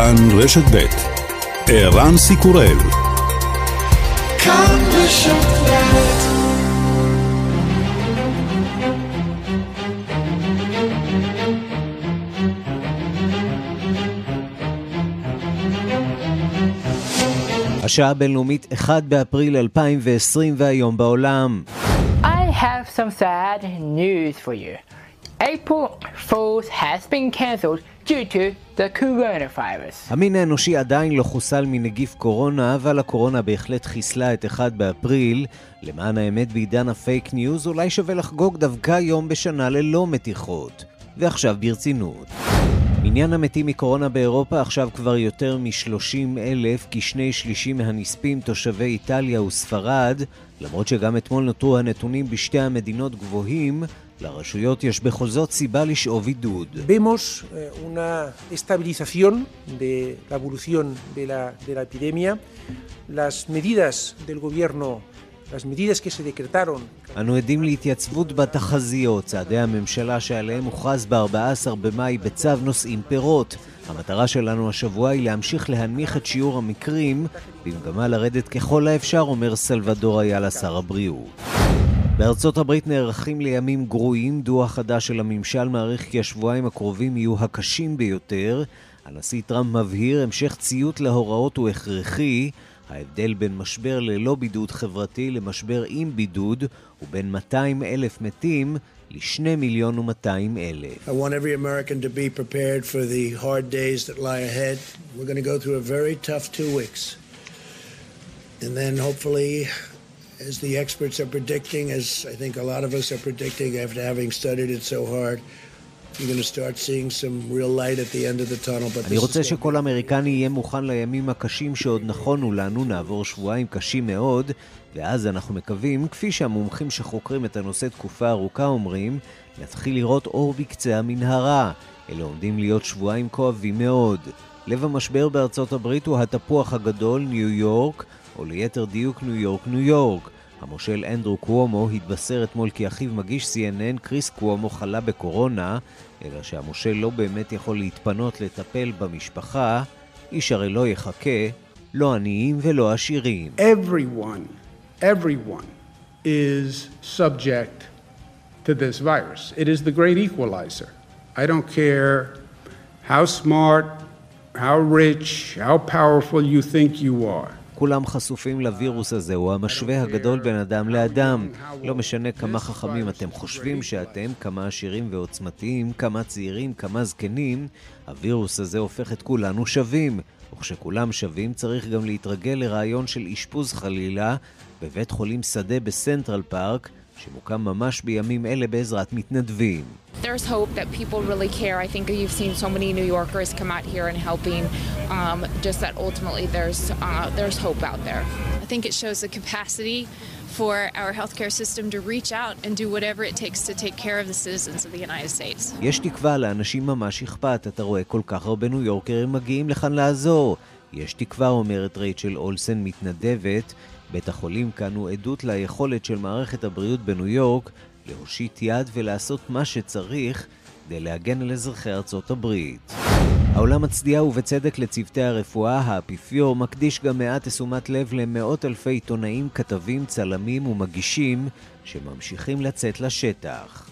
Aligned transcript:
כאן 0.00 0.38
רשת 0.38 0.62
ב' 0.74 0.86
ערן 1.68 2.16
סיקורל 2.16 2.76
כאן 4.38 4.78
רשת 4.92 5.32
השעה 17.82 18.10
הבינלאומית 18.10 18.66
1 18.72 19.02
באפריל 19.02 19.56
2020 19.56 20.54
והיום 20.56 20.96
בעולם. 20.96 21.62
I 22.22 22.26
have 22.50 22.88
some 22.96 23.10
sad 23.20 23.64
news 23.80 24.38
for 24.44 24.54
you. 24.54 24.76
April 25.40 26.00
Fools 26.14 26.68
has 26.68 27.06
been 27.10 27.30
cancelled 27.30 27.80
due 28.04 28.24
to 28.24 28.54
the 28.80 28.98
coronavirus. 28.98 30.12
המין 30.12 30.36
האנושי 30.36 30.76
עדיין 30.76 31.12
לא 31.12 31.22
חוסל 31.22 31.64
מנגיף 31.66 32.14
קורונה, 32.14 32.74
אבל 32.74 32.98
הקורונה 32.98 33.42
בהחלט 33.42 33.86
חיסלה 33.86 34.34
את 34.34 34.46
1 34.46 34.72
באפריל. 34.72 35.46
למען 35.82 36.18
האמת, 36.18 36.52
בעידן 36.52 36.88
הפייק 36.88 37.34
ניוז 37.34 37.66
אולי 37.66 37.90
שווה 37.90 38.14
לחגוג 38.14 38.56
דווקא 38.56 38.98
יום 39.00 39.28
בשנה 39.28 39.70
ללא 39.70 40.06
מתיחות. 40.06 40.84
ועכשיו 41.16 41.56
ברצינות. 41.60 42.26
מניין 43.02 43.32
המתים 43.32 43.66
מקורונה 43.66 44.08
באירופה 44.08 44.60
עכשיו 44.60 44.88
כבר 44.94 45.16
יותר 45.16 45.58
מ-30 45.58 46.38
אלף, 46.38 46.86
כשני 46.90 47.32
שלישים 47.32 47.76
מהנספים 47.76 48.40
תושבי 48.40 48.84
איטליה 48.84 49.42
וספרד, 49.42 50.22
למרות 50.60 50.88
שגם 50.88 51.16
אתמול 51.16 51.44
נותרו 51.44 51.78
הנתונים 51.78 52.30
בשתי 52.30 52.60
המדינות 52.60 53.14
גבוהים, 53.14 53.82
לרשויות 54.22 54.84
יש 54.84 55.00
בכל 55.00 55.28
זאת 55.28 55.50
סיבה 55.50 55.84
לשאוב 55.84 56.26
עידוד. 56.26 56.68
Vemos 56.88 57.44
una 57.86 58.32
estabilización 58.50 59.46
de 59.78 60.16
la 60.30 60.36
evolución 60.36 60.94
de 61.14 61.26
la, 61.26 61.52
de 61.66 61.74
la 61.74 61.82
epidemia. 61.82 62.32
Las 63.08 63.48
medidas 63.48 64.14
del 64.26 64.38
gobierno 64.38 65.00
אנו 67.16 67.36
עדים 67.36 67.62
להתייצבות 67.62 68.32
בתחזיות, 68.32 69.24
צעדי 69.24 69.58
הממשלה 69.58 70.20
שעליהם 70.20 70.64
הוכרז 70.64 71.06
ב-14 71.06 71.74
במאי 71.80 72.18
בצו 72.18 72.56
נושאים 72.62 73.02
פירות. 73.08 73.56
המטרה 73.88 74.26
שלנו 74.26 74.68
השבוע 74.68 75.10
היא 75.10 75.24
להמשיך 75.24 75.70
להנמיך 75.70 76.16
את 76.16 76.26
שיעור 76.26 76.58
המקרים, 76.58 77.26
במגמה 77.66 78.08
לרדת 78.08 78.48
ככל 78.48 78.88
האפשר, 78.88 79.20
אומר 79.20 79.56
סלבדור 79.56 80.20
איילה 80.20 80.50
שר 80.50 80.76
הבריאות. 80.76 81.40
בארצות 82.20 82.58
הברית 82.58 82.86
נערכים 82.86 83.40
לימים 83.40 83.86
גרועים, 83.86 84.42
דוח 84.42 84.74
חדש 84.74 85.06
של 85.06 85.20
הממשל 85.20 85.64
מעריך 85.64 86.02
כי 86.02 86.20
השבועיים 86.20 86.66
הקרובים 86.66 87.16
יהיו 87.16 87.34
הקשים 87.38 87.96
ביותר. 87.96 88.62
הנשיא 89.04 89.42
טראמפ 89.46 89.76
מבהיר 89.76 90.22
המשך 90.22 90.56
ציות 90.58 91.00
להוראות 91.00 91.56
הוא 91.56 91.68
הכרחי. 91.68 92.50
ההבדל 92.88 93.34
בין 93.34 93.56
משבר 93.56 94.00
ללא 94.00 94.34
בידוד 94.34 94.70
חברתי 94.70 95.30
למשבר 95.30 95.84
עם 95.88 96.16
בידוד 96.16 96.64
הוא 96.98 97.08
בין 97.10 97.32
200 97.32 97.82
אלף 97.82 98.20
מתים 98.20 98.76
ל-2 99.10 99.42
מיליון 99.56 99.98
ו-200 99.98 100.28
אלף. 100.58 101.08
I 101.08 101.12
want 101.12 101.32
every 101.32 101.54
American 101.54 102.00
to 102.02 102.10
be 102.10 102.28
prepared 102.40 102.84
for 102.84 103.04
the 103.06 103.34
hard 103.42 103.70
days 103.70 104.06
that 104.06 104.18
lie 104.18 104.40
ahead. 104.40 104.78
We're 105.16 105.26
going 105.26 105.42
to 105.44 105.50
go 105.52 105.58
through 105.58 105.76
a 105.76 105.86
very 105.96 106.16
tough 106.16 106.52
two 106.52 106.76
weeks. 106.76 107.16
And 108.62 108.76
then 108.76 108.98
hopefully 108.98 109.68
as 110.48 110.58
the 110.58 110.76
experts 110.76 111.20
are 111.20 111.26
predicting, 111.26 111.90
as 111.90 112.26
I 112.32 112.34
think 112.34 112.56
a 112.56 112.62
lot 112.62 112.82
of 112.84 112.94
us 112.94 113.12
are 113.12 113.18
predicting 113.18 113.78
after 113.78 114.00
having 114.02 114.30
studied 114.30 114.70
it 114.70 114.82
so 114.82 115.04
hard, 115.06 115.40
אני 119.06 119.18
רוצה 119.18 119.44
שכל 119.44 119.76
אמריקני 119.76 120.30
יהיה 120.30 120.48
מוכן 120.48 120.84
לימים 120.84 121.28
הקשים 121.28 121.76
שעוד 121.76 122.02
נכונו 122.04 122.52
לנו, 122.52 122.84
נעבור 122.84 123.24
שבועיים 123.24 123.66
קשים 123.66 124.06
מאוד, 124.06 124.52
ואז 124.96 125.26
אנחנו 125.26 125.54
מקווים, 125.54 126.08
כפי 126.08 126.32
שהמומחים 126.32 126.90
שחוקרים 126.90 127.44
את 127.44 127.56
הנושא 127.56 127.88
תקופה 127.88 128.30
ארוכה 128.30 128.66
אומרים, 128.66 129.18
נתחיל 129.62 129.94
לראות 129.94 130.26
אור 130.26 130.54
בקצה 130.58 130.98
המנהרה. 130.98 131.72
אלה 132.10 132.24
עומדים 132.24 132.58
להיות 132.58 132.84
שבועיים 132.84 133.28
כואבים 133.28 133.78
מאוד. 133.78 134.20
לב 134.66 134.84
המשבר 134.84 135.28
בארצות 135.28 135.72
הברית 135.72 136.06
הוא 136.06 136.18
התפוח 136.18 136.72
הגדול, 136.72 137.20
ניו 137.20 137.48
יורק, 137.48 138.04
או 138.40 138.44
ליתר 138.44 138.84
דיוק 138.84 139.22
ניו 139.22 139.34
יורק, 139.34 139.60
ניו 139.66 139.80
יורק. 139.80 140.30
המושל 140.60 141.04
אנדרו 141.14 141.36
קוומו 141.36 141.90
התבשר 141.90 142.44
אתמול 142.44 142.70
כי 142.70 142.86
אחיו 142.86 143.14
מגיש 143.14 143.44
CNN, 143.44 143.98
קריס 144.02 144.30
קוומו, 144.30 144.70
חלה 144.70 145.00
בקורונה, 145.00 145.78
אלא 146.24 146.42
שהמושל 146.42 146.92
לא 146.92 147.10
באמת 147.10 147.52
יכול 147.52 147.78
להתפנות 147.78 148.40
לטפל 148.40 148.92
במשפחה, 148.98 149.82
איש 150.32 150.52
הרי 150.52 150.68
לא 150.68 150.88
יחכה, 150.88 151.48
לא 151.94 152.14
עניים 152.14 152.58
ולא 152.62 152.92
עשירים. 152.92 153.52
Everyone, 153.58 154.46
everyone 155.02 155.66
is 156.24 156.88
subject 157.02 157.86
to 158.64 158.74
this 158.74 158.98
virus. 158.98 159.52
It 159.56 159.68
is 159.68 159.82
the 159.82 159.92
great 159.92 160.18
equalizer. 160.18 160.88
I 161.36 161.46
don't 161.46 161.68
care 161.80 162.34
how 163.02 163.24
smart, 163.24 163.86
how 164.54 164.78
rich, 164.78 165.56
how 165.60 165.78
powerful 165.78 166.42
you 166.42 166.62
think 166.62 167.02
you 167.02 167.26
are. 167.26 167.59
כולם 167.80 168.06
חשופים 168.06 168.60
לווירוס 168.60 169.12
הזה, 169.12 169.34
הוא 169.34 169.52
המשווה 169.52 170.02
הגדול 170.02 170.38
בין 170.40 170.54
אדם 170.54 170.88
לאדם. 170.88 171.48
לא 171.84 171.94
משנה 171.94 172.32
כמה 172.32 172.58
חכמים 172.58 173.08
אתם 173.08 173.30
חושבים 173.30 173.82
שאתם, 173.82 174.30
כמה 174.40 174.66
עשירים 174.66 175.08
ועוצמתיים, 175.10 175.92
כמה 175.92 176.24
צעירים, 176.24 176.74
כמה 176.74 177.04
זקנים, 177.04 177.68
הווירוס 178.06 178.60
הזה 178.60 178.78
הופך 178.78 179.12
את 179.12 179.22
כולנו 179.22 179.66
שווים. 179.66 180.20
וכשכולם 180.52 181.12
שווים 181.12 181.54
צריך 181.54 181.88
גם 181.88 182.04
להתרגל 182.04 182.54
לרעיון 182.54 183.06
של 183.06 183.26
אשפוז 183.32 183.72
חלילה 183.72 184.36
בבית 184.82 185.10
חולים 185.10 185.42
שדה 185.42 185.80
בסנטרל 185.80 186.42
פארק, 186.48 186.88
שמוקם 187.16 187.60
ממש 187.60 188.02
בימים 188.02 188.46
אלה 188.46 188.66
בעזרת 188.66 189.12
מתנדבים. 189.12 189.84
There's 190.22 190.44
hope 190.44 190.70
that 190.74 190.90
people 190.92 191.22
really 191.22 191.48
care. 191.48 191.76
I 191.78 191.86
think 191.86 192.10
you've 192.10 192.36
seen 192.42 192.54
so 192.54 192.68
many 192.68 192.92
New 192.92 193.08
Yorkers 193.16 193.54
come 193.60 193.70
out 193.70 193.84
here 193.94 194.06
and 194.08 194.16
helping. 194.16 194.62
Um, 195.18 195.46
just 195.66 195.80
that 195.80 195.96
ultimately 195.96 196.46
there's 196.46 196.90
uh, 197.02 197.30
there's 197.36 197.58
hope 197.66 197.82
out 197.82 198.00
there. 198.04 198.22
I 198.62 198.66
think 198.70 198.82
it 198.84 198.94
shows 198.94 199.18
the 199.24 199.28
capacity 199.38 200.00
for 200.58 200.90
our 200.94 201.12
healthcare 201.18 201.52
system 201.60 201.84
to 201.94 201.98
reach 202.00 202.30
out 202.32 202.54
and 202.64 202.76
do 202.76 202.86
whatever 202.94 203.22
it 203.30 203.36
takes 203.44 203.62
to 203.68 203.74
take 203.74 203.96
care 203.96 204.18
of 204.22 204.26
the 204.26 204.38
citizens 204.44 204.80
of 204.86 204.90
the 204.92 204.98
United 205.08 205.30
States. 205.30 205.74
יש 205.80 205.98
תקווה, 205.98 206.38
לאנשים 206.38 206.86
ממש 206.86 207.22
אכפת. 207.22 207.66
אתה 207.66 207.82
רואה 207.82 208.04
כל 208.04 208.20
כך 208.26 208.46
הרבה 208.46 208.68
ניו 208.68 208.82
יורקרים 208.82 209.32
מגיעים 209.32 209.68
לכאן 209.68 209.92
לעזור. 209.92 210.56
יש 210.92 211.14
תקווה, 211.14 211.48
אומרת 211.48 211.98
רייצ'ל 211.98 212.36
אולסן, 212.36 212.84
מתנדבת, 212.84 213.74
בית 214.12 214.28
החולים 214.28 214.70
כאן 214.70 214.94
הוא 214.94 215.10
עדות 215.10 215.44
ליכולת 215.44 216.04
של 216.04 216.18
מערכת 216.18 216.64
הבריאות 216.64 217.00
בניו 217.00 217.26
יורק 217.26 217.70
להושיט 218.06 218.62
יד 218.62 218.90
ולעשות 218.92 219.40
מה 219.48 219.64
שצריך 219.64 220.46
כדי 220.86 221.00
להגן 221.00 221.42
על 221.42 221.52
אזרחי 221.52 221.92
ארצות 221.92 222.30
הברית. 222.30 222.92
העולם 223.54 223.82
מצדיע 223.82 224.22
ובצדק 224.22 224.78
לצוותי 224.78 225.22
הרפואה, 225.22 225.78
האפיפיור 225.78 226.56
מקדיש 226.56 227.00
גם 227.00 227.18
מעט 227.18 227.48
תשומת 227.48 227.90
לב 227.90 228.12
למאות 228.12 228.64
אלפי 228.64 228.90
עיתונאים, 228.90 229.48
כתבים, 229.54 230.06
צלמים 230.06 230.66
ומגישים 230.66 231.48
שממשיכים 231.84 232.60
לצאת 232.60 233.00
לשטח. 233.00 233.90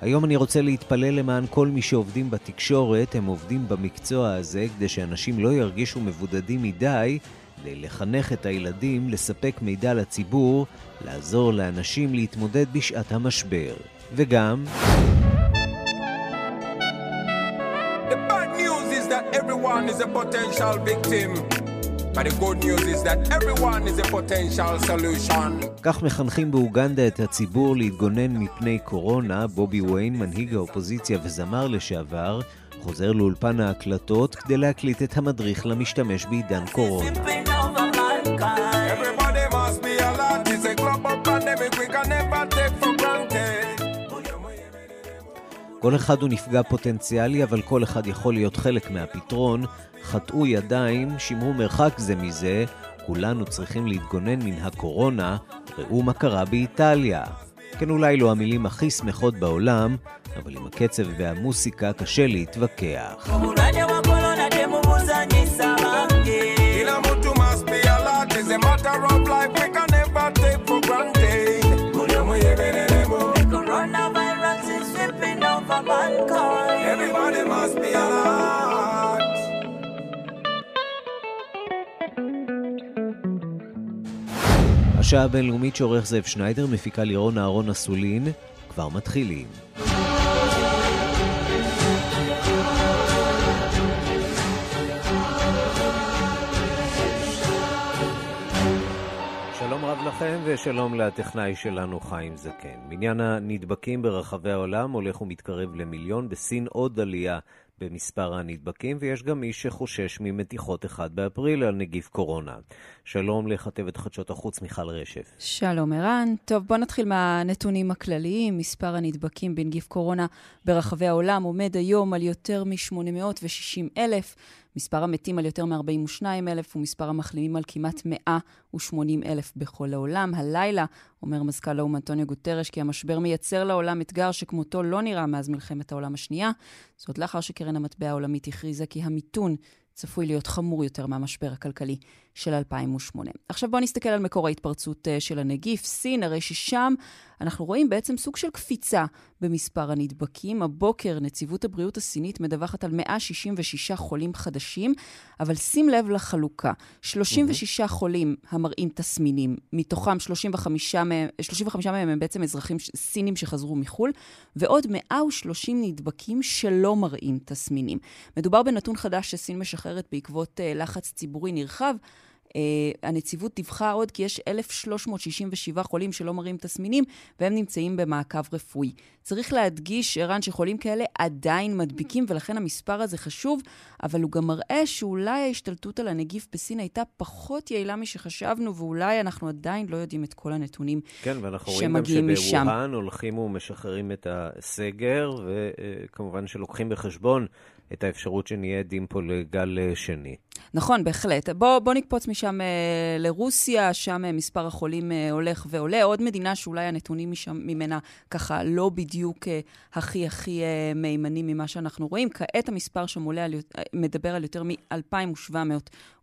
היום 0.00 0.24
אני 0.24 0.36
רוצה 0.36 0.62
להתפלל 0.62 1.14
למען 1.14 1.44
כל 1.50 1.68
מי 1.68 1.82
שעובדים 1.82 2.30
בתקשורת, 2.30 3.14
הם 3.14 3.24
עובדים 3.24 3.68
במקצוע 3.68 4.32
הזה 4.32 4.66
כדי 4.76 4.88
שאנשים 4.88 5.38
לא 5.38 5.52
ירגישו 5.52 6.00
מבודדים 6.00 6.62
מדי, 6.62 7.18
כדי 7.62 7.74
לחנך 7.76 8.32
את 8.32 8.46
הילדים, 8.46 9.08
לספק 9.08 9.54
מידע 9.62 9.94
לציבור, 9.94 10.66
לעזור 11.04 11.52
לאנשים 11.52 12.14
להתמודד 12.14 12.66
בשעת 12.72 13.12
המשבר. 13.12 13.74
וגם... 14.14 14.64
כך 25.82 26.02
מחנכים 26.02 26.50
באוגנדה 26.50 27.06
את 27.06 27.20
הציבור 27.20 27.76
להתגונן 27.76 28.36
מפני 28.36 28.78
קורונה. 28.84 29.46
בובי 29.46 29.80
ויין, 29.80 30.16
מנהיג 30.16 30.54
האופוזיציה 30.54 31.18
וזמר 31.24 31.68
לשעבר, 31.68 32.40
חוזר 32.82 33.12
לאולפן 33.12 33.60
ההקלטות 33.60 34.34
כדי 34.34 34.56
להקליט 34.56 35.02
את 35.02 35.16
המדריך 35.16 35.66
למשתמש 35.66 36.26
בעידן 36.26 36.64
קורונה. 36.72 37.51
כל 45.80 45.96
אחד 45.96 46.22
הוא 46.22 46.28
נפגע 46.28 46.62
פוטנציאלי, 46.62 47.44
אבל 47.44 47.62
כל 47.62 47.84
אחד 47.84 48.06
יכול 48.06 48.34
להיות 48.34 48.56
חלק 48.56 48.90
מהפתרון. 48.90 49.64
חטאו 50.02 50.46
ידיים, 50.46 51.18
שמרו 51.18 51.52
מרחק 51.52 51.92
זה 51.96 52.16
מזה, 52.16 52.64
כולנו 53.06 53.44
צריכים 53.44 53.86
להתגונן 53.86 54.42
מן 54.42 54.62
הקורונה, 54.62 55.36
ראו 55.78 56.02
מה 56.02 56.12
קרה 56.12 56.44
באיטליה. 56.44 57.24
כן, 57.78 57.90
אולי 57.90 58.16
לא 58.16 58.30
המילים 58.30 58.66
הכי 58.66 58.90
שמחות 58.90 59.34
בעולם, 59.34 59.96
אבל 60.36 60.56
עם 60.56 60.66
הקצב 60.66 61.02
והמוסיקה 61.18 61.92
קשה 61.92 62.26
להתווכח. 62.26 63.28
השעה 85.12 85.24
הבינלאומית 85.24 85.76
שעורך 85.76 86.06
זאב 86.06 86.22
שניידר 86.22 86.66
מפיקה 86.66 87.04
לירון 87.04 87.38
אהרון 87.38 87.70
אסולין, 87.70 88.24
כבר 88.68 88.88
מתחילים. 88.88 89.46
שלום 99.58 99.84
רב 99.84 99.98
לכם 100.06 100.40
ושלום 100.44 100.94
לטכנאי 100.94 101.56
שלנו 101.56 102.00
חיים 102.00 102.36
זקן. 102.36 102.78
מניין 102.88 103.20
הנדבקים 103.20 104.02
ברחבי 104.02 104.50
העולם 104.50 104.90
הולך 104.90 105.22
ומתקרב 105.22 105.74
למיליון, 105.74 106.28
בסין 106.28 106.66
עוד 106.70 107.00
עלייה 107.00 107.38
במספר 107.78 108.34
הנדבקים, 108.34 108.96
ויש 109.00 109.22
גם 109.22 109.40
מי 109.40 109.52
שחושש 109.52 110.18
ממתיחות 110.20 110.86
1 110.86 111.10
באפריל 111.10 111.64
על 111.64 111.74
נגיף 111.74 112.08
קורונה. 112.08 112.56
שלום 113.04 113.46
לכתבת 113.46 113.96
חדשות 113.96 114.30
החוץ 114.30 114.62
מיכל 114.62 114.88
רשף. 114.88 115.36
שלום 115.38 115.92
ערן. 115.92 116.34
טוב, 116.44 116.64
בוא 116.66 116.76
נתחיל 116.76 117.08
מהנתונים 117.08 117.90
הכלליים. 117.90 118.58
מספר 118.58 118.94
הנדבקים 118.94 119.54
בנגיף 119.54 119.88
קורונה 119.88 120.26
ברחבי 120.64 121.06
העולם 121.06 121.42
עומד 121.42 121.76
היום 121.76 122.12
על 122.12 122.22
יותר 122.22 122.64
מ-860 122.64 123.98
אלף. 123.98 124.36
מספר 124.76 125.02
המתים 125.02 125.38
על 125.38 125.46
יותר 125.46 125.64
מ-42 125.64 126.24
אלף 126.48 126.76
ומספר 126.76 127.08
המחלימים 127.08 127.56
על 127.56 127.62
כמעט 127.66 128.02
180 128.04 129.22
אלף 129.22 129.52
בכל 129.56 129.94
העולם. 129.94 130.34
הלילה, 130.34 130.84
אומר 131.22 131.42
מזכ"ל 131.42 131.78
האו"ם 131.78 131.96
אנטוניו 131.96 132.26
גוטרש, 132.26 132.70
כי 132.70 132.80
המשבר 132.80 133.18
מייצר 133.18 133.64
לעולם 133.64 134.00
אתגר 134.00 134.32
שכמותו 134.32 134.82
לא 134.82 135.02
נראה 135.02 135.26
מאז 135.26 135.48
מלחמת 135.48 135.92
העולם 135.92 136.14
השנייה. 136.14 136.50
זאת 136.96 137.18
לאחר 137.18 137.40
שקרן 137.40 137.76
המטבע 137.76 138.08
העולמית 138.08 138.48
הכריזה 138.48 138.86
כי 138.86 139.02
המיתון 139.02 139.56
צפוי 139.94 140.26
להיות 140.26 140.46
חמור 140.46 140.84
יותר 140.84 141.06
מהמשבר 141.06 141.52
הכלכלי 141.52 141.96
של 142.34 142.54
2008. 142.54 143.30
עכשיו 143.48 143.70
בואו 143.70 143.82
נסתכל 143.82 144.08
על 144.08 144.20
מקור 144.20 144.46
ההתפרצות 144.46 145.08
אה, 145.08 145.20
של 145.20 145.38
הנגיף, 145.38 145.84
סין, 145.84 146.22
הרי 146.22 146.40
ששם 146.40 146.94
אנחנו 147.42 147.64
רואים 147.64 147.88
בעצם 147.88 148.16
סוג 148.16 148.36
של 148.36 148.50
קפיצה 148.50 149.04
במספר 149.40 149.90
הנדבקים. 149.90 150.62
הבוקר 150.62 151.18
נציבות 151.20 151.64
הבריאות 151.64 151.96
הסינית 151.96 152.40
מדווחת 152.40 152.84
על 152.84 152.90
166 152.90 153.92
חולים 153.92 154.34
חדשים, 154.34 154.94
אבל 155.40 155.54
שים 155.54 155.88
לב 155.88 156.10
לחלוקה. 156.10 156.72
36 157.02 157.80
mm-hmm. 157.80 157.88
חולים 157.88 158.36
המראים 158.50 158.88
תסמינים, 158.94 159.56
מתוכם 159.72 160.20
35 160.20 160.94
מהם, 160.94 161.28
35 161.40 161.86
מהם 161.86 162.08
הם 162.08 162.18
בעצם 162.18 162.42
אזרחים 162.42 162.76
סינים 162.96 163.36
שחזרו 163.36 163.76
מחו"ל, 163.76 164.12
ועוד 164.56 164.86
130 164.90 165.82
נדבקים 165.82 166.42
שלא 166.42 166.96
מראים 166.96 167.38
תסמינים. 167.44 167.98
מדובר 168.36 168.62
בנתון 168.62 168.96
חדש 168.96 169.30
שסין 169.30 169.58
משחררת 169.58 170.08
בעקבות 170.12 170.60
uh, 170.60 170.78
לחץ 170.78 171.12
ציבורי 171.12 171.52
נרחב. 171.52 171.94
Uh, 172.52 172.54
הנציבות 173.02 173.54
דיווחה 173.56 173.90
עוד 173.90 174.10
כי 174.10 174.22
יש 174.22 174.40
1,367 174.48 175.82
חולים 175.82 176.12
שלא 176.12 176.34
מראים 176.34 176.56
תסמינים, 176.56 177.04
והם 177.40 177.54
נמצאים 177.54 177.96
במעקב 177.96 178.38
רפואי. 178.52 178.92
צריך 179.22 179.52
להדגיש, 179.52 180.18
ערן, 180.18 180.42
שחולים 180.42 180.78
כאלה 180.78 181.04
עדיין 181.18 181.76
מדביקים, 181.76 182.24
ולכן 182.28 182.56
המספר 182.56 183.02
הזה 183.02 183.18
חשוב, 183.18 183.62
אבל 184.02 184.22
הוא 184.22 184.30
גם 184.30 184.46
מראה 184.46 184.86
שאולי 184.86 185.40
ההשתלטות 185.40 186.00
על 186.00 186.08
הנגיף 186.08 186.48
בסין 186.52 186.78
הייתה 186.78 187.02
פחות 187.16 187.70
יעילה 187.70 187.96
משחשבנו, 187.96 188.76
ואולי 188.76 189.20
אנחנו 189.20 189.48
עדיין 189.48 189.86
לא 189.88 189.96
יודעים 189.96 190.24
את 190.24 190.34
כל 190.34 190.52
הנתונים 190.52 191.00
כן, 191.22 191.36
ואנחנו 191.40 191.72
רואים 191.72 191.96
גם 191.96 192.04
שבווהאן 192.36 192.94
הולכים 192.94 193.38
ומשחררים 193.38 194.12
את 194.12 194.26
הסגר, 194.30 195.30
וכמובן 195.46 196.46
שלוקחים 196.46 196.88
בחשבון 196.88 197.46
את 197.92 198.04
האפשרות 198.04 198.46
שנהיה 198.46 198.78
עדים 198.78 199.06
פה 199.06 199.22
לגל 199.22 199.78
שני. 199.94 200.36
נכון, 200.74 201.04
בהחלט. 201.04 201.48
בוא, 201.48 201.78
בוא 201.78 201.94
נקפוץ 201.94 202.28
משם 202.28 202.60
אה, 202.60 202.66
לרוסיה, 203.18 203.94
שם 203.94 204.24
אה, 204.24 204.32
מספר 204.32 204.66
החולים 204.66 205.12
אה, 205.12 205.30
הולך 205.30 205.66
ועולה. 205.70 206.02
עוד 206.02 206.22
מדינה 206.22 206.56
שאולי 206.56 206.84
הנתונים 206.84 207.30
משם, 207.30 207.56
ממנה 207.64 207.98
ככה 208.30 208.64
לא 208.64 208.88
בדיוק 208.88 209.48
אה, 209.48 209.60
הכי 209.92 210.26
הכי 210.26 210.62
אה, 210.62 210.92
מהימנים 210.94 211.46
ממה 211.46 211.68
שאנחנו 211.68 212.06
רואים. 212.06 212.28
כעת 212.30 212.68
המספר 212.68 213.06
שם 213.06 213.22
עולה 213.22 213.44
על, 213.44 213.54
אה, 213.54 213.82
מדבר 213.92 214.34
על 214.34 214.42
יותר 214.42 214.62
מ-2,700 214.62 215.54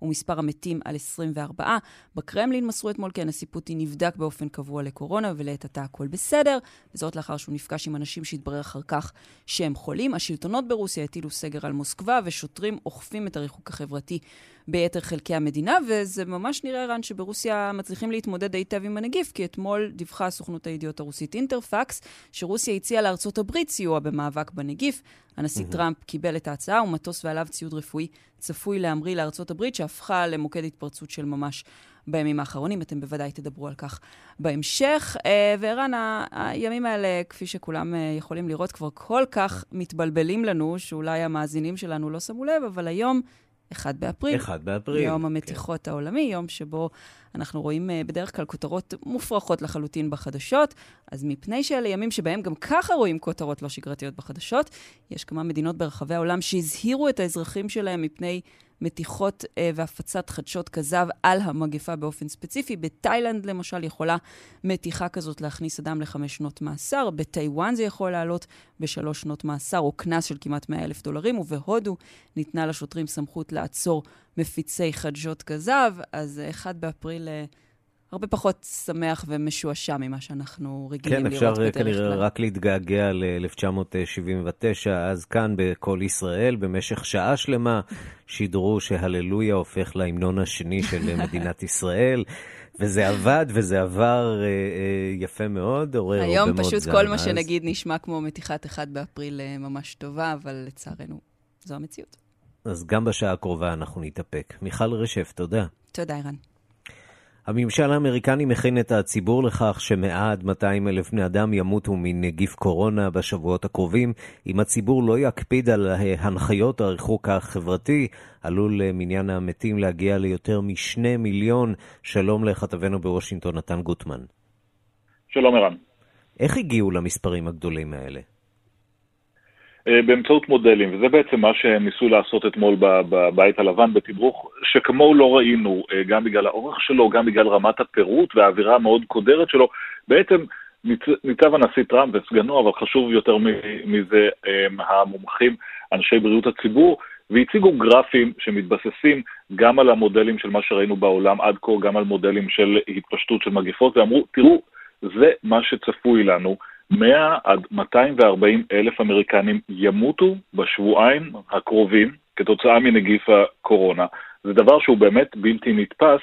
ומספר 0.01 0.39
המתים 0.39 0.79
על 0.85 0.95
24. 0.95 1.77
בקרמלין 2.15 2.67
מסרו 2.67 2.89
אתמול 2.89 3.11
כי 3.11 3.21
הנשיא 3.21 3.47
פוטין 3.51 3.77
נבדק 3.77 4.15
באופן 4.15 4.49
קבוע 4.49 4.83
לקורונה 4.83 5.33
ולעת 5.37 5.65
עתה 5.65 5.81
הכל 5.81 6.07
בסדר, 6.07 6.57
וזאת 6.95 7.15
לאחר 7.15 7.37
שהוא 7.37 7.55
נפגש 7.55 7.87
עם 7.87 7.95
אנשים 7.95 8.23
שהתברר 8.23 8.61
אחר 8.61 8.81
כך 8.87 9.11
שהם 9.45 9.75
חולים. 9.75 10.13
השלטונות 10.13 10.67
ברוסיה 10.67 11.03
הטילו 11.03 11.29
סגר 11.29 11.59
על 11.63 11.71
מוסקבה 11.71 12.19
ושוטרים 12.25 12.77
אוכפים 12.85 13.27
את 13.27 13.37
הריחוק 13.37 13.69
החברתי 13.69 14.19
ביתר 14.67 14.99
חלקי 14.99 15.35
המדינה, 15.35 15.77
וזה 15.87 16.25
ממש 16.25 16.63
נראה, 16.63 16.85
רן, 16.85 17.03
שברוסיה 17.03 17.71
מצליחים 17.73 18.11
להתמודד 18.11 18.55
היטב 18.55 18.85
עם 18.85 18.97
הנגיף, 18.97 19.31
כי 19.31 19.45
אתמול 19.45 19.91
דיווחה 19.95 20.29
סוכנות 20.29 20.67
הידיעות 20.67 20.99
הרוסית 20.99 21.35
אינטרפקס, 21.35 22.01
שרוסיה 22.31 22.73
הציעה 22.73 23.01
לארצות 23.01 23.37
הברית 23.37 23.69
סיוע 23.69 23.99
במאבק 23.99 24.51
בנגיף. 24.51 25.01
הנשיא 25.37 25.65
mm-hmm. 25.65 25.71
טראמפ 25.71 26.03
קיבל 26.03 26.35
את 26.35 26.47
ההצעה, 26.47 26.83
ומטוס 26.83 27.25
ועליו 27.25 27.47
ציוד 27.49 27.73
רפואי 27.73 28.07
צפוי 28.39 28.79
להמריא 28.79 29.15
לארצות 29.15 29.51
הברית, 29.51 29.75
שהפכה 29.75 30.27
למוקד 30.27 30.63
התפרצות 30.63 31.09
של 31.09 31.25
ממש 31.25 31.63
בימים 32.07 32.39
האחרונים. 32.39 32.81
אתם 32.81 32.99
בוודאי 32.99 33.31
תדברו 33.31 33.67
על 33.67 33.75
כך 33.75 33.99
בהמשך. 34.39 35.17
אה, 35.25 35.55
וערן, 35.59 35.91
הימים 36.31 36.85
האלה, 36.85 37.21
כפי 37.29 37.47
שכולם 37.47 37.95
אה, 37.95 38.15
יכולים 38.17 38.47
לראות, 38.49 38.71
כבר 38.71 38.89
כל 38.93 39.23
כך 39.31 39.63
מתבלבלים 39.71 40.45
לנו, 40.45 40.79
שאולי 40.79 41.19
המאזינים 41.19 41.77
שלנו 41.77 42.09
לא 42.09 42.19
שמו 42.19 42.45
לב, 42.45 42.63
אבל 42.67 42.87
היום 42.87 43.21
1 43.73 43.95
באפריל. 43.95 44.37
1 44.37 44.61
באפריל. 44.61 45.03
יום 45.03 45.25
המתיחות 45.25 45.81
כן. 45.83 45.91
העולמי, 45.91 46.21
יום 46.21 46.47
שבו 46.47 46.89
אנחנו 47.35 47.61
רואים 47.61 47.89
uh, 47.89 48.07
בדרך 48.07 48.35
כלל 48.35 48.45
כותרות 48.45 48.93
מופרכות 49.05 49.61
לחלוטין 49.61 50.09
בחדשות. 50.09 50.73
אז 51.11 51.23
מפני 51.23 51.63
שאלה 51.63 51.89
ימים 51.89 52.11
שבהם 52.11 52.41
גם 52.41 52.55
ככה 52.55 52.93
רואים 52.93 53.19
כותרות 53.19 53.61
לא 53.61 53.69
שגרתיות 53.69 54.15
בחדשות, 54.15 54.69
יש 55.11 55.23
כמה 55.23 55.43
מדינות 55.43 55.77
ברחבי 55.77 56.15
העולם 56.15 56.41
שהזהירו 56.41 57.09
את 57.09 57.19
האזרחים 57.19 57.69
שלהם 57.69 58.01
מפני 58.01 58.41
מתיחות 58.81 59.45
אה, 59.57 59.71
והפצת 59.75 60.29
חדשות 60.29 60.69
כזב 60.69 61.07
על 61.23 61.41
המגפה 61.41 61.95
באופן 61.95 62.27
ספציפי. 62.27 62.75
בתאילנד, 62.75 63.45
למשל, 63.45 63.83
יכולה 63.83 64.17
מתיחה 64.63 65.09
כזאת 65.09 65.41
להכניס 65.41 65.79
אדם 65.79 66.01
לחמש 66.01 66.35
שנות 66.35 66.61
מאסר. 66.61 67.09
בטיוואן 67.09 67.75
זה 67.75 67.83
יכול 67.83 68.11
לעלות 68.11 68.47
בשלוש 68.79 69.21
שנות 69.21 69.43
מאסר, 69.43 69.79
או 69.79 69.91
קנס 69.91 70.25
של 70.25 70.37
כמעט 70.41 70.69
100 70.69 70.83
אלף 70.83 71.01
דולרים, 71.01 71.39
ובהודו 71.39 71.97
ניתנה 72.35 72.65
לשוטרים 72.65 73.07
סמכות 73.07 73.51
לעצור 73.51 74.03
מפיצי 74.37 74.93
חדשות 74.93 75.43
כזב. 75.43 75.93
אז 76.11 76.41
1 76.49 76.75
באפריל... 76.75 77.27
אה, 77.27 77.45
הרבה 78.11 78.27
פחות 78.27 78.67
שמח 78.85 79.25
ומשועשע 79.27 79.97
ממה 79.97 80.21
שאנחנו 80.21 80.87
רגילים 80.91 81.19
כן, 81.19 81.31
לראות 81.31 81.57
בדרך 81.57 81.73
כלל. 81.73 81.83
כן, 81.83 81.89
אפשר 81.89 82.01
כנראה 82.01 82.15
רק 82.15 82.39
להתגעגע 82.39 83.11
ל-1979, 83.13 84.89
אז 84.89 85.25
כאן 85.25 85.55
ב"קול 85.57 86.01
ישראל", 86.01 86.55
במשך 86.55 87.05
שעה 87.05 87.37
שלמה 87.37 87.81
שידרו 88.27 88.79
שהללויה 88.79 89.55
הופך 89.55 89.95
להמנון 89.95 90.39
השני 90.39 90.83
של 90.83 91.15
מדינת 91.15 91.63
ישראל. 91.63 92.23
וזה 92.79 93.07
עבד, 93.07 93.45
וזה 93.49 93.81
עבר 93.81 94.41
אה, 94.41 94.45
אה, 94.45 94.51
יפה 95.19 95.47
מאוד, 95.47 95.95
עורר 95.95 96.19
הרבה 96.19 96.27
מאוד 96.27 96.45
זעם. 96.45 96.59
היום 96.59 96.63
פשוט 96.63 96.91
כל 96.91 97.07
מה 97.07 97.17
שנגיד 97.17 97.61
נשמע 97.65 97.97
כמו 97.97 98.21
מתיחת 98.21 98.65
1 98.65 98.87
באפריל 98.87 99.41
אה, 99.41 99.57
ממש 99.57 99.95
טובה, 99.95 100.33
אבל 100.33 100.63
לצערנו, 100.67 101.19
זו 101.63 101.75
המציאות. 101.75 102.17
אז 102.65 102.85
גם 102.85 103.05
בשעה 103.05 103.33
הקרובה 103.33 103.73
אנחנו 103.73 104.01
נתאפק. 104.01 104.53
מיכל 104.61 104.93
רשף, 104.93 105.31
תודה. 105.35 105.65
תודה, 105.91 106.17
ערן. 106.17 106.35
הממשל 107.47 107.91
האמריקני 107.91 108.45
מכין 108.45 108.79
את 108.79 108.91
הציבור 108.91 109.43
לכך 109.43 109.81
שמעד 109.81 110.43
200 110.43 110.87
אלף 110.87 111.11
בני 111.11 111.25
אדם 111.25 111.53
ימותו 111.53 111.95
מנגיף 111.95 112.55
קורונה 112.55 113.09
בשבועות 113.09 113.65
הקרובים. 113.65 114.13
אם 114.47 114.59
הציבור 114.59 115.03
לא 115.03 115.19
יקפיד 115.19 115.69
על 115.69 115.87
הנחיות 116.19 116.81
הריחוק 116.81 117.29
החברתי, 117.29 118.07
עלול 118.41 118.81
מניין 118.93 119.29
המתים 119.29 119.77
להגיע 119.77 120.17
ליותר 120.17 120.61
משני 120.61 121.17
מיליון. 121.17 121.73
שלום 122.03 122.43
לכתבנו 122.43 122.99
בוושינגטון, 122.99 123.57
נתן 123.57 123.81
גוטמן. 123.81 124.19
שלום 125.27 125.55
ערן. 125.55 125.75
איך 126.39 126.57
הגיעו 126.57 126.91
למספרים 126.91 127.47
הגדולים 127.47 127.93
האלה? 127.93 128.19
אה, 129.87 130.01
באמצעות 130.01 130.49
מודלים, 130.49 130.95
וזה 130.95 131.09
בעצם 131.09 131.39
מה 131.39 131.53
שהם 131.53 131.85
ניסו 131.85 132.09
לעשות 132.09 132.45
אתמול 132.45 132.75
בבית 132.79 133.59
הלבן 133.59 133.93
בתדרוך, 133.93 134.51
שכמוהו 134.63 135.13
לא 135.13 135.37
ראינו, 135.37 135.83
אה, 135.93 136.03
גם 136.03 136.23
בגלל 136.23 136.47
האורך 136.47 136.81
שלו, 136.81 137.09
גם 137.09 137.25
בגלל 137.25 137.47
רמת 137.47 137.79
הפירוט 137.79 138.35
והאווירה 138.35 138.75
המאוד 138.75 139.01
קודרת 139.07 139.49
שלו, 139.49 139.69
בעצם 140.07 140.37
ניצב 141.23 141.55
הנשיא 141.55 141.83
טראמפ 141.89 142.15
וסגנו, 142.15 142.59
אבל 142.59 142.71
חשוב 142.73 143.11
יותר 143.11 143.37
מזה 143.85 144.29
המומחים, 144.79 145.55
אנשי 145.93 146.19
בריאות 146.19 146.47
הציבור, 146.47 146.97
והציגו 147.29 147.71
גרפים 147.71 148.33
שמתבססים 148.39 149.21
גם 149.55 149.79
על 149.79 149.89
המודלים 149.89 150.39
של 150.39 150.49
מה 150.49 150.61
שראינו 150.61 150.95
בעולם 150.95 151.41
עד 151.41 151.55
כה, 151.61 151.71
גם 151.81 151.97
על 151.97 152.03
מודלים 152.03 152.49
של 152.49 152.79
התפשטות 152.87 153.41
של 153.41 153.49
מגיפות, 153.49 153.97
ואמרו, 153.97 154.25
תראו, 154.33 154.61
זה 155.01 155.31
מה 155.43 155.63
שצפוי 155.63 156.23
לנו. 156.23 156.57
100 156.91 157.37
עד 157.43 157.59
240 157.71 158.63
אלף 158.71 159.01
אמריקנים 159.01 159.59
ימותו 159.69 160.35
בשבועיים 160.53 161.31
הקרובים 161.51 162.11
כתוצאה 162.35 162.79
מנגיף 162.79 163.29
הקורונה. 163.29 164.05
זה 164.43 164.53
דבר 164.53 164.79
שהוא 164.79 164.97
באמת 164.97 165.27
בלתי 165.35 165.73
נתפס, 165.73 166.19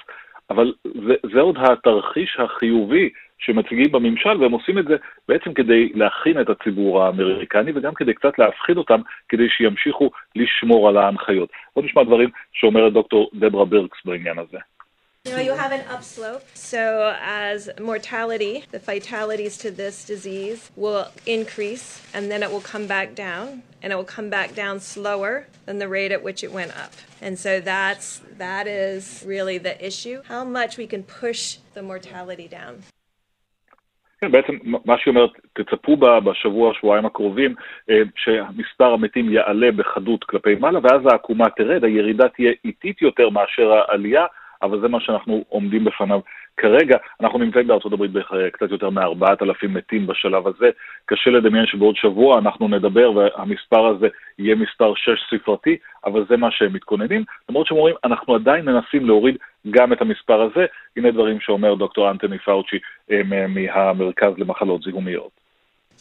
אבל 0.51 0.73
זה, 0.85 1.15
זה 1.33 1.41
עוד 1.41 1.57
התרחיש 1.59 2.37
החיובי 2.39 3.11
שמציגים 3.39 3.93
בממשל, 3.93 4.43
והם 4.43 4.53
עושים 4.53 4.79
את 4.79 4.85
זה 4.85 4.97
בעצם 5.29 5.55
כדי 5.55 5.93
להכין 5.95 6.41
את 6.41 6.49
הציבור 6.51 7.03
האמריקני 7.03 7.73
וגם 7.75 7.95
כדי 7.95 8.15
קצת 8.15 8.39
להפחיד 8.39 8.77
אותם, 8.77 9.01
כדי 9.29 9.49
שימשיכו 9.49 10.11
לשמור 10.37 10.89
על 10.89 10.97
ההנחיות. 10.97 11.49
בואו 11.75 11.87
נשמע 11.87 12.03
דברים 12.03 12.29
שאומרת 12.53 12.93
דוקטור 12.93 13.31
דברה 13.35 13.65
ברקס 13.65 13.99
בעניין 14.05 14.39
הזה. 14.39 14.59
You 15.26 15.34
know, 15.34 15.40
you 15.40 15.54
have 15.54 15.72
an 15.72 15.86
upslope. 15.88 16.44
So, 16.56 17.16
as 17.22 17.70
mortality, 17.80 18.66
the 18.72 18.80
fatalities 18.80 19.56
to 19.60 19.70
this 19.70 20.04
disease 20.04 20.72
will 20.76 21.10
increase 21.28 22.02
and 22.12 22.32
then 22.32 22.42
it 22.42 22.52
will 22.52 22.68
come 22.74 22.88
back 22.88 23.14
down 23.14 23.62
and 23.84 23.94
it 23.94 23.96
will 23.96 24.14
come 24.18 24.32
back 24.32 24.56
down 24.56 24.80
slower 24.80 25.46
than 25.68 25.78
the 25.78 25.88
rate 25.88 26.12
at 26.12 26.24
which 26.24 26.44
it 26.44 26.52
went 26.52 26.72
up. 26.76 26.94
And 27.22 27.38
so 27.38 27.60
that's 27.60 28.22
that 28.38 28.66
is 28.66 29.24
really 29.26 29.60
the 29.60 29.76
issue. 29.86 30.24
How 30.26 30.44
much 30.44 30.78
we 30.78 30.88
can 30.88 31.04
push 31.04 31.58
the 31.76 31.84
mortality 31.84 32.48
down. 32.48 32.84
כן, 34.22 34.32
בעצם 34.32 34.54
מה 34.86 34.98
שהיא 34.98 35.14
אומרת, 35.14 35.30
תצפו 35.54 35.98
בשבוע, 35.98 36.74
שבועיים 36.74 37.06
הקרובים, 37.06 37.56
שמספר 38.16 38.94
המתים 38.94 39.34
יעלה 39.34 39.72
בחדות 39.72 40.24
כלפי 40.24 40.56
מעלה, 40.56 40.80
ואז 40.84 41.02
העקומה 41.06 41.50
תרד, 41.50 41.84
הירידה 41.84 42.30
תהיה 42.30 42.52
איטית 42.66 43.02
יותר 43.02 43.30
מאשר 43.30 43.74
העלייה, 43.74 44.26
אבל 44.63 44.81
זה 44.81 44.89
מה 44.89 45.01
שאנחנו 45.01 45.45
עומדים 45.49 45.85
בפניו 45.85 46.21
כרגע. 46.57 46.97
אנחנו 47.21 47.39
נמצאים 47.39 47.67
בארצות 47.67 47.93
הברית 47.93 48.11
בקצת 48.13 48.71
יותר 48.71 48.91
מ-4,000 48.91 49.69
מתים 49.69 50.07
בשלב 50.07 50.47
הזה. 50.47 50.71
קשה 51.07 51.31
לדמיין 51.31 51.67
שבעוד 51.67 51.97
שבוע 51.97 52.39
אנחנו 52.39 52.69
נדבר 52.69 53.13
והמספר 53.13 53.87
הזה 53.87 54.09
יהיה 54.39 54.55
מספר 54.55 54.95
שש 54.95 55.21
ספרתי, 55.31 55.77
אבל 56.05 56.25
זה 56.29 56.37
מה 56.37 56.51
שהם 56.51 56.73
מתכוננים. 56.73 57.25
למרות 57.49 57.67
שהם 57.67 57.77
אומרים, 57.77 57.95
אנחנו 58.05 58.35
עדיין 58.35 58.65
מנסים 58.65 59.07
להוריד 59.07 59.37
גם 59.71 59.93
את 59.93 60.01
המספר 60.01 60.41
הזה. 60.41 60.67
הנה 60.97 61.11
דברים 61.11 61.41
שאומר 61.41 61.75
דוקטור 61.75 62.11
אנטוני 62.11 62.39
פאוצ'י 62.39 62.79
אה, 63.11 63.21
מהמרכז 63.49 64.33
למחלות 64.39 64.83
זיהומיות. 64.83 65.46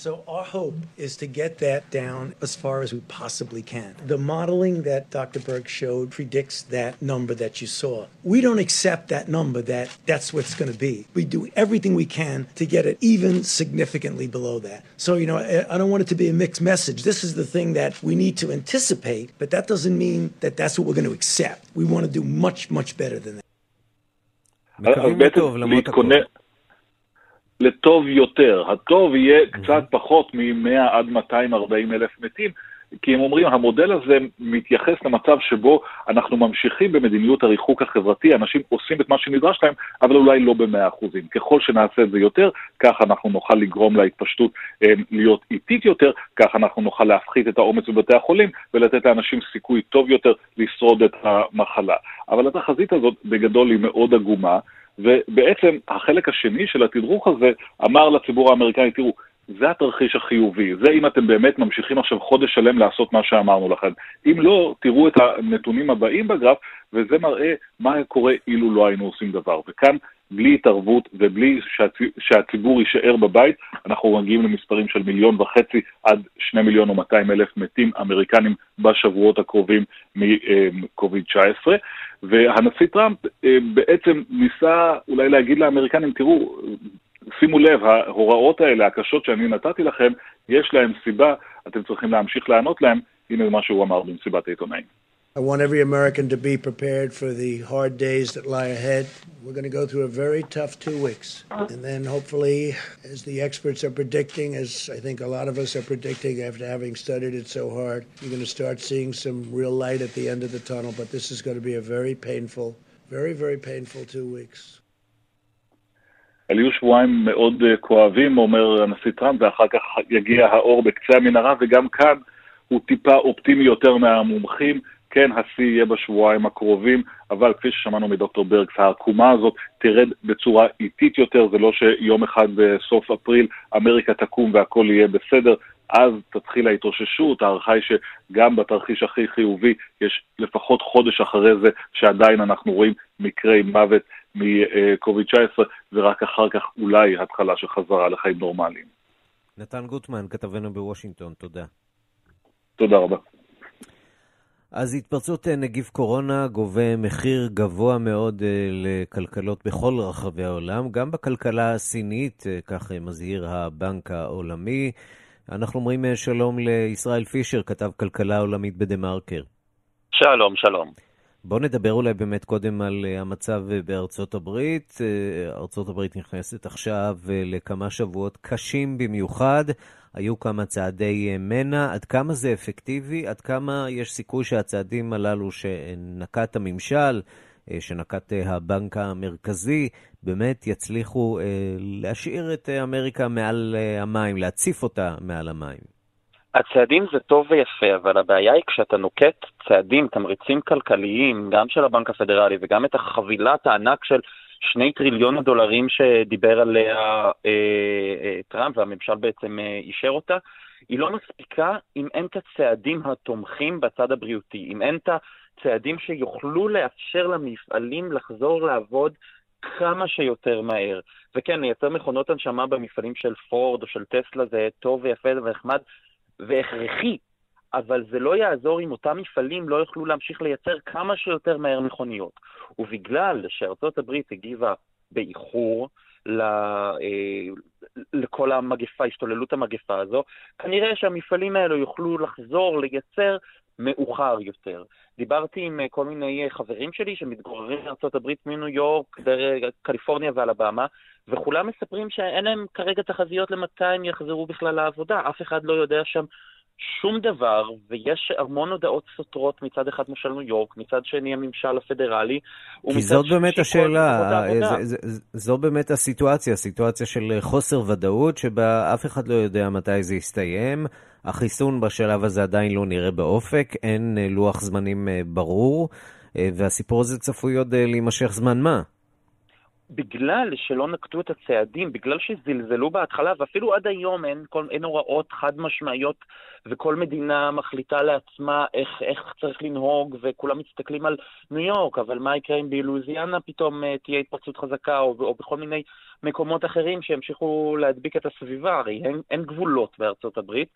So 0.01 0.25
our 0.27 0.45
hope 0.45 0.77
is 0.97 1.19
to 1.19 1.27
get 1.27 1.59
that 1.59 1.91
down 1.91 2.35
as 2.41 2.57
far 2.57 2.81
as 2.81 2.91
we 2.91 3.01
possibly 3.01 3.61
can. 3.61 3.95
The 4.07 4.17
modeling 4.17 4.85
that 4.85 5.11
Dr. 5.11 5.41
Berg 5.41 5.69
showed 5.69 6.11
predicts 6.11 6.63
that 6.77 7.03
number 7.03 7.35
that 7.35 7.61
you 7.61 7.67
saw. 7.67 8.07
We 8.25 8.41
don't 8.41 8.59
accept 8.59 9.09
that 9.09 9.29
number 9.29 9.61
that 9.61 9.95
that's 10.07 10.33
what's 10.33 10.55
going 10.55 10.73
to 10.73 10.79
be. 10.79 11.07
We 11.13 11.27
do 11.27 11.51
everything 11.55 11.95
we 11.95 12.07
can 12.07 12.47
to 12.55 12.65
get 12.65 12.87
it 12.87 12.97
even 13.03 13.45
significantly 13.45 14.27
below 14.27 14.59
that. 14.61 14.87
So, 14.97 15.17
you 15.17 15.27
know, 15.27 15.37
I 15.37 15.77
don't 15.77 15.91
want 15.91 16.01
it 16.01 16.09
to 16.09 16.15
be 16.15 16.31
a 16.31 16.33
mixed 16.33 16.63
message. 16.63 17.03
This 17.03 17.23
is 17.23 17.35
the 17.35 17.45
thing 17.45 17.75
that 17.75 18.03
we 18.03 18.15
need 18.15 18.39
to 18.39 18.51
anticipate, 18.51 19.33
but 19.39 19.51
that 19.51 19.67
doesn't 19.67 19.99
mean 19.99 20.33
that 20.41 20.57
that's 20.57 20.79
what 20.79 20.89
we're 20.89 20.95
going 20.95 21.11
to 21.13 21.13
accept. 21.13 21.67
We 21.75 21.85
want 21.85 22.07
to 22.07 22.11
do 22.11 22.25
much, 22.25 22.71
much 22.71 22.97
better 22.97 23.19
than 23.21 23.35
that. 23.37 23.45
לטוב 24.79 25.57
יותר. 28.08 28.64
הטוב 28.72 29.16
יהיה 29.16 29.44
mm-hmm. 29.44 29.64
קצת 29.64 29.84
פחות 29.92 30.34
מ-100 30.34 30.90
עד 30.92 31.06
240 31.06 31.94
אלף 31.94 32.12
מתים, 32.22 32.52
כי 33.02 33.14
הם 33.14 33.20
אומרים, 33.20 33.48
המודל 33.48 33.92
הזה 33.92 34.18
מתייחס 34.40 34.96
למצב 35.06 35.38
שבו 35.40 35.82
אנחנו 36.10 36.38
ממשיכים 36.38 36.92
במדיניות 36.92 37.44
הריחוק 37.44 37.82
החברתי, 37.82 38.36
אנשים 38.36 38.62
עושים 38.70 39.02
את 39.02 39.10
מה 39.10 39.18
שנדרש 39.18 39.60
להם, 39.64 39.74
אבל 40.02 40.16
אולי 40.16 40.40
לא 40.40 40.54
במאה 40.54 40.88
אחוזים. 40.88 41.28
ככל 41.28 41.60
שנעשה 41.60 42.02
את 42.02 42.12
זה 42.12 42.20
יותר, 42.20 42.50
כך 42.80 43.02
אנחנו 43.02 43.30
נוכל 43.30 43.56
לגרום 43.56 43.96
להתפשטות 43.96 44.52
אה, 44.84 44.94
להיות 45.12 45.42
איטית 45.52 45.86
יותר, 45.86 46.12
כך 46.36 46.56
אנחנו 46.56 46.82
נוכל 46.82 47.04
להפחית 47.04 47.48
את 47.48 47.58
העומס 47.58 47.90
בבתי 47.90 48.16
החולים 48.16 48.50
ולתת 48.74 49.06
לאנשים 49.06 49.40
סיכוי 49.52 49.82
טוב 49.82 50.10
יותר 50.10 50.34
לשרוד 50.58 51.04
את 51.04 51.14
המחלה. 51.24 51.96
אבל 52.30 52.48
התחזית 52.48 52.94
הזאת 52.94 53.14
בגדול 53.26 53.72
היא 53.72 53.80
מאוד 53.80 54.14
עגומה. 54.14 54.60
ובעצם 55.00 55.78
החלק 55.88 56.30
השני 56.30 56.68
של 56.68 56.84
התדרוך 56.84 57.28
הזה 57.28 57.52
אמר 57.86 58.10
לציבור 58.10 58.50
האמריקאי, 58.50 58.92
תראו, 58.92 59.14
זה 59.48 59.70
התרחיש 59.70 60.16
החיובי, 60.16 60.76
זה 60.76 60.92
אם 60.92 61.06
אתם 61.06 61.28
באמת 61.28 61.60
ממשיכים 61.60 61.98
עכשיו 61.98 62.20
חודש 62.20 62.54
שלם 62.54 62.78
לעשות 62.78 63.14
מה 63.14 63.24
שאמרנו 63.24 63.70
לכם. 63.70 63.92
אם 64.26 64.42
לא, 64.42 64.76
תראו 64.82 65.08
את 65.08 65.14
הנתונים 65.18 65.90
הבאים 65.90 66.28
בגרף, 66.28 66.58
וזה 66.94 67.18
מראה 67.18 67.54
מה 67.80 68.04
קורה 68.08 68.34
אילו 68.48 68.72
לא 68.72 68.88
היינו 68.88 69.06
עושים 69.06 69.32
דבר. 69.32 69.62
וכאן, 69.68 69.96
בלי 70.32 70.56
התערבות 70.56 71.10
ובלי 71.14 71.60
שהצ... 71.76 71.98
שהציבור 72.20 72.80
יישאר 72.80 73.16
בבית, 73.16 73.56
אנחנו 73.86 74.22
מגיעים 74.22 74.42
למספרים 74.42 74.88
של 74.88 75.04
מיליון 75.04 75.42
וחצי 75.42 75.82
עד 76.04 76.22
שני 76.40 76.62
מיליון 76.62 76.90
ומאתיים 76.90 77.32
אלף 77.32 77.58
מתים 77.58 77.92
אמריקנים 78.02 78.56
בשבועות 78.80 79.40
הקרובים 79.40 79.84
מקוביד-19. 80.16 81.68
והנשיא 82.24 82.88
טראמפ 82.92 83.18
אה, 83.46 83.58
בעצם 83.74 84.24
ניסה 84.30 84.94
אולי 85.08 85.30
להגיד 85.30 85.60
לאמריקנים, 85.60 86.12
תראו, 86.12 86.62
שימו 87.40 87.60
לב, 87.60 87.84
ההוראות 87.84 88.62
האלה, 88.62 88.88
הקשות 88.88 89.26
שאני 89.26 89.48
נתתי 89.48 89.84
לכם, 89.84 90.14
יש 90.50 90.70
להם 90.74 90.92
סיבה, 91.04 91.34
אתם 91.68 91.84
צריכים 91.84 92.12
להמשיך 92.12 92.50
לענות 92.50 92.82
להם, 92.82 93.00
הנה 93.30 93.50
מה 93.50 93.62
שהוא 93.62 93.84
אמר 93.84 94.02
במסיבת 94.02 94.48
העיתונאים. 94.48 95.05
I 95.37 95.39
want 95.39 95.63
every 95.63 95.81
American 95.81 96.29
to 96.31 96.37
be 96.37 96.57
prepared 96.57 97.15
for 97.15 97.33
the 97.33 97.61
hard 97.61 97.97
days 97.97 98.33
that 98.33 98.47
lie 98.47 98.67
ahead. 98.67 99.07
We're 99.45 99.53
going 99.53 99.63
to 99.63 99.71
go 99.71 99.87
through 99.87 100.03
a 100.03 100.09
very 100.09 100.43
tough 100.43 100.81
two 100.81 101.01
weeks. 101.01 101.45
And 101.51 101.85
then 101.85 102.05
hopefully, 102.05 102.75
as 103.05 103.23
the 103.23 103.41
experts 103.41 103.85
are 103.85 103.93
predicting, 103.93 104.57
as 104.57 104.91
I 104.93 104.99
think 104.99 105.21
a 105.21 105.29
lot 105.29 105.47
of 105.47 105.57
us 105.57 105.77
are 105.77 105.83
predicting 105.83 106.43
after 106.43 106.67
having 106.67 106.97
studied 106.97 107.35
it 107.35 107.47
so 107.47 107.71
hard, 107.71 108.07
you're 108.21 108.31
going 108.31 108.43
to 108.43 108.55
start 108.59 108.81
seeing 108.81 109.13
some 109.13 109.39
real 109.53 109.71
light 109.71 110.03
at 110.03 110.13
the 110.15 110.29
end 110.29 110.43
of 110.43 110.51
the 110.51 110.59
tunnel. 110.59 110.93
But 110.97 111.13
this 111.13 111.31
is 111.31 111.41
going 111.43 111.57
to 111.57 111.67
be 111.71 111.77
a 111.77 111.81
very 111.81 112.17
painful, 112.17 112.77
very, 113.09 113.33
very 113.33 113.57
painful 113.57 114.05
two 114.05 114.27
weeks. 114.27 114.81
היו 116.49 116.73
שבועיים 116.73 117.25
מאוד 117.25 117.63
כואבים, 117.81 118.39
אומר 118.39 118.83
הנשיא 118.83 119.11
טראמפ, 119.17 119.43
ואחר 119.43 119.69
כך 119.69 119.81
יגיע 120.11 120.47
האור 120.47 120.83
בקצה 120.83 121.17
המנהרה, 121.17 121.55
וגם 121.61 121.89
כאן 121.89 122.17
הוא 122.69 122.81
טיפה 122.89 123.15
אופטימי 123.15 123.65
יותר 123.65 123.97
מהמומחים. 123.97 124.81
כן, 125.16 125.32
השיא 125.32 125.64
יהיה 125.64 125.86
בשבועיים 125.86 126.46
הקרובים, 126.46 127.04
אבל 127.32 127.54
כפי 127.54 127.72
ששמענו 127.72 128.08
מדוקטור 128.08 128.46
ברקס, 128.46 128.74
העקומה 128.78 129.32
הזאת 129.32 129.54
תרד 129.78 130.08
בצורה 130.24 130.68
איטית 130.80 131.18
יותר, 131.18 131.48
זה 131.52 131.58
לא 131.58 131.72
שיום 131.72 132.24
אחד 132.24 132.48
בסוף 132.56 133.12
אפריל 133.12 133.48
אמריקה 133.76 134.14
תקום 134.14 134.54
והכל 134.54 134.86
יהיה 134.90 135.08
בסדר, 135.08 135.56
אז 135.90 136.12
תתחיל 136.30 136.68
ההתאוששות, 136.68 137.42
ההערכה 137.42 137.72
היא 137.72 137.82
שגם 137.82 138.56
בתרחיש 138.56 139.04
הכי 139.04 139.28
חיובי 139.28 139.74
יש 140.02 140.24
לפחות 140.40 140.82
חודש 140.82 141.22
אחרי 141.22 141.52
זה 141.62 141.70
שעדיין 141.94 142.42
אנחנו 142.42 142.72
רואים 142.72 142.94
מקרי 143.20 143.62
מוות 143.62 144.02
מקוביד-19, 144.36 145.64
ורק 145.94 146.24
אחר 146.24 146.50
כך 146.50 146.64
אולי 146.82 147.18
התחלה 147.18 147.58
של 147.58 147.68
חזרה 147.68 148.10
לחיים 148.10 148.38
נורמליים. 148.40 148.86
נתן 149.58 149.88
גוטמן, 149.88 150.26
כתבנו 150.30 150.74
בוושינגטון, 150.74 151.34
תודה. 151.34 151.66
תודה 152.76 152.98
רבה. 152.98 153.18
אז 154.76 154.96
התפרצות 154.96 155.48
אה, 155.48 155.56
נגיף 155.56 155.90
קורונה 155.90 156.48
גובה 156.48 156.96
מחיר 156.98 157.50
גבוה 157.54 157.98
מאוד 157.98 158.42
אה, 158.44 158.70
לכלכלות 158.72 159.66
בכל 159.66 160.00
רחבי 160.00 160.44
העולם, 160.44 160.92
גם 160.92 161.12
בכלכלה 161.12 161.74
הסינית, 161.74 162.44
אה, 162.48 162.60
כך 162.66 162.92
מזהיר 162.92 163.50
הבנק 163.50 164.12
העולמי. 164.12 164.92
אנחנו 165.52 165.80
אומרים 165.80 166.06
שלום 166.16 166.60
לישראל 166.60 167.24
פישר, 167.26 167.64
כתב 167.64 167.92
כלכלה 167.98 168.40
עולמית 168.40 168.78
בדה-מרקר. 168.78 169.42
שלום, 170.12 170.56
שלום. 170.56 170.92
בואו 171.44 171.60
נדבר 171.60 171.94
אולי 171.94 172.14
באמת 172.14 172.46
קודם 172.46 172.82
על 172.82 173.06
המצב 173.20 173.64
בארצות 173.86 174.34
הברית. 174.34 174.98
ארצות 175.56 175.90
הברית 175.90 176.16
נכנסת 176.16 176.66
עכשיו 176.66 177.18
לכמה 177.28 177.90
שבועות 177.90 178.38
קשים 178.42 178.98
במיוחד. 178.98 179.66
היו 180.16 180.40
כמה 180.40 180.66
צעדי 180.66 181.38
מנע, 181.40 181.94
עד 181.94 182.06
כמה 182.06 182.34
זה 182.34 182.54
אפקטיבי, 182.54 183.28
עד 183.28 183.42
כמה 183.42 183.86
יש 183.90 184.12
סיכוי 184.12 184.44
שהצעדים 184.44 185.14
הללו 185.14 185.52
שנקט 185.52 186.56
הממשל, 186.56 187.22
אה, 187.72 187.82
שנקט 187.82 188.34
אה, 188.34 188.56
הבנק 188.56 188.98
המרכזי, 188.98 189.90
באמת 190.24 190.68
יצליחו 190.68 191.40
אה, 191.40 191.46
להשאיר 191.80 192.54
את 192.54 192.70
אמריקה 192.70 193.28
מעל 193.28 193.76
המים, 194.02 194.38
להציף 194.38 194.84
אותה 194.84 195.16
מעל 195.22 195.48
המים. 195.48 195.96
הצעדים 196.56 197.06
זה 197.12 197.20
טוב 197.20 197.48
ויפה, 197.50 197.96
אבל 197.96 198.18
הבעיה 198.18 198.54
היא 198.54 198.64
כשאתה 198.68 198.98
נוקט 198.98 199.46
צעדים, 199.68 200.08
תמריצים 200.08 200.62
כלכליים, 200.62 201.50
גם 201.52 201.70
של 201.70 201.84
הבנק 201.84 202.10
הפדרלי 202.10 202.58
וגם 202.62 202.86
את 202.86 202.96
החבילת 202.96 203.68
הענק 203.68 204.06
של 204.06 204.20
שני 204.72 204.94
טריליון 204.94 205.38
הדולרים 205.38 205.90
שדיבר 205.90 206.60
עליה 206.60 206.98
אה, 207.46 207.52
אה, 208.22 208.40
טראמפ 208.48 208.78
והממשל 208.78 209.16
בעצם 209.16 209.60
אה, 209.60 209.80
אישר 209.84 210.10
אותה, 210.10 210.38
היא 210.90 211.00
לא 211.00 211.10
מספיקה 211.12 211.78
אם 211.96 212.08
אין 212.14 212.26
את 212.26 212.38
הצעדים 212.38 213.02
התומכים 213.06 213.80
בצד 213.80 214.12
הבריאותי, 214.12 214.68
אם 214.72 214.82
אין 214.82 214.96
את 214.96 215.10
הצעדים 215.10 216.00
שיוכלו 216.00 216.68
לאפשר 216.68 217.28
למפעלים 217.28 218.12
לחזור 218.12 218.62
לעבוד 218.62 219.14
כמה 219.62 220.08
שיותר 220.08 220.62
מהר. 220.62 221.00
וכן, 221.36 221.62
לייצר 221.62 221.90
מכונות 221.90 222.30
הנשמה 222.30 222.68
במפעלים 222.68 223.16
של 223.16 223.34
פורד 223.50 223.82
או 223.82 223.88
של 223.88 224.06
טסלה 224.06 224.46
זה 224.46 224.70
טוב 224.80 225.00
ויפה 225.04 225.30
ונחמד 225.30 225.80
והכרחי, 226.40 227.18
אבל 227.76 228.04
זה 228.12 228.20
לא 228.20 228.36
יעזור 228.36 228.82
אם 228.82 228.92
אותם 228.92 229.18
מפעלים 229.18 229.70
לא 229.70 229.76
יוכלו 229.76 230.06
להמשיך 230.06 230.42
לייצר 230.42 230.80
כמה 230.86 231.18
שיותר 231.18 231.58
מהר 231.58 231.80
מכוניות. 231.80 232.32
ובגלל 232.80 233.46
שארצות 233.50 233.98
הברית 233.98 234.32
הגיבה 234.32 234.74
באיחור, 235.12 235.90
ל, 236.26 236.42
אה, 236.42 237.48
לכל 238.14 238.52
המגפה, 238.52 239.06
השתוללות 239.06 239.54
המגפה 239.54 240.00
הזו, 240.00 240.24
כנראה 240.60 240.96
שהמפעלים 240.96 241.56
האלו 241.56 241.78
יוכלו 241.78 242.18
לחזור 242.18 242.82
לייצר 242.82 243.38
מאוחר 243.80 244.38
יותר. 244.42 244.84
דיברתי 245.18 245.62
עם 245.62 245.80
אה, 245.80 245.86
כל 245.90 246.06
מיני 246.06 246.44
אה, 246.44 246.50
חברים 246.50 246.94
שלי 246.94 247.16
שמתגוררים 247.16 247.80
בארה"ב 247.86 248.34
מניו 248.46 248.68
יורק, 248.68 249.18
קליפורניה 249.82 250.32
ואלבמה, 250.36 250.86
וכולם 251.28 251.68
מספרים 251.68 252.10
שאין 252.10 252.44
להם 252.44 252.66
כרגע 252.74 253.04
תחזיות 253.04 253.52
למתי 253.52 253.86
הם 253.86 254.06
יחזרו 254.06 254.46
בכלל 254.46 254.76
לעבודה. 254.76 255.22
אף 255.30 255.42
אחד 255.42 255.64
לא 255.64 255.74
יודע 255.74 256.02
שם 256.06 256.26
שום 256.78 257.20
דבר, 257.20 257.64
ויש 257.90 258.32
המון 258.38 258.70
הודעות 258.70 259.04
סותרות 259.18 259.62
מצד 259.62 259.88
אחד 259.88 260.04
ממשל 260.10 260.30
ניו 260.30 260.42
יורק, 260.42 260.78
מצד 260.78 261.02
שני 261.04 261.34
הממשל 261.34 261.78
הפדרלי, 261.78 262.40
כי 262.94 263.02
זאת 263.02 263.26
באמת 263.30 263.60
השאלה, 263.60 264.44
אה, 264.48 264.84
ז, 264.84 264.96
ז, 265.02 265.22
זו 265.34 265.58
באמת 265.58 265.92
הסיטואציה, 265.92 266.56
סיטואציה 266.56 267.06
של 267.06 267.38
חוסר 267.42 267.82
ודאות, 267.88 268.38
שבה 268.38 268.94
אף 268.94 269.06
אחד 269.06 269.28
לא 269.28 269.34
יודע 269.34 269.70
מתי 269.70 270.04
זה 270.04 270.16
יסתיים. 270.16 270.86
החיסון 271.26 271.82
בשלב 271.82 272.24
הזה 272.24 272.44
עדיין 272.44 272.72
לא 272.72 272.86
נראה 272.86 273.12
באופק, 273.12 273.74
אין 273.84 274.18
אה, 274.18 274.28
לוח 274.30 274.62
זמנים 274.62 275.08
אה, 275.10 275.22
ברור, 275.26 275.90
והסיפור 276.54 277.02
הזה 277.02 277.20
צפוי 277.20 277.56
עוד 277.56 277.76
להימשך 277.76 278.32
זמן 278.32 278.62
מה. 278.62 278.82
בגלל 279.90 280.50
שלא 280.56 280.88
נקטו 280.88 281.22
את 281.22 281.30
הצעדים, 281.30 281.92
בגלל 281.92 282.20
שזלזלו 282.20 282.90
בהתחלה, 282.90 283.34
ואפילו 283.40 283.74
עד 283.74 283.88
היום 283.88 284.26
אין, 284.26 284.46
כל, 284.50 284.68
אין 284.72 284.84
הוראות 284.84 285.32
חד 285.32 285.58
משמעיות, 285.58 286.16
וכל 286.66 286.96
מדינה 286.96 287.52
מחליטה 287.52 288.02
לעצמה 288.02 288.66
איך, 288.74 289.02
איך 289.02 289.34
צריך 289.42 289.64
לנהוג, 289.64 290.18
וכולם 290.22 290.60
מסתכלים 290.60 291.06
על 291.06 291.18
ניו 291.52 291.66
יורק, 291.66 291.98
אבל 291.98 292.20
מה 292.20 292.38
יקרה 292.38 292.58
אם 292.58 292.70
בלואיזיאנה 292.70 293.40
פתאום 293.40 293.84
uh, 293.84 293.88
תהיה 294.04 294.20
התפרצות 294.20 294.58
חזקה, 294.58 295.00
או, 295.00 295.16
או 295.20 295.36
בכל 295.40 295.58
מיני 295.58 295.84
מקומות 296.24 296.66
אחרים 296.66 297.02
שימשיכו 297.02 297.78
להדביק 297.80 298.16
את 298.16 298.26
הסביבה, 298.26 298.80
הרי 298.80 299.02
אין, 299.06 299.22
אין 299.32 299.44
גבולות 299.44 299.96
בארצות 300.00 300.38
הברית, 300.38 300.70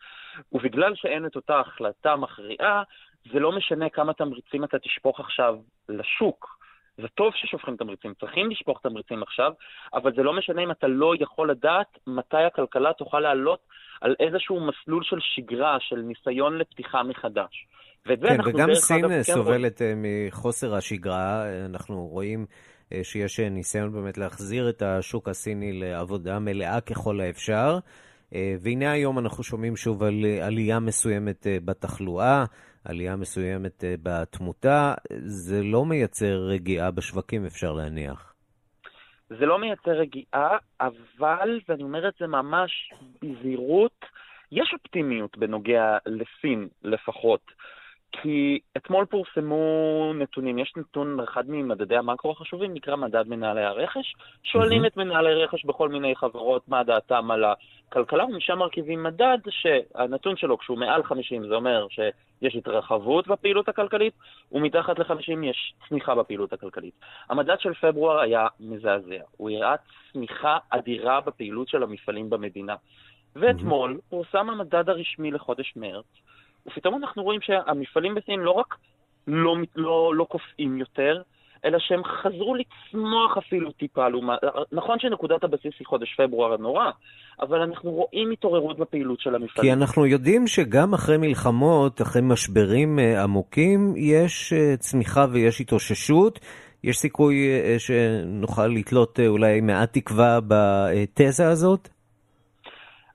ובגלל 0.51 0.95
שאין 0.95 1.25
את 1.25 1.35
אותה 1.35 1.59
החלטה 1.59 2.15
מכריעה, 2.15 2.83
זה 3.31 3.39
לא 3.39 3.51
משנה 3.51 3.89
כמה 3.89 4.13
תמריצים 4.13 4.63
אתה 4.63 4.79
תשפוך 4.79 5.19
עכשיו 5.19 5.55
לשוק. 5.89 6.58
זה 7.01 7.07
טוב 7.07 7.33
ששופכים 7.35 7.75
תמריצים, 7.75 8.13
צריכים 8.19 8.49
לשפוך 8.51 8.79
תמריצים 8.83 9.23
עכשיו, 9.23 9.51
אבל 9.93 10.11
זה 10.15 10.23
לא 10.23 10.33
משנה 10.33 10.63
אם 10.63 10.71
אתה 10.71 10.87
לא 10.87 11.13
יכול 11.19 11.51
לדעת 11.51 11.87
מתי 12.07 12.43
הכלכלה 12.47 12.93
תוכל 12.93 13.19
לעלות 13.19 13.59
על 14.01 14.15
איזשהו 14.19 14.59
מסלול 14.59 15.03
של 15.03 15.17
שגרה, 15.19 15.77
של 15.79 15.95
ניסיון 15.95 16.57
לפתיחה 16.57 17.03
מחדש. 17.03 17.67
ואת 18.05 18.19
זה 18.19 18.27
כן, 18.27 18.33
אנחנו 18.33 18.51
וגם 18.53 18.73
סין 18.73 19.05
אגב, 19.05 19.21
סובלת 19.21 19.79
כן 19.79 19.97
מחוסר 19.97 20.75
השגרה, 20.75 21.43
אנחנו 21.65 22.07
רואים 22.07 22.45
אה, 22.93 22.99
שיש 23.03 23.39
ניסיון 23.39 23.91
באמת 23.91 24.17
להחזיר 24.17 24.69
את 24.69 24.81
השוק 24.81 25.29
הסיני 25.29 25.73
לעבודה 25.73 26.39
מלאה 26.39 26.81
ככל 26.81 27.21
האפשר. 27.21 27.77
אה, 28.35 28.55
והנה 28.61 28.91
היום 28.91 29.19
אנחנו 29.19 29.43
שומעים 29.43 29.75
שוב 29.75 30.03
על 30.03 30.25
עלייה 30.41 30.79
מסוימת 30.79 31.47
בתחלואה. 31.65 32.45
עלייה 32.85 33.15
מסוימת 33.15 33.83
אה, 33.83 33.95
בתמותה, 34.03 34.93
זה 35.25 35.63
לא 35.63 35.85
מייצר 35.85 36.39
רגיעה 36.49 36.91
בשווקים, 36.91 37.45
אפשר 37.45 37.71
להניח. 37.71 38.33
זה 39.29 39.45
לא 39.45 39.59
מייצר 39.59 39.91
רגיעה, 39.91 40.57
אבל, 40.81 41.59
ואני 41.69 41.83
אומר 41.83 42.07
את 42.07 42.13
זה 42.19 42.27
ממש 42.27 42.93
בזהירות, 43.21 44.05
יש 44.51 44.73
אופטימיות 44.73 45.37
בנוגע 45.37 45.97
לסין 46.05 46.67
לפחות. 46.83 47.51
כי 48.11 48.59
אתמול 48.77 49.05
פורסמו 49.05 50.13
נתונים, 50.15 50.59
יש 50.59 50.73
נתון, 50.77 51.19
אחד 51.19 51.43
ממדדי 51.47 51.97
המקרו 51.97 52.31
החשובים 52.31 52.73
נקרא 52.73 52.95
מדד 52.95 53.27
מנהלי 53.27 53.63
הרכש. 53.63 54.15
שואלים 54.43 54.83
mm-hmm. 54.83 54.87
את 54.87 54.97
מנהלי 54.97 55.33
רכש 55.33 55.65
בכל 55.65 55.89
מיני 55.89 56.15
חברות 56.15 56.67
מה 56.67 56.83
דעתם 56.83 57.31
על 57.31 57.45
הכלכלה, 57.89 58.25
ומשם 58.25 58.57
מרכיבים 58.57 59.03
מדד 59.03 59.37
שהנתון 59.49 60.37
שלו, 60.37 60.57
כשהוא 60.57 60.77
מעל 60.77 61.03
50, 61.03 61.47
זה 61.47 61.55
אומר 61.55 61.87
שיש 61.89 62.55
התרחבות 62.55 63.27
בפעילות 63.27 63.69
הכלכלית, 63.69 64.13
ומתחת 64.51 64.99
ל-50 64.99 65.45
יש 65.45 65.73
צמיחה 65.89 66.15
בפעילות 66.15 66.53
הכלכלית. 66.53 66.93
המדד 67.29 67.59
של 67.59 67.73
פברואר 67.73 68.19
היה 68.19 68.47
מזעזע, 68.59 69.21
הוא 69.37 69.49
הראה 69.49 69.75
צמיחה 70.11 70.57
אדירה 70.69 71.21
בפעילות 71.21 71.67
של 71.67 71.83
המפעלים 71.83 72.29
במדינה. 72.29 72.75
ואתמול 73.35 73.97
mm-hmm. 73.97 74.09
פורסם 74.09 74.49
המדד 74.49 74.89
הרשמי 74.89 75.31
לחודש 75.31 75.73
מרץ, 75.75 76.05
ופתאום 76.71 76.95
אנחנו 76.95 77.23
רואים 77.23 77.41
שהמפעלים 77.41 78.15
בסין 78.15 78.39
לא 78.39 78.51
רק 78.51 78.75
לא, 79.27 79.55
לא, 79.75 80.11
לא 80.15 80.23
קופאים 80.23 80.77
יותר, 80.77 81.21
אלא 81.65 81.77
שהם 81.79 82.01
חזרו 82.03 82.55
לצמוח 82.55 83.37
אפילו 83.37 83.71
טיפה 83.71 84.09
לעומת... 84.09 84.39
נכון 84.71 84.99
שנקודת 84.99 85.43
הבסיס 85.43 85.73
היא 85.79 85.87
חודש 85.87 86.15
פברואר 86.17 86.53
הנורא, 86.53 86.85
אבל 87.41 87.61
אנחנו 87.61 87.91
רואים 87.91 88.31
התעוררות 88.31 88.79
בפעילות 88.79 89.19
של 89.19 89.35
המפעלים. 89.35 89.71
כי 89.71 89.73
אנחנו 89.73 90.05
יודעים 90.05 90.47
שגם 90.47 90.93
אחרי 90.93 91.17
מלחמות, 91.17 92.01
אחרי 92.01 92.21
משברים 92.21 92.99
אה, 92.99 93.23
עמוקים, 93.23 93.93
יש 93.97 94.53
אה, 94.53 94.77
צמיחה 94.77 95.25
ויש 95.31 95.61
התאוששות. 95.61 96.39
יש 96.83 96.97
סיכוי 96.97 97.35
אה, 97.49 97.75
שנוכל 97.79 98.67
לתלות 98.67 99.19
אולי 99.27 99.61
מעט 99.61 99.93
תקווה 99.93 100.39
בתזה 100.47 101.47
הזאת? 101.47 101.89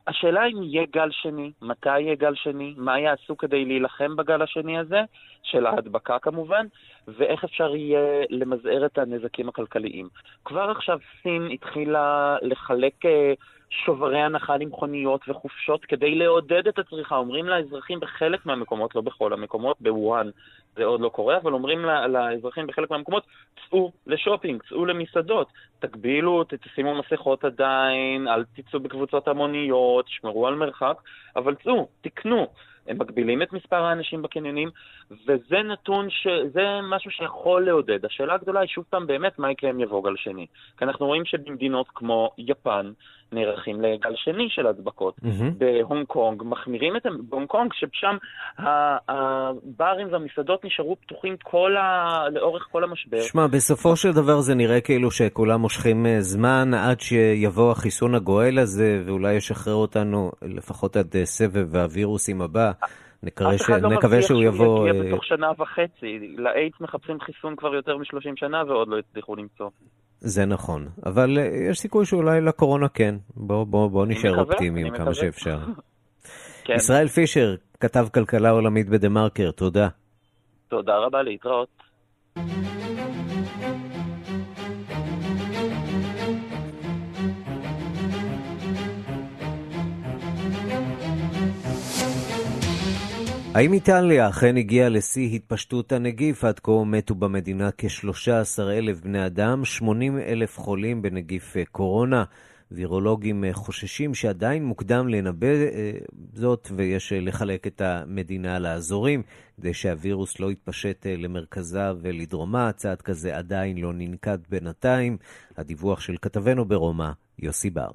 השאלה 0.06 0.46
אם 0.46 0.62
יהיה 0.62 0.86
גל 0.92 1.08
שני, 1.10 1.52
מתי 1.62 2.00
יהיה 2.00 2.14
גל 2.14 2.34
שני, 2.34 2.74
מה 2.76 3.00
יעשו 3.00 3.36
כדי 3.36 3.64
להילחם 3.64 4.16
בגל 4.16 4.42
השני 4.42 4.78
הזה, 4.78 5.00
של 5.42 5.66
ההדבקה 5.66 6.18
כמובן, 6.18 6.66
ואיך 7.08 7.44
אפשר 7.44 7.76
יהיה 7.76 8.24
למזער 8.30 8.86
את 8.86 8.98
הנזקים 8.98 9.48
הכלכליים. 9.48 10.08
כבר 10.44 10.70
עכשיו 10.70 10.98
סין 11.22 11.48
התחילה 11.52 12.36
לחלק 12.42 13.06
אה, 13.06 13.32
שוברי 13.70 14.20
הנחה 14.20 14.56
למכוניות 14.56 15.28
וחופשות 15.28 15.84
כדי 15.84 16.14
לעודד 16.14 16.68
את 16.68 16.78
הצריכה. 16.78 17.16
אומרים 17.16 17.48
לאזרחים 17.48 18.00
בחלק 18.00 18.46
מהמקומות, 18.46 18.94
לא 18.94 19.00
בכל 19.00 19.32
המקומות, 19.32 19.76
בוואן 19.80 20.30
זה 20.76 20.84
עוד 20.84 21.00
לא 21.00 21.08
קורה, 21.08 21.36
אבל 21.36 21.52
אומרים 21.52 21.84
לאזרחים 22.08 22.66
בחלק 22.66 22.90
מהמקומות, 22.90 23.26
צאו 23.68 23.92
לשופינג, 24.06 24.62
צאו 24.68 24.86
למסעדות, 24.86 25.48
תגבילו, 25.78 26.44
תשימו 26.44 26.94
מסכות 26.94 27.44
עדיין, 27.44 28.28
אל 28.28 28.44
תצאו 28.44 28.80
בקבוצות 28.80 29.28
המוניות, 29.28 30.06
תשמרו 30.06 30.46
על 30.46 30.54
מרחק, 30.54 30.96
אבל 31.36 31.54
צאו, 31.54 31.88
תקנו. 32.00 32.46
הם 32.86 32.98
מגבילים 32.98 33.42
את 33.42 33.52
מספר 33.52 33.84
האנשים 33.84 34.22
בקניונים, 34.22 34.70
וזה 35.10 35.62
נתון, 35.62 36.10
ש... 36.10 36.26
זה 36.52 36.80
משהו 36.82 37.10
שיכול 37.10 37.66
לעודד. 37.66 38.04
השאלה 38.04 38.34
הגדולה 38.34 38.60
היא 38.60 38.68
שוב 38.68 38.84
פעם 38.90 39.06
באמת 39.06 39.38
מה 39.38 39.50
יקרה 39.50 39.70
אם 39.70 39.80
יבוא 39.80 40.04
גל 40.04 40.16
שני. 40.16 40.46
כי 40.78 40.84
אנחנו 40.84 41.06
רואים 41.06 41.24
שבמדינות 41.24 41.86
כמו 41.94 42.30
יפן 42.38 42.92
נערכים 43.32 43.80
לגל 43.80 44.12
שני 44.16 44.46
של 44.48 44.66
הדבקות. 44.66 45.16
Mm-hmm. 45.18 45.58
בהונג 45.58 46.06
קונג 46.06 46.42
מחמירים 46.46 46.96
את... 46.96 47.02
בהונג 47.28 47.46
קונג, 47.48 47.70
ששם 47.74 48.16
הברים 48.58 50.12
והמסעדות 50.12 50.64
נשארו 50.64 50.96
פתוחים 51.00 51.36
כל 51.42 51.76
ה... 51.76 52.24
לאורך 52.32 52.68
כל 52.72 52.84
המשבר. 52.84 53.20
שמע, 53.20 53.46
בסופו 53.46 53.96
של 53.96 54.12
דבר 54.12 54.40
זה 54.40 54.54
נראה 54.54 54.80
כאילו 54.80 55.10
שכולם 55.10 55.60
מושכים 55.60 56.06
אה, 56.06 56.20
זמן 56.20 56.74
עד 56.74 57.00
שיבוא 57.00 57.70
החיסון 57.70 58.14
הגואל 58.14 58.58
הזה, 58.58 59.02
ואולי 59.06 59.34
ישחרר 59.34 59.74
אותנו 59.74 60.32
לפחות 60.42 60.96
עד 60.96 61.16
אה, 61.16 61.24
סבב 61.24 61.76
הווירוסים 61.76 62.42
הבא. 62.42 62.72
נקווה, 63.22 63.58
ש... 63.58 63.70
לא 63.70 63.90
נקווה 63.90 64.22
שהוא 64.22 64.42
יבוא... 64.42 64.88
אף 64.88 64.90
אחד 64.90 64.90
לא 64.90 64.90
מבטיח 64.90 64.90
שהוא 64.90 65.02
יגיע 65.02 65.02
בתוך 65.02 65.24
שנה 65.24 65.50
וחצי. 65.58 66.36
לאיידס 66.36 66.80
מחפשים 66.80 67.20
חיסון 67.20 67.56
כבר 67.56 67.74
יותר 67.74 67.96
מ-30 67.96 68.32
שנה 68.36 68.62
ועוד 68.66 68.88
לא 68.88 68.98
הצליחו 68.98 69.36
למצוא. 69.36 69.70
זה 70.26 70.44
נכון, 70.44 70.88
אבל 71.06 71.38
אה, 71.38 71.48
יש 71.70 71.78
סיכוי 71.78 72.06
שאולי 72.06 72.40
לקורונה 72.40 72.88
כן. 72.88 73.14
בואו 73.36 73.66
בוא, 73.66 73.88
בוא 73.88 74.06
נשאר 74.06 74.40
אופטימיים 74.40 74.90
כמה. 74.96 75.14
שאפשר. 75.14 75.58
כן. 76.64 76.74
ישראל 76.74 77.08
פישר, 77.08 77.54
כתב 77.80 78.06
כלכלה 78.14 78.50
עולמית 78.50 78.88
בדה 78.88 79.08
מרקר, 79.08 79.50
תודה. 79.50 79.88
תודה 80.68 80.96
רבה, 80.96 81.22
להתראות. 81.22 81.68
האם 93.54 93.72
איטליה 93.72 94.28
אכן 94.28 94.56
הגיעה 94.56 94.88
לשיא 94.88 95.36
התפשטות 95.36 95.92
הנגיף? 95.92 96.44
עד 96.44 96.60
כה 96.60 96.84
מתו 96.86 97.14
במדינה 97.14 97.70
כ-13,000 97.78 99.02
בני 99.02 99.26
אדם, 99.26 99.64
80,000 99.64 100.56
חולים 100.56 101.02
בנגיף 101.02 101.56
קורונה. 101.72 102.24
וירולוגים 102.70 103.44
חוששים 103.52 104.14
שעדיין 104.14 104.64
מוקדם 104.64 105.08
לנבא 105.08 105.46
אה, 105.46 105.92
זאת, 106.32 106.68
ויש 106.76 107.12
לחלק 107.12 107.66
את 107.66 107.80
המדינה 107.80 108.58
לאזורים, 108.58 109.22
כדי 109.56 109.74
שהווירוס 109.74 110.40
לא 110.40 110.52
יתפשט 110.52 111.06
אה, 111.06 111.16
למרכזה 111.16 111.90
ולדרומה. 112.00 112.72
צעד 112.72 113.02
כזה 113.02 113.36
עדיין 113.36 113.78
לא 113.78 113.92
ננקט 113.92 114.48
בינתיים. 114.48 115.16
הדיווח 115.56 116.00
של 116.00 116.16
כתבנו 116.22 116.64
ברומא, 116.64 117.10
יוסי 117.38 117.70
בר. 117.70 117.90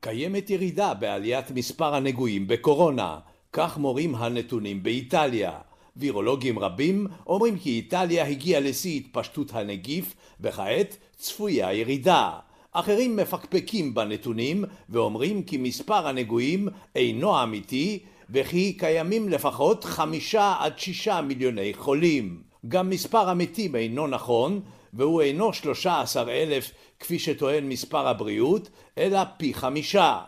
קיימת 0.00 0.50
ירידה 0.50 0.94
בעליית 0.94 1.50
מספר 1.50 1.94
הנגועים 1.94 2.46
בקורונה. 2.46 3.18
כך 3.52 3.78
מורים 3.78 4.14
הנתונים 4.14 4.82
באיטליה. 4.82 5.52
וירולוגים 5.96 6.58
רבים 6.58 7.06
אומרים 7.26 7.58
כי 7.58 7.70
איטליה 7.70 8.26
הגיעה 8.26 8.60
לשיא 8.60 8.96
התפשטות 8.96 9.54
הנגיף, 9.54 10.14
וכעת 10.40 10.96
צפויה 11.16 11.72
ירידה. 11.72 12.30
אחרים 12.72 13.16
מפקפקים 13.16 13.94
בנתונים 13.94 14.64
ואומרים 14.88 15.42
כי 15.42 15.56
מספר 15.56 16.08
הנגועים 16.08 16.68
אינו 16.96 17.42
אמיתי 17.42 17.98
וכי 18.30 18.72
קיימים 18.72 19.28
לפחות 19.28 19.84
חמישה 19.84 20.54
עד 20.58 20.78
שישה 20.78 21.20
מיליוני 21.20 21.74
חולים. 21.74 22.42
גם 22.68 22.90
מספר 22.90 23.28
המתים 23.28 23.76
אינו 23.76 24.06
נכון 24.06 24.60
והוא 24.92 25.22
אינו 25.22 25.52
שלושה 25.52 26.00
עשר 26.00 26.30
אלף 26.30 26.70
כפי 27.00 27.18
שטוען 27.18 27.68
מספר 27.68 28.08
הבריאות 28.08 28.70
אלא 28.98 29.18
פי 29.36 29.54
חמישה. 29.54 30.20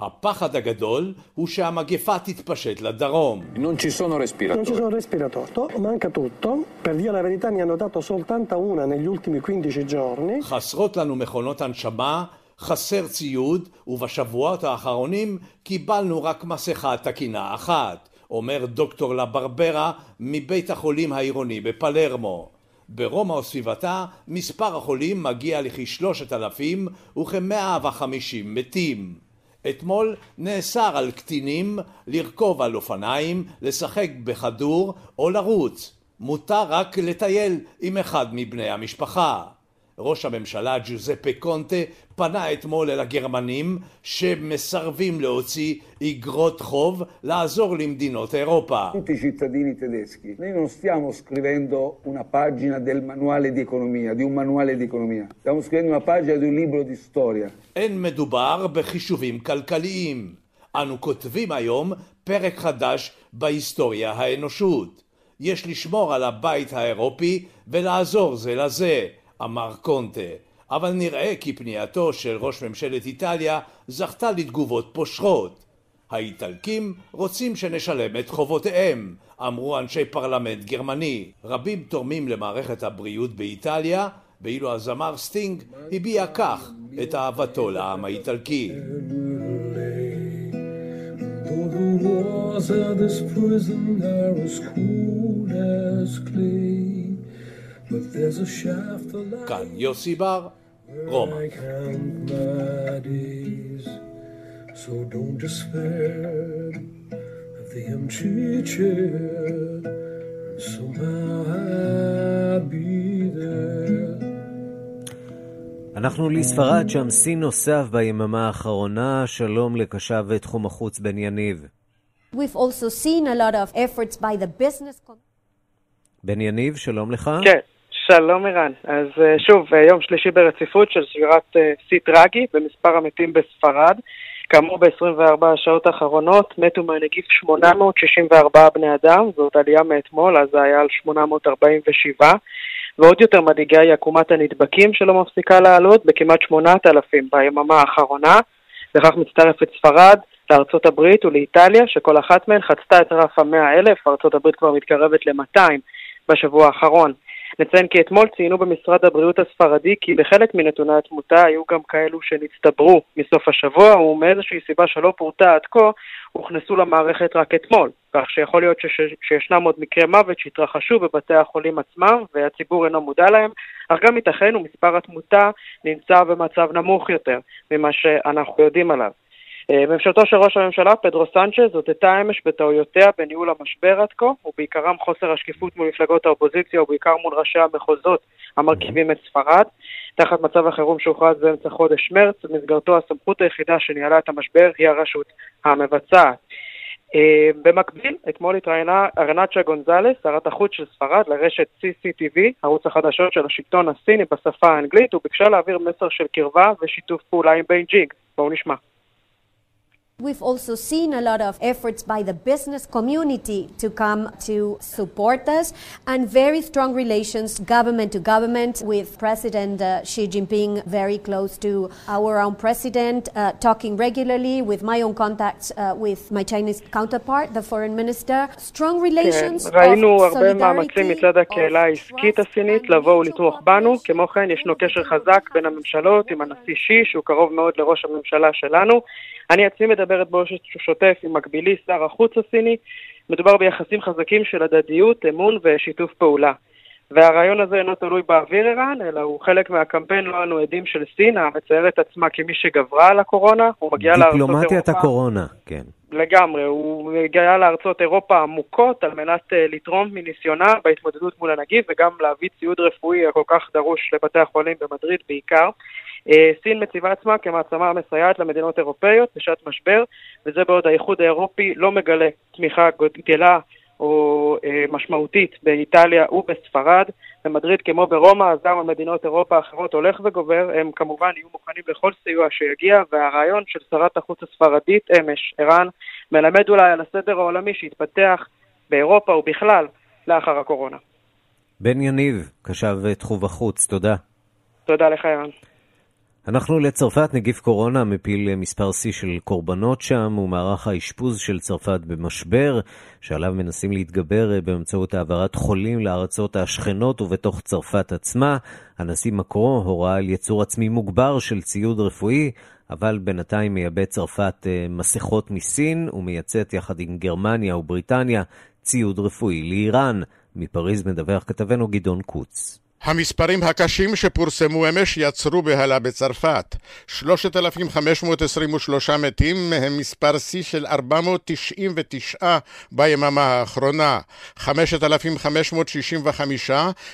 הפחד 0.00 0.56
הגדול 0.56 1.14
הוא 1.34 1.46
שהמגפה 1.46 2.18
תתפשט 2.18 2.80
לדרום. 2.80 3.42
Non 3.54 3.78
ci 3.78 3.90
sono 3.90 4.16
respiratori. 4.16 4.56
Non 4.56 4.66
ci 4.66 4.74
sono 4.74 4.88
respiratori. 4.88 5.78
Manca 5.78 6.10
tutto. 6.10 6.64
Per 6.82 6.94
dire 6.94 7.10
la 7.10 7.22
verità 7.22 7.50
ne 7.50 7.62
hanno 7.62 7.76
dato 7.76 8.00
soltanto 8.00 8.58
una 8.58 8.84
negli 8.86 9.06
ultimi 9.06 9.40
15 9.40 9.84
giorni. 9.84 10.42
חסרות 10.42 10.96
לנו 10.96 11.16
מכונות 11.16 11.60
הנשמה, 11.60 12.24
חסר 12.58 13.06
ציוד, 13.08 13.68
ובשבועות 13.86 14.64
האחרונים 14.64 15.38
קיבלנו 15.62 16.22
רק 16.22 16.44
מסכה 16.44 16.96
תקינה 16.96 17.54
אחת, 17.54 18.08
אומר 18.30 18.66
דוקטור 18.66 19.14
לברברה 19.14 19.92
מבית 20.20 20.70
החולים 20.70 21.12
העירוני 21.12 21.60
בפלרמו. 21.60 22.48
ברומא 22.88 23.32
וסביבתה 23.32 24.04
מספר 24.28 24.76
החולים 24.76 25.22
מגיע 25.22 25.62
לכשלושת 25.62 26.32
אלפים 26.32 26.88
וכמאה 27.18 27.78
וחמישים 27.82 28.54
מתים. 28.54 29.27
אתמול 29.70 30.16
נאסר 30.38 30.96
על 30.96 31.10
קטינים 31.10 31.78
לרכוב 32.06 32.62
על 32.62 32.76
אופניים, 32.76 33.44
לשחק 33.62 34.10
בכדור 34.24 34.94
או 35.18 35.30
לרוץ. 35.30 35.94
מותר 36.20 36.62
רק 36.68 36.98
לטייל 36.98 37.60
עם 37.80 37.96
אחד 37.96 38.26
מבני 38.32 38.70
המשפחה. 38.70 39.57
ראש 39.98 40.24
הממשלה 40.24 40.76
ג'וזפה 40.78 41.30
קונטה 41.38 41.76
פנה 42.16 42.52
אתמול 42.52 42.90
אל 42.90 43.00
הגרמנים 43.00 43.78
שמסרבים 44.02 45.20
להוציא 45.20 45.74
איגרות 46.00 46.60
חוב 46.60 47.02
לעזור 47.22 47.78
למדינות 47.78 48.34
אירופה. 48.34 48.88
Tutti 48.92 49.12
i 49.12 49.16
cittadini 49.16 49.74
tedeschi, 49.76 50.34
noi 50.38 50.52
non 50.52 50.68
stiamo 50.68 51.12
scrivendo 51.12 52.00
una 52.04 52.24
pagina 52.24 52.78
del 52.78 53.02
manuale 53.02 53.52
di 53.52 53.60
economia, 53.60 54.14
di 54.14 54.22
un 54.22 54.34
manuale 54.34 54.76
di 54.76 54.84
economia, 54.84 55.26
stiamo 55.40 55.60
scrivendo 55.60 55.90
una 55.90 56.00
pagina 56.00 56.36
di 56.36 56.46
un 56.46 56.54
libro 56.54 56.82
di 56.82 56.96
storia. 56.96 57.50
אין 57.76 58.02
מדובר 58.02 58.66
בחישובים 58.66 59.38
כלכליים. 59.38 60.34
אנו 60.76 61.00
כותבים 61.00 61.52
היום 61.52 61.92
פרק 62.24 62.56
חדש 62.56 63.12
בהיסטוריה 63.32 64.12
האנושות. 64.12 65.02
יש 65.40 65.66
לשמור 65.66 66.14
על 66.14 66.22
הבית 66.24 66.72
האירופי 66.72 67.44
ולעזור 67.68 68.36
זה 68.36 68.54
לזה. 68.54 69.06
אמר 69.42 69.74
קונטה, 69.82 70.20
אבל 70.70 70.92
נראה 70.92 71.34
כי 71.40 71.52
פנייתו 71.52 72.12
של 72.12 72.36
ראש 72.40 72.62
ממשלת 72.62 73.06
איטליה 73.06 73.60
זכתה 73.88 74.32
לתגובות 74.32 74.90
פושרות. 74.92 75.64
האיטלקים 76.10 76.94
רוצים 77.12 77.56
שנשלם 77.56 78.16
את 78.16 78.28
חובותיהם, 78.28 79.14
אמרו 79.40 79.78
אנשי 79.78 80.04
פרלמנט 80.04 80.64
גרמני. 80.64 81.30
רבים 81.44 81.84
תורמים 81.88 82.28
למערכת 82.28 82.82
הבריאות 82.82 83.36
באיטליה, 83.36 84.08
ואילו 84.40 84.72
הזמר 84.72 85.16
סטינג 85.16 85.62
הביע 85.92 86.26
כך 86.26 86.70
את 87.02 87.14
אהבתו 87.14 87.70
לעם 87.70 88.04
האיטלקי. 88.04 88.72
כאן 99.46 99.66
יוסי 99.72 100.14
בר, 100.14 100.48
רומא. 101.06 101.36
So 104.74 104.92
don't 105.14 105.38
despair 105.46 106.70
of 107.60 107.66
the 107.74 107.82
empty 107.96 108.62
chair. 108.72 109.82
Somehow 110.72 111.32
I'll 111.56 112.62
be 112.72 112.90
there. 113.38 114.24
אנחנו 115.96 116.30
לספרד, 116.30 116.88
שם 116.88 117.10
שיא 117.10 117.36
נוסף 117.36 117.86
ביממה 117.90 118.46
האחרונה. 118.46 119.26
שלום 119.26 119.76
לקשב 119.76 120.38
תחום 120.38 120.66
החוץ 120.66 120.98
בן 120.98 121.18
יניב. 121.18 121.66
We've 122.34 122.56
also 122.56 122.88
seen 123.04 123.26
a 123.26 123.34
lot 123.34 123.54
of 123.54 123.74
efforts 123.74 124.16
by 124.16 124.36
the 124.42 124.62
business... 124.62 125.10
בן 126.24 126.40
יניב, 126.40 126.76
שלום 126.76 127.10
לך. 127.10 127.30
כן. 127.44 127.58
שלום 128.12 128.46
ערן. 128.46 128.72
אז 128.84 129.06
שוב, 129.38 129.74
יום 129.90 130.00
שלישי 130.00 130.30
ברציפות 130.30 130.90
של 130.90 131.00
סגירת 131.12 131.56
שיא 131.88 131.98
טרגי 132.04 132.46
במספר 132.54 132.96
המתים 132.96 133.32
בספרד. 133.32 133.98
כאמור, 134.48 134.78
ב-24 134.78 135.46
השעות 135.46 135.86
האחרונות 135.86 136.54
מתו 136.58 136.82
מהנגיף 136.82 137.26
864 137.28 138.68
בני 138.74 138.94
אדם, 138.94 139.30
זאת 139.36 139.56
עלייה 139.56 139.82
מאתמול, 139.82 140.38
אז 140.38 140.48
זה 140.52 140.62
היה 140.62 140.80
על 140.80 140.86
847. 140.90 142.32
ועוד 142.98 143.20
יותר 143.20 143.40
מדאיגה 143.40 143.80
היא 143.80 143.92
עקומת 143.92 144.30
הנדבקים 144.30 144.92
שלא 144.92 145.14
מפסיקה 145.14 145.60
לעלות 145.60 146.06
בכמעט 146.06 146.42
8,000 146.42 147.28
ביממה 147.32 147.74
האחרונה. 147.74 148.36
וכך 148.94 149.16
מצטרפת 149.16 149.68
ספרד 149.78 150.18
לארצות 150.50 150.86
הברית 150.86 151.24
ולאיטליה, 151.24 151.82
שכל 151.86 152.18
אחת 152.18 152.48
מהן 152.48 152.60
חצתה 152.60 153.00
את 153.00 153.12
רף 153.12 153.38
ה-100,000, 153.38 154.10
ארצות 154.10 154.34
הברית 154.34 154.56
כבר 154.56 154.72
מתקרבת 154.72 155.26
ל-200 155.26 155.60
בשבוע 156.28 156.66
האחרון. 156.66 157.12
נציין 157.58 157.86
כי 157.86 158.00
אתמול 158.00 158.28
ציינו 158.36 158.58
במשרד 158.58 159.04
הבריאות 159.04 159.38
הספרדי 159.38 159.94
כי 160.00 160.14
בחלק 160.14 160.54
מנתוני 160.54 160.92
התמותה 160.98 161.46
היו 161.46 161.62
גם 161.70 161.80
כאלו 161.88 162.22
שנצטברו 162.22 163.02
מסוף 163.16 163.48
השבוע 163.48 164.00
ומאיזושהי 164.00 164.58
סיבה 164.66 164.86
שלא 164.86 165.12
פורטה 165.16 165.54
עד 165.54 165.66
כה 165.70 165.90
הוכנסו 166.32 166.76
למערכת 166.76 167.36
רק 167.36 167.54
אתמול, 167.54 167.90
כך 168.14 168.30
שיכול 168.30 168.62
להיות 168.62 168.80
שש, 168.80 169.00
שישנם 169.22 169.62
עוד 169.62 169.74
מקרי 169.78 170.06
מוות 170.06 170.38
שהתרחשו 170.38 170.98
בבתי 170.98 171.34
החולים 171.34 171.78
עצמם 171.78 172.22
והציבור 172.34 172.84
אינו 172.84 173.00
מודע 173.00 173.30
להם, 173.30 173.50
אך 173.88 173.98
גם 174.06 174.16
ייתכן 174.16 174.56
ומספר 174.56 174.96
התמותה 174.96 175.50
נמצא 175.84 176.24
במצב 176.24 176.68
נמוך 176.72 177.10
יותר 177.10 177.38
ממה 177.70 177.92
שאנחנו 177.92 178.64
יודעים 178.64 178.90
עליו. 178.90 179.10
ממשלתו 179.70 180.26
של 180.26 180.36
ראש 180.36 180.56
הממשלה, 180.56 180.96
פדרו 180.96 181.26
סנצ'ז, 181.34 181.74
הודתה 181.74 182.20
אמש 182.20 182.42
בטעויותיה 182.44 183.06
בניהול 183.18 183.50
המשבר 183.50 184.00
עד 184.00 184.08
כה, 184.18 184.26
ובעיקרם 184.44 184.96
חוסר 184.98 185.32
השקיפות 185.32 185.76
מול 185.76 185.88
מפלגות 185.88 186.26
האופוזיציה 186.26 186.82
ובעיקר 186.82 187.16
מול 187.22 187.34
ראשי 187.34 187.58
המחוזות 187.58 188.20
המרכיבים 188.56 189.10
את 189.10 189.18
ספרד. 189.28 189.64
תחת 190.14 190.40
מצב 190.40 190.66
החירום 190.66 190.98
שהוכרז 190.98 191.40
באמצע 191.40 191.70
חודש 191.70 192.12
מרץ, 192.12 192.34
במסגרתו 192.44 192.96
הסמכות 192.96 193.40
היחידה 193.40 193.78
שניהלה 193.78 194.18
את 194.18 194.28
המשבר 194.28 194.70
היא 194.78 194.88
הרשות 194.88 195.26
המבצעת. 195.64 196.38
במקביל, 197.62 198.16
אתמול 198.28 198.56
התראיינה 198.56 199.06
ארנצ'ה 199.18 199.62
גונזלס, 199.62 200.16
שרת 200.22 200.46
החוץ 200.46 200.72
של 200.72 200.84
ספרד, 200.94 201.24
לרשת 201.28 201.66
CCTV, 201.80 202.40
ערוץ 202.62 202.86
החדשות 202.86 203.32
של 203.32 203.46
השלטון 203.46 203.88
הסיני 203.88 204.24
בשפה 204.32 204.68
האנגלית, 204.68 205.14
וביקשה 205.14 205.48
להעביר 205.48 205.78
מסר 205.78 206.08
של 206.08 206.24
קרבה 206.32 206.72
ושיתוף 206.82 207.22
פעולה 207.22 207.52
עם 207.52 207.64
בייג'ינג. 207.68 208.12
בואו 208.36 208.50
נשמע. 208.50 208.74
We've 210.19 210.43
also 210.43 210.75
seen 210.75 211.13
a 211.15 211.21
lot 211.21 211.41
of 211.41 211.57
efforts 211.59 212.01
by 212.03 212.21
the 212.21 212.35
business 212.35 212.85
community 212.85 213.67
to 213.79 213.89
come 213.89 214.29
to 214.45 214.77
support 214.79 215.49
us 215.49 215.73
and 216.05 216.29
very 216.29 216.61
strong 216.61 216.93
relations 216.93 217.59
government 217.59 218.11
to 218.11 218.19
government 218.19 218.83
with 218.85 219.17
President 219.17 219.81
uh, 219.81 220.05
Xi 220.05 220.27
Jinping 220.27 220.85
very 220.85 221.17
close 221.17 221.57
to 221.57 221.89
our 222.07 222.39
own 222.39 222.55
president, 222.55 223.27
uh, 223.35 223.53
talking 223.53 223.97
regularly 223.97 224.61
with 224.61 224.81
my 224.83 225.01
own 225.01 225.15
contacts 225.15 225.73
uh, 225.75 225.95
with 225.97 226.31
my 226.31 226.43
Chinese 226.43 226.81
counterpart, 226.91 227.53
the 227.53 227.63
foreign 227.63 227.95
minister. 227.95 228.47
Strong 228.57 229.01
relations 229.01 229.69
כן, 229.69 229.77
ראינו 229.79 230.23
הרבה 230.25 230.53
מאמצים 230.53 231.09
מצד 231.09 231.37
הקהילה 231.37 231.83
העסקית 231.83 232.39
הסינית 232.39 232.89
לבוא 232.89 233.13
ולתמוך 233.13 233.59
בנו. 233.63 233.95
כמו 234.03 234.27
כן, 234.27 234.51
ישנו 234.51 234.75
קשר 234.75 235.03
חזק 235.03 235.49
בין 235.53 235.65
הממשלות 235.65 236.31
עם 236.31 236.41
הנשיא 236.41 236.75
שי, 236.75 237.01
שהוא 237.05 237.23
קרוב 237.23 237.53
מאוד 237.53 237.73
לראש 237.77 238.05
הממשלה 238.05 238.49
שלנו. 238.53 239.01
אני 239.50 239.66
עצמי 239.66 239.86
מדברת 239.86 240.30
באופן 240.30 240.54
שוטף 240.78 241.14
עם 241.22 241.32
מקבילי 241.32 241.76
שר 241.86 242.04
החוץ 242.04 242.32
הסיני, 242.36 242.76
מדובר 243.30 243.56
ביחסים 243.56 244.02
חזקים 244.02 244.44
של 244.44 244.62
הדדיות, 244.62 245.24
אמון 245.28 245.58
ושיתוף 245.62 246.14
פעולה. 246.14 246.52
והרעיון 247.10 247.60
הזה 247.60 247.76
אינו 247.76 247.94
תלוי 247.94 248.22
באוויר 248.28 248.66
ערן, 248.66 248.98
אלא 249.08 249.20
הוא 249.20 249.40
חלק 249.40 249.70
מהקמפיין 249.70 250.24
לא 250.24 250.42
אנו 250.42 250.58
עדים 250.58 250.86
של 250.86 251.04
סין, 251.16 251.36
המציירת 251.36 251.98
עצמה 251.98 252.30
כמי 252.30 252.54
שגברה 252.54 253.08
על 253.08 253.18
הקורונה, 253.18 253.70
הוא 253.78 253.90
מגיע 253.92 254.16
לארצות 254.16 254.34
אירופה... 254.34 254.52
דיפלומטיית 254.52 254.88
הקורונה, 254.88 255.46
כן. 255.66 255.82
לגמרי, 256.12 256.62
הוא 256.62 257.12
מגיע 257.12 257.56
לארצות 257.56 258.00
אירופה 258.00 258.38
עמוקות 258.38 259.04
על 259.04 259.14
מנת 259.14 259.40
uh, 259.52 259.54
לתרום 259.74 260.08
מניסיונה 260.12 260.74
בהתמודדות 260.84 261.38
מול 261.38 261.50
הנגיף 261.50 261.86
וגם 261.90 262.10
להביא 262.20 262.48
ציוד 262.58 262.80
רפואי 262.80 263.26
הכל 263.26 263.42
כך 263.46 263.70
דרוש 263.74 264.10
לבתי 264.12 264.38
החולים 264.38 264.76
במדריד 264.80 265.20
בעיקר. 265.28 265.70
Uh, 266.28 266.32
סין 266.62 266.82
מציבה 266.82 267.12
עצמה 267.12 267.38
כמעצמה 267.38 267.90
המסייעת 267.90 268.38
למדינות 268.38 268.78
אירופאיות 268.78 269.28
בשעת 269.36 269.66
משבר, 269.66 270.04
וזה 270.46 270.64
בעוד 270.64 270.86
האיחוד 270.86 271.20
האירופי 271.20 271.74
לא 271.76 271.92
מגלה 271.92 272.28
תמיכה 272.56 272.88
גדלה 273.18 273.58
או 274.00 274.56
אה, 274.64 274.84
משמעותית 274.92 275.50
באיטליה 275.62 276.24
ובספרד. 276.32 277.04
במדריד 277.44 277.82
כמו 277.84 278.06
ברומא, 278.06 278.44
אז 278.44 278.58
גם 278.64 278.78
במדינות 278.78 279.24
אירופה 279.24 279.56
האחרות 279.56 279.94
הולך 279.94 280.20
וגובר, 280.24 280.70
הם 280.74 280.90
כמובן 280.96 281.30
יהיו 281.36 281.48
מוכנים 281.52 281.84
לכל 281.88 282.12
סיוע 282.22 282.46
שיגיע, 282.50 283.02
והרעיון 283.12 283.62
של 283.66 283.78
שרת 283.90 284.16
החוץ 284.16 284.38
הספרדית 284.42 285.02
אמש, 285.10 285.54
ערן, 285.58 285.88
מלמד 286.32 286.68
אולי 286.68 286.92
על 286.92 287.00
הסדר 287.00 287.38
העולמי 287.38 287.74
שהתפתח 287.74 288.48
באירופה 288.90 289.32
ובכלל 289.32 289.86
לאחר 290.28 290.58
הקורונה. 290.58 290.96
בן 291.80 292.00
יניב, 292.00 292.34
קשב 292.62 293.14
תחום 293.18 293.44
החוץ, 293.44 293.86
תודה. 293.86 294.14
תודה 294.84 295.08
לך, 295.08 295.24
ערן. 295.24 295.50
אנחנו 296.48 296.78
לצרפת, 296.78 297.30
נגיף 297.34 297.60
קורונה 297.60 298.04
מפיל 298.04 298.56
מספר 298.56 298.92
שיא 298.92 299.12
של 299.12 299.38
קורבנות 299.44 300.00
שם, 300.00 300.38
ומערך 300.38 300.86
האשפוז 300.86 301.38
של 301.38 301.60
צרפת 301.60 302.00
במשבר, 302.06 302.80
שעליו 303.20 303.54
מנסים 303.54 303.92
להתגבר 303.92 304.60
באמצעות 304.64 305.14
העברת 305.14 305.54
חולים 305.54 306.00
לארצות 306.00 306.56
השכנות 306.56 307.20
ובתוך 307.20 307.60
צרפת 307.60 308.12
עצמה. 308.12 308.56
הנשיא 308.98 309.32
מקרו 309.32 309.82
הורה 309.84 310.14
על 310.14 310.30
יצור 310.30 310.62
עצמי 310.62 310.88
מוגבר 310.88 311.38
של 311.38 311.62
ציוד 311.62 312.00
רפואי, 312.00 312.50
אבל 312.90 313.18
בינתיים 313.18 313.74
מייבא 313.74 314.04
צרפת 314.04 314.66
אה, 314.66 314.86
מסכות 314.88 315.50
מסין 315.50 316.08
ומייצאת 316.12 316.72
יחד 316.72 317.00
עם 317.00 317.18
גרמניה 317.18 317.76
ובריטניה 317.76 318.42
ציוד 318.82 319.18
רפואי 319.18 319.62
לאיראן. 319.62 320.20
מפריז 320.56 321.06
מדווח 321.06 321.44
כתבנו 321.46 321.88
גדעון 321.88 322.22
קוץ. 322.22 322.87
המספרים 323.02 323.62
הקשים 323.62 324.16
שפורסמו 324.16 324.88
אמש 324.88 325.16
יצרו 325.16 325.62
בהלה 325.62 325.98
בצרפת. 325.98 326.76
3,523 327.06 329.10
מתים, 329.10 329.70
מהם 329.70 329.98
מספר 329.98 330.38
שיא 330.38 330.62
של 330.62 330.86
499 330.86 332.58
ביממה 332.92 333.42
האחרונה. 333.42 334.20
5,565 334.58 336.70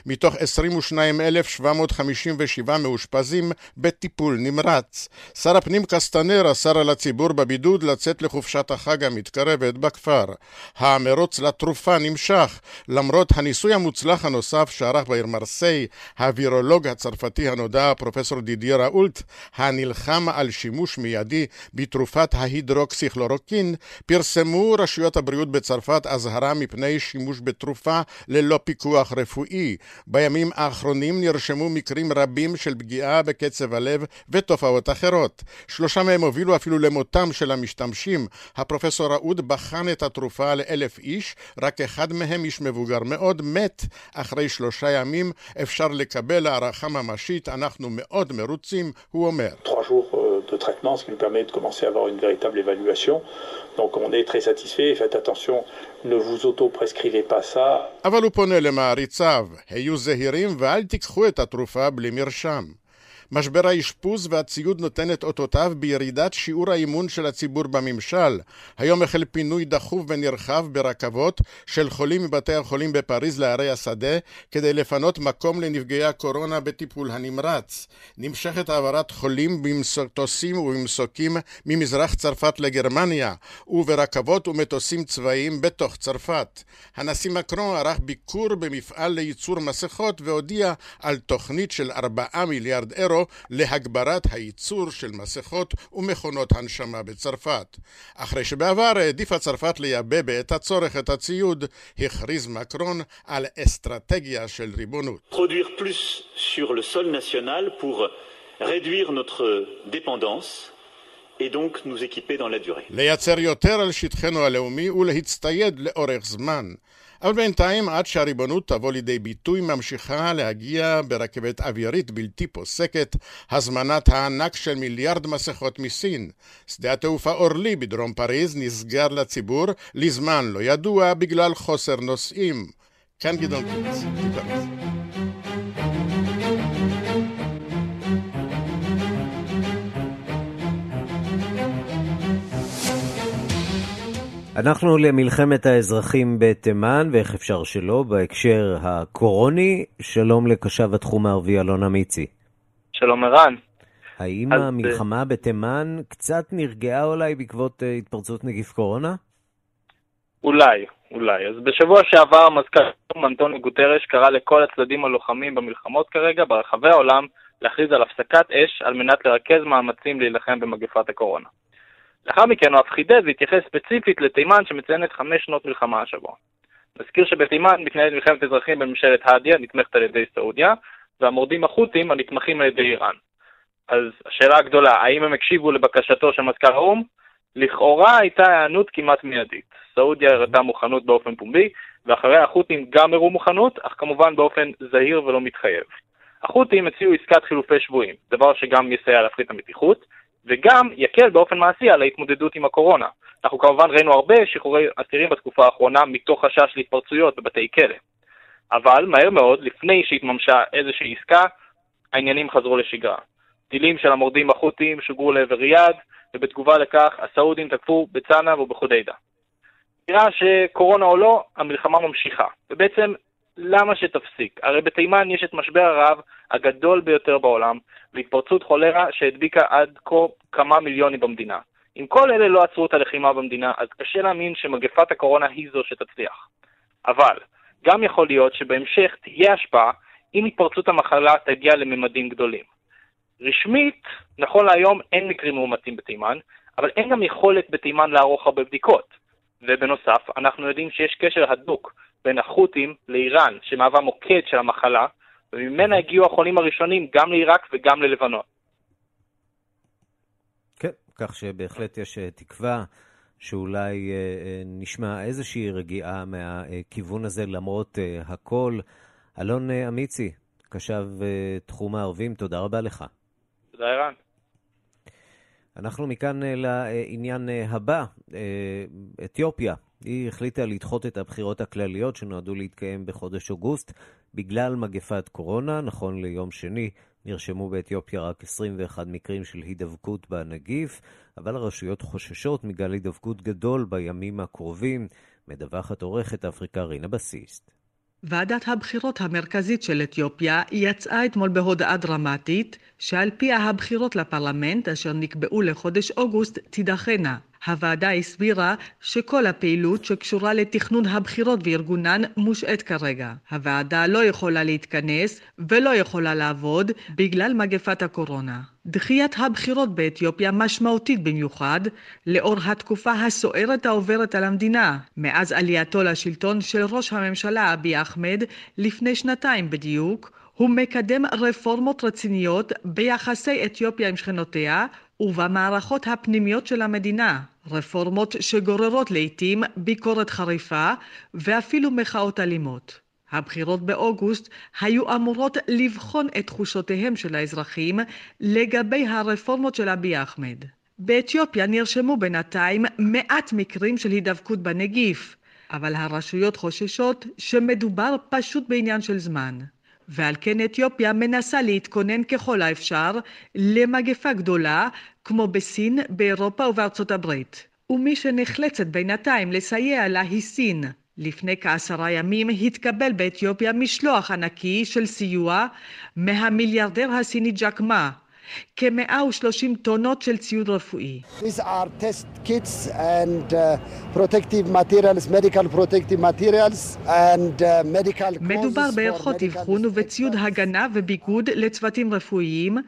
מתוך 0.07 0.35
22,757 0.39 2.79
מאושפזים 2.79 3.53
בטיפול 3.77 4.37
נמרץ. 4.37 5.09
שר 5.35 5.57
הפנים 5.57 5.85
קסטנר 5.85 6.53
אסר 6.53 6.79
על 6.79 6.91
הציבור 6.91 7.33
בבידוד 7.33 7.83
לצאת 7.83 8.23
לחופשת 8.23 8.71
החג 8.71 9.05
המתקרבת 9.05 9.75
בכפר. 9.75 10.25
המרוץ 10.77 11.39
לתרופה 11.39 11.99
נמשך, 11.99 12.61
למרות 12.89 13.29
הניסוי 13.35 13.75
המוצלח 13.75 14.25
הנוסף 14.25 14.71
שערך 14.71 15.09
בעיר 15.09 15.27
מרסיי 15.27 15.74
הווירולוג 16.19 16.87
הצרפתי 16.87 17.49
הנודע 17.49 17.93
פרופסור 17.99 18.41
דידיה 18.41 18.77
ראולט, 18.77 19.23
הנלחם 19.57 20.29
על 20.29 20.51
שימוש 20.51 20.99
מיידי 20.99 21.47
בתרופת 21.75 22.35
ההידרוקסיכלורוקין, 22.35 23.75
פרסמו 24.07 24.73
רשויות 24.79 25.17
הבריאות 25.17 25.53
בצרפת 25.53 26.07
אזהרה 26.07 26.55
מפני 26.55 27.01
שימוש 27.01 27.41
בתרופה 27.45 28.01
ללא 28.29 28.61
פיקוח 28.65 29.13
רפואי. 29.17 29.77
בימים 30.07 30.51
האחרונים 30.55 31.21
נרשמו 31.21 31.71
מקרים 31.71 32.13
רבים 32.13 32.57
של 32.57 32.75
פגיעה 32.75 33.23
בקצב 33.23 33.75
הלב 33.75 34.05
ותופעות 34.29 34.91
אחרות. 34.91 35.43
שלושה 35.69 36.03
מהם 36.03 36.21
הובילו 36.21 36.57
אפילו 36.57 36.79
למותם 36.79 37.33
של 37.33 37.51
המשתמשים. 37.51 38.27
הפרופסור 38.57 39.13
ראוד 39.15 39.49
בחן 39.49 39.89
את 39.89 40.03
התרופה 40.03 40.55
לאלף 40.55 40.99
איש, 40.99 41.37
רק 41.63 41.81
אחד 41.81 42.13
מהם, 42.13 42.45
איש 42.45 42.61
מבוגר 42.61 42.99
מאוד, 43.05 43.43
מת 43.43 43.85
אחרי 44.15 44.49
שלושה 44.49 44.91
ימים. 44.91 45.33
אפשר 45.65 45.89
לקבל 45.89 46.47
הערכה 46.47 46.89
ממשית, 46.89 47.49
אנחנו 47.49 47.89
מאוד 47.91 48.33
מרוצים, 48.33 48.93
הוא 49.11 49.27
אומר. 49.27 49.55
de 50.53 50.57
traitement, 50.57 50.97
ce 50.97 51.05
qui 51.05 51.11
nous 51.11 51.23
permet 51.27 51.45
de 51.45 51.53
commencer 51.57 51.85
à 51.87 51.89
avoir 51.89 52.07
une 52.09 52.19
véritable 52.19 52.59
évaluation. 52.59 53.23
Donc 53.77 53.97
on 53.97 54.13
est 54.13 54.25
très 54.25 54.41
satisfait, 54.41 54.95
faites 54.95 55.17
attention, 55.23 55.65
ne 56.05 56.17
vous 56.17 56.47
auto-prescrivez 56.47 57.23
pas 57.23 57.43
ça. 57.43 57.89
אבל 58.05 58.23
הוא 58.23 58.31
פונה 58.33 58.61
למעריציו, 58.61 59.49
היו 59.71 59.97
זהירים 59.97 60.57
ואל 60.59 60.85
תיקחו 60.85 61.27
את 61.27 61.39
התרופה 61.39 61.91
בלי 61.91 62.11
מרשם. 62.11 62.65
משבר 63.33 63.67
האשפוז 63.67 64.29
והציוד 64.31 64.81
נותן 64.81 65.13
את 65.13 65.25
אותותיו 65.25 65.73
בירידת 65.77 66.33
שיעור 66.33 66.71
האימון 66.71 67.09
של 67.09 67.27
הציבור 67.27 67.65
בממשל. 67.65 68.41
היום 68.79 69.03
החל 69.03 69.25
פינוי 69.33 69.65
דחוף 69.65 70.05
ונרחב 70.09 70.67
ברכבות 70.73 71.41
של 71.67 71.91
חולים 71.91 72.25
מבתי 72.25 72.55
החולים 72.55 72.93
בפריז 72.93 73.41
לערי 73.41 73.71
השדה 73.71 74.19
כדי 74.51 74.73
לפנות 74.73 75.19
מקום 75.19 75.61
לנפגעי 75.61 76.05
הקורונה 76.05 76.61
בטיפול 76.61 77.11
הנמרץ. 77.11 77.87
נמשכת 78.19 78.69
העברת 78.69 79.11
חולים 79.11 79.63
במטוסים 79.63 80.59
ובמסוקים 80.59 81.37
ממזרח 81.67 82.15
צרפת 82.15 82.61
לגרמניה 82.61 83.35
וברכבות 83.67 84.49
ומטוסים 84.49 85.05
צבאיים 85.05 85.61
בתוך 85.61 85.97
צרפת. 85.97 86.63
הנשיא 86.97 87.31
מקרון 87.31 87.77
ערך 87.77 87.99
ביקור 88.03 88.55
במפעל 88.55 89.13
לייצור 89.13 89.61
מסכות 89.61 90.21
והודיע 90.21 90.73
על 91.03 91.17
תוכנית 91.17 91.71
של 91.71 91.91
4 91.91 92.25
מיליארד 92.45 92.93
אירו 92.93 93.14
להגברת 93.51 94.23
הייצור 94.33 94.91
של 94.91 95.11
מסכות 95.13 95.75
ומכונות 95.93 96.53
הנשמה 96.53 97.03
בצרפת. 97.03 97.77
אחרי 98.15 98.45
שבעבר 98.45 98.93
העדיפה 98.97 99.39
צרפת 99.39 99.81
לייבא 99.81 100.23
בעת 100.23 100.53
הצורך 100.53 100.97
את 100.97 101.09
הציוד, 101.09 101.65
הכריז 101.99 102.47
מקרון 102.47 103.01
על 103.27 103.47
אסטרטגיה 103.59 104.49
של 104.49 104.73
ריבונות. 104.77 105.35
réduire 108.61 109.13
notre 109.13 109.67
dépendance 109.87 110.73
et 111.41 111.51
donc 111.51 111.85
nous 111.85 112.03
équiper 112.05 112.37
dans 112.37 112.49
la 112.49 112.59
durée. 112.59 112.85
לייצר 112.91 113.39
יותר 113.39 113.81
על 113.81 113.93
שטחנו 113.93 114.45
הלאומי 114.45 114.91
ולהצטייד 114.91 115.79
לאורך 115.79 116.25
זמן. 116.25 116.75
אבל 117.25 117.33
בינתיים, 117.33 117.89
עד 117.89 118.07
שהריבונות 118.07 118.69
תבוא 118.69 118.93
לידי 118.93 119.19
ביטוי, 119.19 119.61
ממשיכה 119.61 120.33
להגיע 120.33 121.01
ברכבת 121.09 121.61
אווירית 121.61 122.11
בלתי 122.11 122.47
פוסקת 122.47 123.17
הזמנת 123.51 124.09
הענק 124.09 124.57
של 124.57 124.75
מיליארד 124.75 125.27
מסכות 125.27 125.79
מסין. 125.79 126.31
שדה 126.67 126.93
התעופה 126.93 127.33
אורלי 127.33 127.77
בדרום 127.77 128.13
פריז 128.13 128.57
נסגר 128.57 129.09
לציבור 129.09 129.67
לזמן 129.95 130.45
לא 130.45 130.63
ידוע 130.63 131.15
בגלל 131.15 131.55
חוסר 131.55 131.97
נוסעים. 131.97 132.67
כאן 133.21 133.37
גדעון 133.37 133.65
קיץ, 133.65 133.97
אנחנו 144.57 144.99
למלחמת 144.99 145.67
האזרחים 145.67 146.39
בתימן, 146.39 147.09
ואיך 147.13 147.35
אפשר 147.35 147.65
שלא, 147.65 148.03
בהקשר 148.03 148.77
הקורוני. 148.83 149.85
שלום 150.03 150.47
לקשב 150.47 150.95
התחום 150.95 151.27
הערבי 151.27 151.61
אלונה 151.61 151.89
מיצי. 151.89 152.27
שלום 152.93 153.25
ערן. 153.25 153.55
האם 154.19 154.53
אז... 154.53 154.63
המלחמה 154.63 155.25
בתימן 155.25 155.97
קצת 156.09 156.45
נרגעה 156.53 157.05
אולי 157.05 157.35
בעקבות 157.35 157.83
uh, 157.83 157.85
התפרצות 157.99 158.45
נגיף 158.45 158.73
קורונה? 158.73 159.15
אולי, 160.45 160.87
אולי. 161.11 161.49
אז 161.49 161.57
בשבוע 161.65 162.01
שעבר 162.05 162.51
מזכ"ל 162.51 163.19
אנטוני 163.27 163.59
גוטרש 163.59 164.07
קרא 164.07 164.31
לכל 164.31 164.63
הצדדים 164.63 165.05
הלוחמים 165.05 165.55
במלחמות 165.55 166.09
כרגע 166.09 166.45
ברחבי 166.49 166.89
העולם 166.89 167.27
להכריז 167.63 167.93
על 167.93 168.03
הפסקת 168.03 168.51
אש 168.51 168.83
על 168.85 168.95
מנת 168.95 169.25
לרכז 169.25 169.65
מאמצים 169.67 170.21
להילחם 170.21 170.61
במגפת 170.61 171.09
הקורונה. 171.09 171.49
לאחר 172.27 172.47
מכן 172.47 172.73
הוא 172.73 172.81
אף 172.81 172.89
חידד 172.89 173.23
והתייחס 173.25 173.59
ספציפית 173.67 174.21
לתימן 174.21 174.65
שמציינת 174.65 175.13
חמש 175.13 175.45
שנות 175.45 175.65
מלחמה 175.65 176.03
השבוע. 176.03 176.33
נזכיר 177.01 177.25
שבתימן 177.25 177.83
מתנהלת 177.85 178.13
מלחמת 178.13 178.43
אזרחים 178.43 178.79
בממשלת 178.79 179.21
האדיה, 179.25 179.59
נתמכת 179.59 179.97
על 179.97 180.03
ידי 180.03 180.25
סעודיה, 180.35 180.75
והמורדים 181.21 181.65
החות'ים 181.65 182.11
הנתמכים 182.11 182.61
על 182.61 182.67
ידי 182.67 182.83
איראן. 182.83 183.15
אז 183.89 184.05
השאלה 184.27 184.57
הגדולה, 184.57 184.93
האם 184.93 185.23
הם 185.23 185.33
הקשיבו 185.33 185.73
לבקשתו 185.73 186.33
של 186.33 186.43
מזכ"ל 186.43 186.73
האו"ם? 186.73 187.03
לכאורה 187.57 188.19
הייתה 188.19 188.43
היענות 188.49 188.91
כמעט 188.91 189.25
מיידית. 189.25 189.65
סעודיה 189.95 190.31
הראתה 190.31 190.63
מוכנות 190.63 191.07
באופן 191.07 191.35
פומבי, 191.35 191.69
ואחרי 192.07 192.37
החות'ים 192.37 192.87
גם 192.91 193.15
הראו 193.15 193.31
מוכנות, 193.31 193.79
אך 193.79 193.95
כמובן 193.99 194.37
באופן 194.37 194.71
זהיר 194.91 195.25
ולא 195.25 195.41
מתחייב. 195.41 195.85
החות'ים 196.43 196.87
הציעו 196.87 197.13
עסקת 197.13 197.45
חילופי 197.45 197.81
שבויים, 197.81 198.15
דבר 198.31 198.55
שגם 198.55 198.93
יסייע 198.93 199.23
להפחית 199.23 199.51
המתיחות, 199.51 200.05
וגם 200.47 200.89
יקל 200.97 201.31
באופן 201.31 201.59
מעשי 201.59 201.91
על 201.91 202.03
ההתמודדות 202.03 202.57
עם 202.57 202.65
הקורונה. 202.65 203.07
אנחנו 203.45 203.59
כמובן 203.59 203.91
ראינו 203.91 204.13
הרבה 204.13 204.35
שחרורי 204.47 204.87
אסירים 204.97 205.29
בתקופה 205.29 205.65
האחרונה 205.65 206.05
מתוך 206.05 206.45
חשש 206.45 206.77
להתפרצויות 206.77 207.37
בבתי 207.37 207.69
כלא. 207.75 207.95
אבל 208.73 209.07
מהר 209.07 209.31
מאוד, 209.31 209.63
לפני 209.63 210.03
שהתממשה 210.05 210.63
איזושהי 210.73 211.15
עסקה, 211.19 211.43
העניינים 212.13 212.51
חזרו 212.51 212.77
לשגרה. 212.77 213.17
טילים 213.69 213.99
של 213.99 214.13
המורדים 214.13 214.51
החות'ים 214.51 215.01
שוגרו 215.01 215.33
לעבר 215.33 215.57
ריאד, 215.57 215.97
ובתגובה 216.35 216.79
לכך 216.79 217.15
הסעודים 217.19 217.69
תקפו 217.69 218.07
בצנעא 218.13 218.55
ובחודיידה. 218.55 219.13
נראה 220.09 220.27
שקורונה 220.31 221.05
או 221.05 221.17
לא, 221.17 221.45
המלחמה 221.57 222.01
ממשיכה. 222.01 222.47
ובעצם, 222.71 223.13
למה 223.57 223.97
שתפסיק? 223.97 224.61
הרי 224.63 224.81
בתימן 224.81 225.31
יש 225.31 225.45
את 225.45 225.55
משבר 225.55 225.81
הרעב 225.81 226.21
הגדול 226.51 227.01
ביותר 227.01 227.39
בעולם, 227.39 227.79
והתפרצות 228.15 228.63
חולרה 228.63 229.07
שהדביקה 229.13 229.61
עד 229.69 229.99
כה 230.05 230.17
כמה 230.53 230.81
מיליונים 230.81 231.21
במדינה. 231.21 231.59
אם 231.97 232.07
כל 232.07 232.33
אלה 232.33 232.49
לא 232.49 232.63
עצרו 232.63 232.87
את 232.87 232.95
הלחימה 232.95 233.33
במדינה, 233.33 233.73
אז 233.79 233.89
קשה 233.99 234.23
להאמין 234.23 234.55
שמגפת 234.55 235.11
הקורונה 235.11 235.47
היא 235.47 235.69
זו 235.73 235.83
שתצליח. 235.85 236.49
אבל, 237.07 237.37
גם 237.85 238.03
יכול 238.03 238.27
להיות 238.27 238.55
שבהמשך 238.55 239.17
תהיה 239.23 239.53
השפעה 239.53 239.91
אם 240.35 240.45
התפרצות 240.45 240.89
המחלה 240.89 241.33
תגיע 241.45 241.77
לממדים 241.77 242.29
גדולים. 242.29 242.65
רשמית, 243.41 244.03
נכון 244.39 244.67
להיום 244.67 245.01
אין 245.13 245.29
מקרים 245.29 245.55
מאומתים 245.55 245.97
בתימן, 245.97 246.39
אבל 246.79 246.91
אין 246.97 247.09
גם 247.09 247.23
יכולת 247.23 247.67
בתימן 247.71 248.11
לערוך 248.11 248.47
הרבה 248.47 248.65
בדיקות. 248.65 249.25
ובנוסף, 249.63 250.31
אנחנו 250.37 250.69
יודעים 250.69 250.91
שיש 250.91 251.15
קשר 251.15 251.53
הדוק 251.53 251.95
בין 252.25 252.39
החות'ים 252.39 252.95
לאיראן, 253.09 253.59
שמהווה 253.63 254.01
מוקד 254.01 254.41
של 254.47 254.57
המחלה, 254.57 255.07
וממנה 255.53 255.99
הגיעו 255.99 256.27
החולים 256.27 256.59
הראשונים 256.59 257.09
גם 257.15 257.33
לעיראק 257.33 257.69
וגם 257.73 258.03
ללבנון. 258.03 258.43
כן, 260.81 260.91
כך 261.15 261.35
שבהחלט 261.35 261.99
יש 261.99 262.19
אה, 262.19 262.31
תקווה 262.31 262.85
שאולי 263.39 264.11
אה, 264.13 264.17
אה, 264.17 264.63
נשמע 264.67 265.25
איזושהי 265.25 265.71
רגיעה 265.71 266.25
מהכיוון 266.25 267.25
הזה 267.25 267.47
למרות 267.47 267.99
הכל. 268.27 268.79
אלון 269.41 269.71
אמיצי, 269.71 270.33
קשב 270.69 271.05
תחום 271.67 271.95
הערבים, 271.95 272.35
תודה 272.35 272.59
רבה 272.59 272.81
לך. 272.81 273.05
תודה, 273.71 273.85
ערן. 273.85 274.24
אנחנו 275.77 276.07
מכאן 276.07 276.41
לעניין 276.43 277.49
הבא, 277.69 278.05
אתיופיה. 279.25 279.75
היא 280.05 280.29
החליטה 280.29 280.67
לדחות 280.67 281.07
את 281.07 281.17
הבחירות 281.17 281.61
הכלליות 281.61 282.17
שנועדו 282.17 282.55
להתקיים 282.55 283.07
בחודש 283.07 283.51
אוגוסט 283.51 283.93
בגלל 284.35 284.77
מגפת 284.77 285.29
קורונה. 285.33 285.81
נכון 285.81 286.23
ליום 286.23 286.51
שני 286.51 286.91
נרשמו 287.25 287.69
באתיופיה 287.69 288.21
רק 288.21 288.43
21 288.43 289.07
מקרים 289.07 289.45
של 289.45 289.59
הידבקות 289.59 290.31
בנגיף, 290.31 291.01
אבל 291.39 291.57
הרשויות 291.57 292.03
חוששות 292.03 292.65
מגל 292.65 292.93
הידבקות 292.93 293.43
גדול 293.43 293.85
בימים 293.89 294.41
הקרובים, 294.41 295.09
מדווחת 295.49 296.03
עורכת 296.03 296.45
אפריקה 296.45 296.83
רינה 296.83 297.09
בסיסט. 297.09 297.71
ועדת 298.23 298.69
הבחירות 298.69 299.21
המרכזית 299.21 299.83
של 299.83 300.03
אתיופיה 300.03 300.63
יצאה 300.73 301.27
אתמול 301.27 301.49
בהודעה 301.49 301.97
דרמטית 301.97 302.79
שעל 303.07 303.31
פיה 303.37 303.59
הבחירות 303.59 304.17
לפרלמנט 304.17 304.89
אשר 304.89 305.13
נקבעו 305.13 305.63
לחודש 305.63 306.11
אוגוסט 306.11 306.59
תידחנה. 306.71 307.37
הוועדה 307.67 308.13
הסבירה 308.13 308.75
שכל 309.01 309.47
הפעילות 309.47 310.05
שקשורה 310.05 310.55
לתכנון 310.55 311.07
הבחירות 311.07 311.61
וארגונן 311.65 312.23
מושעת 312.37 312.83
כרגע. 312.83 313.33
הוועדה 313.51 314.07
לא 314.07 314.25
יכולה 314.25 314.65
להתכנס 314.65 315.41
ולא 315.59 315.95
יכולה 315.95 316.35
לעבוד 316.35 316.91
בגלל 317.15 317.55
מגפת 317.55 318.03
הקורונה. 318.03 318.61
דחיית 318.87 319.35
הבחירות 319.39 319.95
באתיופיה 319.95 320.53
משמעותית 320.53 321.23
במיוחד 321.23 321.81
לאור 322.27 322.57
התקופה 322.65 323.13
הסוערת 323.13 323.87
העוברת 323.87 324.35
על 324.35 324.45
המדינה 324.45 324.99
מאז 325.17 325.53
עלייתו 325.53 326.03
לשלטון 326.03 326.61
של 326.61 326.85
ראש 326.85 327.13
הממשלה 327.13 327.73
אבי 327.75 328.03
אחמד 328.03 328.45
לפני 328.79 329.15
שנתיים 329.15 329.71
בדיוק 329.71 330.31
הוא 330.55 330.71
מקדם 330.71 331.23
רפורמות 331.33 332.05
רציניות 332.05 332.73
ביחסי 332.85 333.65
אתיופיה 333.65 334.09
עם 334.09 334.17
שכנותיה 334.17 334.87
ובמערכות 335.21 336.07
הפנימיות 336.07 336.67
של 336.67 336.83
המדינה, 336.83 337.41
רפורמות 337.71 338.35
שגוררות 338.41 339.11
לעתים 339.11 339.63
ביקורת 339.77 340.31
חריפה 340.31 340.93
ואפילו 341.35 341.91
מחאות 341.91 342.41
אלימות. 342.41 343.01
הבחירות 343.31 343.87
באוגוסט 343.87 344.49
היו 344.81 345.15
אמורות 345.15 345.57
לבחון 345.69 346.27
את 346.39 346.47
תחושותיהם 346.47 347.17
של 347.17 347.35
האזרחים 347.35 348.01
לגבי 348.41 349.07
הרפורמות 349.07 349.75
של 349.75 349.89
אבי 349.89 350.23
אחמד. 350.23 350.65
באתיופיה 350.99 351.67
נרשמו 351.67 352.17
בינתיים 352.17 352.85
מעט 352.99 353.53
מקרים 353.53 353.99
של 353.99 354.11
הידבקות 354.11 354.63
בנגיף, 354.63 355.37
אבל 355.71 355.95
הרשויות 355.95 356.57
חוששות 356.57 357.27
שמדובר 357.39 358.17
פשוט 358.31 358.65
בעניין 358.69 359.01
של 359.01 359.19
זמן. 359.19 359.59
ועל 360.09 360.35
כן 360.41 360.65
אתיופיה 360.65 361.13
מנסה 361.13 361.63
להתכונן 361.63 362.25
ככל 362.25 362.63
האפשר 362.63 363.13
למגפה 363.55 364.33
גדולה 364.33 364.89
כמו 365.25 365.47
בסין, 365.47 365.99
באירופה 366.09 366.69
ובארצות 366.69 367.11
הברית. 367.11 367.67
ומי 367.91 368.17
שנחלצת 368.17 368.87
בינתיים 368.87 369.53
לסייע 369.53 370.09
לה 370.09 370.21
היא 370.21 370.41
סין. 370.41 370.85
לפני 371.19 371.57
כעשרה 371.61 372.11
ימים 372.11 372.49
התקבל 372.49 373.13
באתיופיה 373.13 373.73
משלוח 373.73 374.31
ענקי 374.31 374.85
של 374.85 375.07
סיוע 375.07 375.67
מהמיליארדר 376.17 377.11
הסיני 377.11 377.51
ג'ק 377.51 377.81
מה, 377.81 378.11
כ-130 378.77 379.77
טונות 379.83 380.23
של 380.23 380.37
ציוד 380.37 380.71
רפואי. 380.71 381.21
These 381.41 381.61
are 381.61 381.89
test 382.01 382.27
kits 382.45 382.89
and 382.89 383.53
uh, 383.53 383.79
protective 384.17 384.71
materials, 384.71 385.29
medical 385.29 385.69
protective 385.69 386.21
materials 386.21 386.99
and 387.07 387.63
uh, 387.63 387.83
medical 387.85 388.39
מדובר 388.41 388.89
בערכות 388.95 389.43
אבחון 389.43 389.87
ובציוד 389.87 390.33
הגנה 390.39 390.87
וביגוד 390.95 391.51
לצוותים 391.51 392.15
רפואיים 392.15 392.79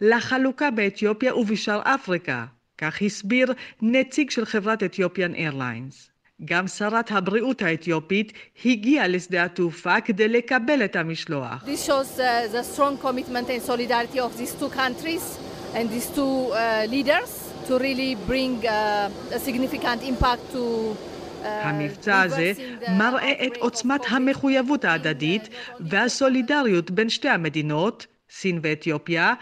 לחלוקה 0.00 0.70
באתיופיה 0.70 1.36
ובשאר 1.36 1.80
אפריקה, 1.82 2.44
כך 2.78 3.02
הסביר 3.02 3.52
נציג 3.82 4.30
של 4.30 4.44
חברת 4.44 4.82
אתיופיאן 4.82 5.34
איירליינס. 5.34 6.11
גם 6.44 6.68
שרת 6.68 7.10
הבריאות 7.10 7.62
האתיופית 7.62 8.32
הגיעה 8.64 9.08
לשדה 9.08 9.44
התעופה 9.44 10.00
כדי 10.00 10.28
לקבל 10.28 10.84
את 10.84 10.96
המשלוח. 10.96 11.64
This 11.64 11.86
shows 11.86 12.18
uh, 12.18 12.54
the 12.54 12.74
strong 12.74 13.04
commitment 13.04 13.48
and 13.48 13.62
solidarity 13.66 14.18
of 14.18 14.36
these 14.38 14.54
two 14.60 14.68
countries 14.68 15.38
and 15.74 15.88
these 15.90 16.08
two 16.16 16.52
uh, 16.52 16.86
leaders 16.94 17.30
to 17.68 17.78
really 17.78 18.16
bring 18.30 18.52
uh, 18.66 19.36
a 19.36 19.38
significant 19.38 20.02
impact 20.02 20.42
to 20.52 20.62
המבצע 21.44 22.20
הזה 22.20 22.52
מראה 22.98 23.46
את 23.46 23.56
עוצמת 23.56 24.00
המחויבות 24.08 24.84
ההדדית 24.84 25.48
והסולידריות 25.80 26.90
בין 26.90 27.08
שתי 27.08 27.28
המדינות, 27.28 28.06
סין 28.30 28.60
ואתיופיה, 28.62 29.34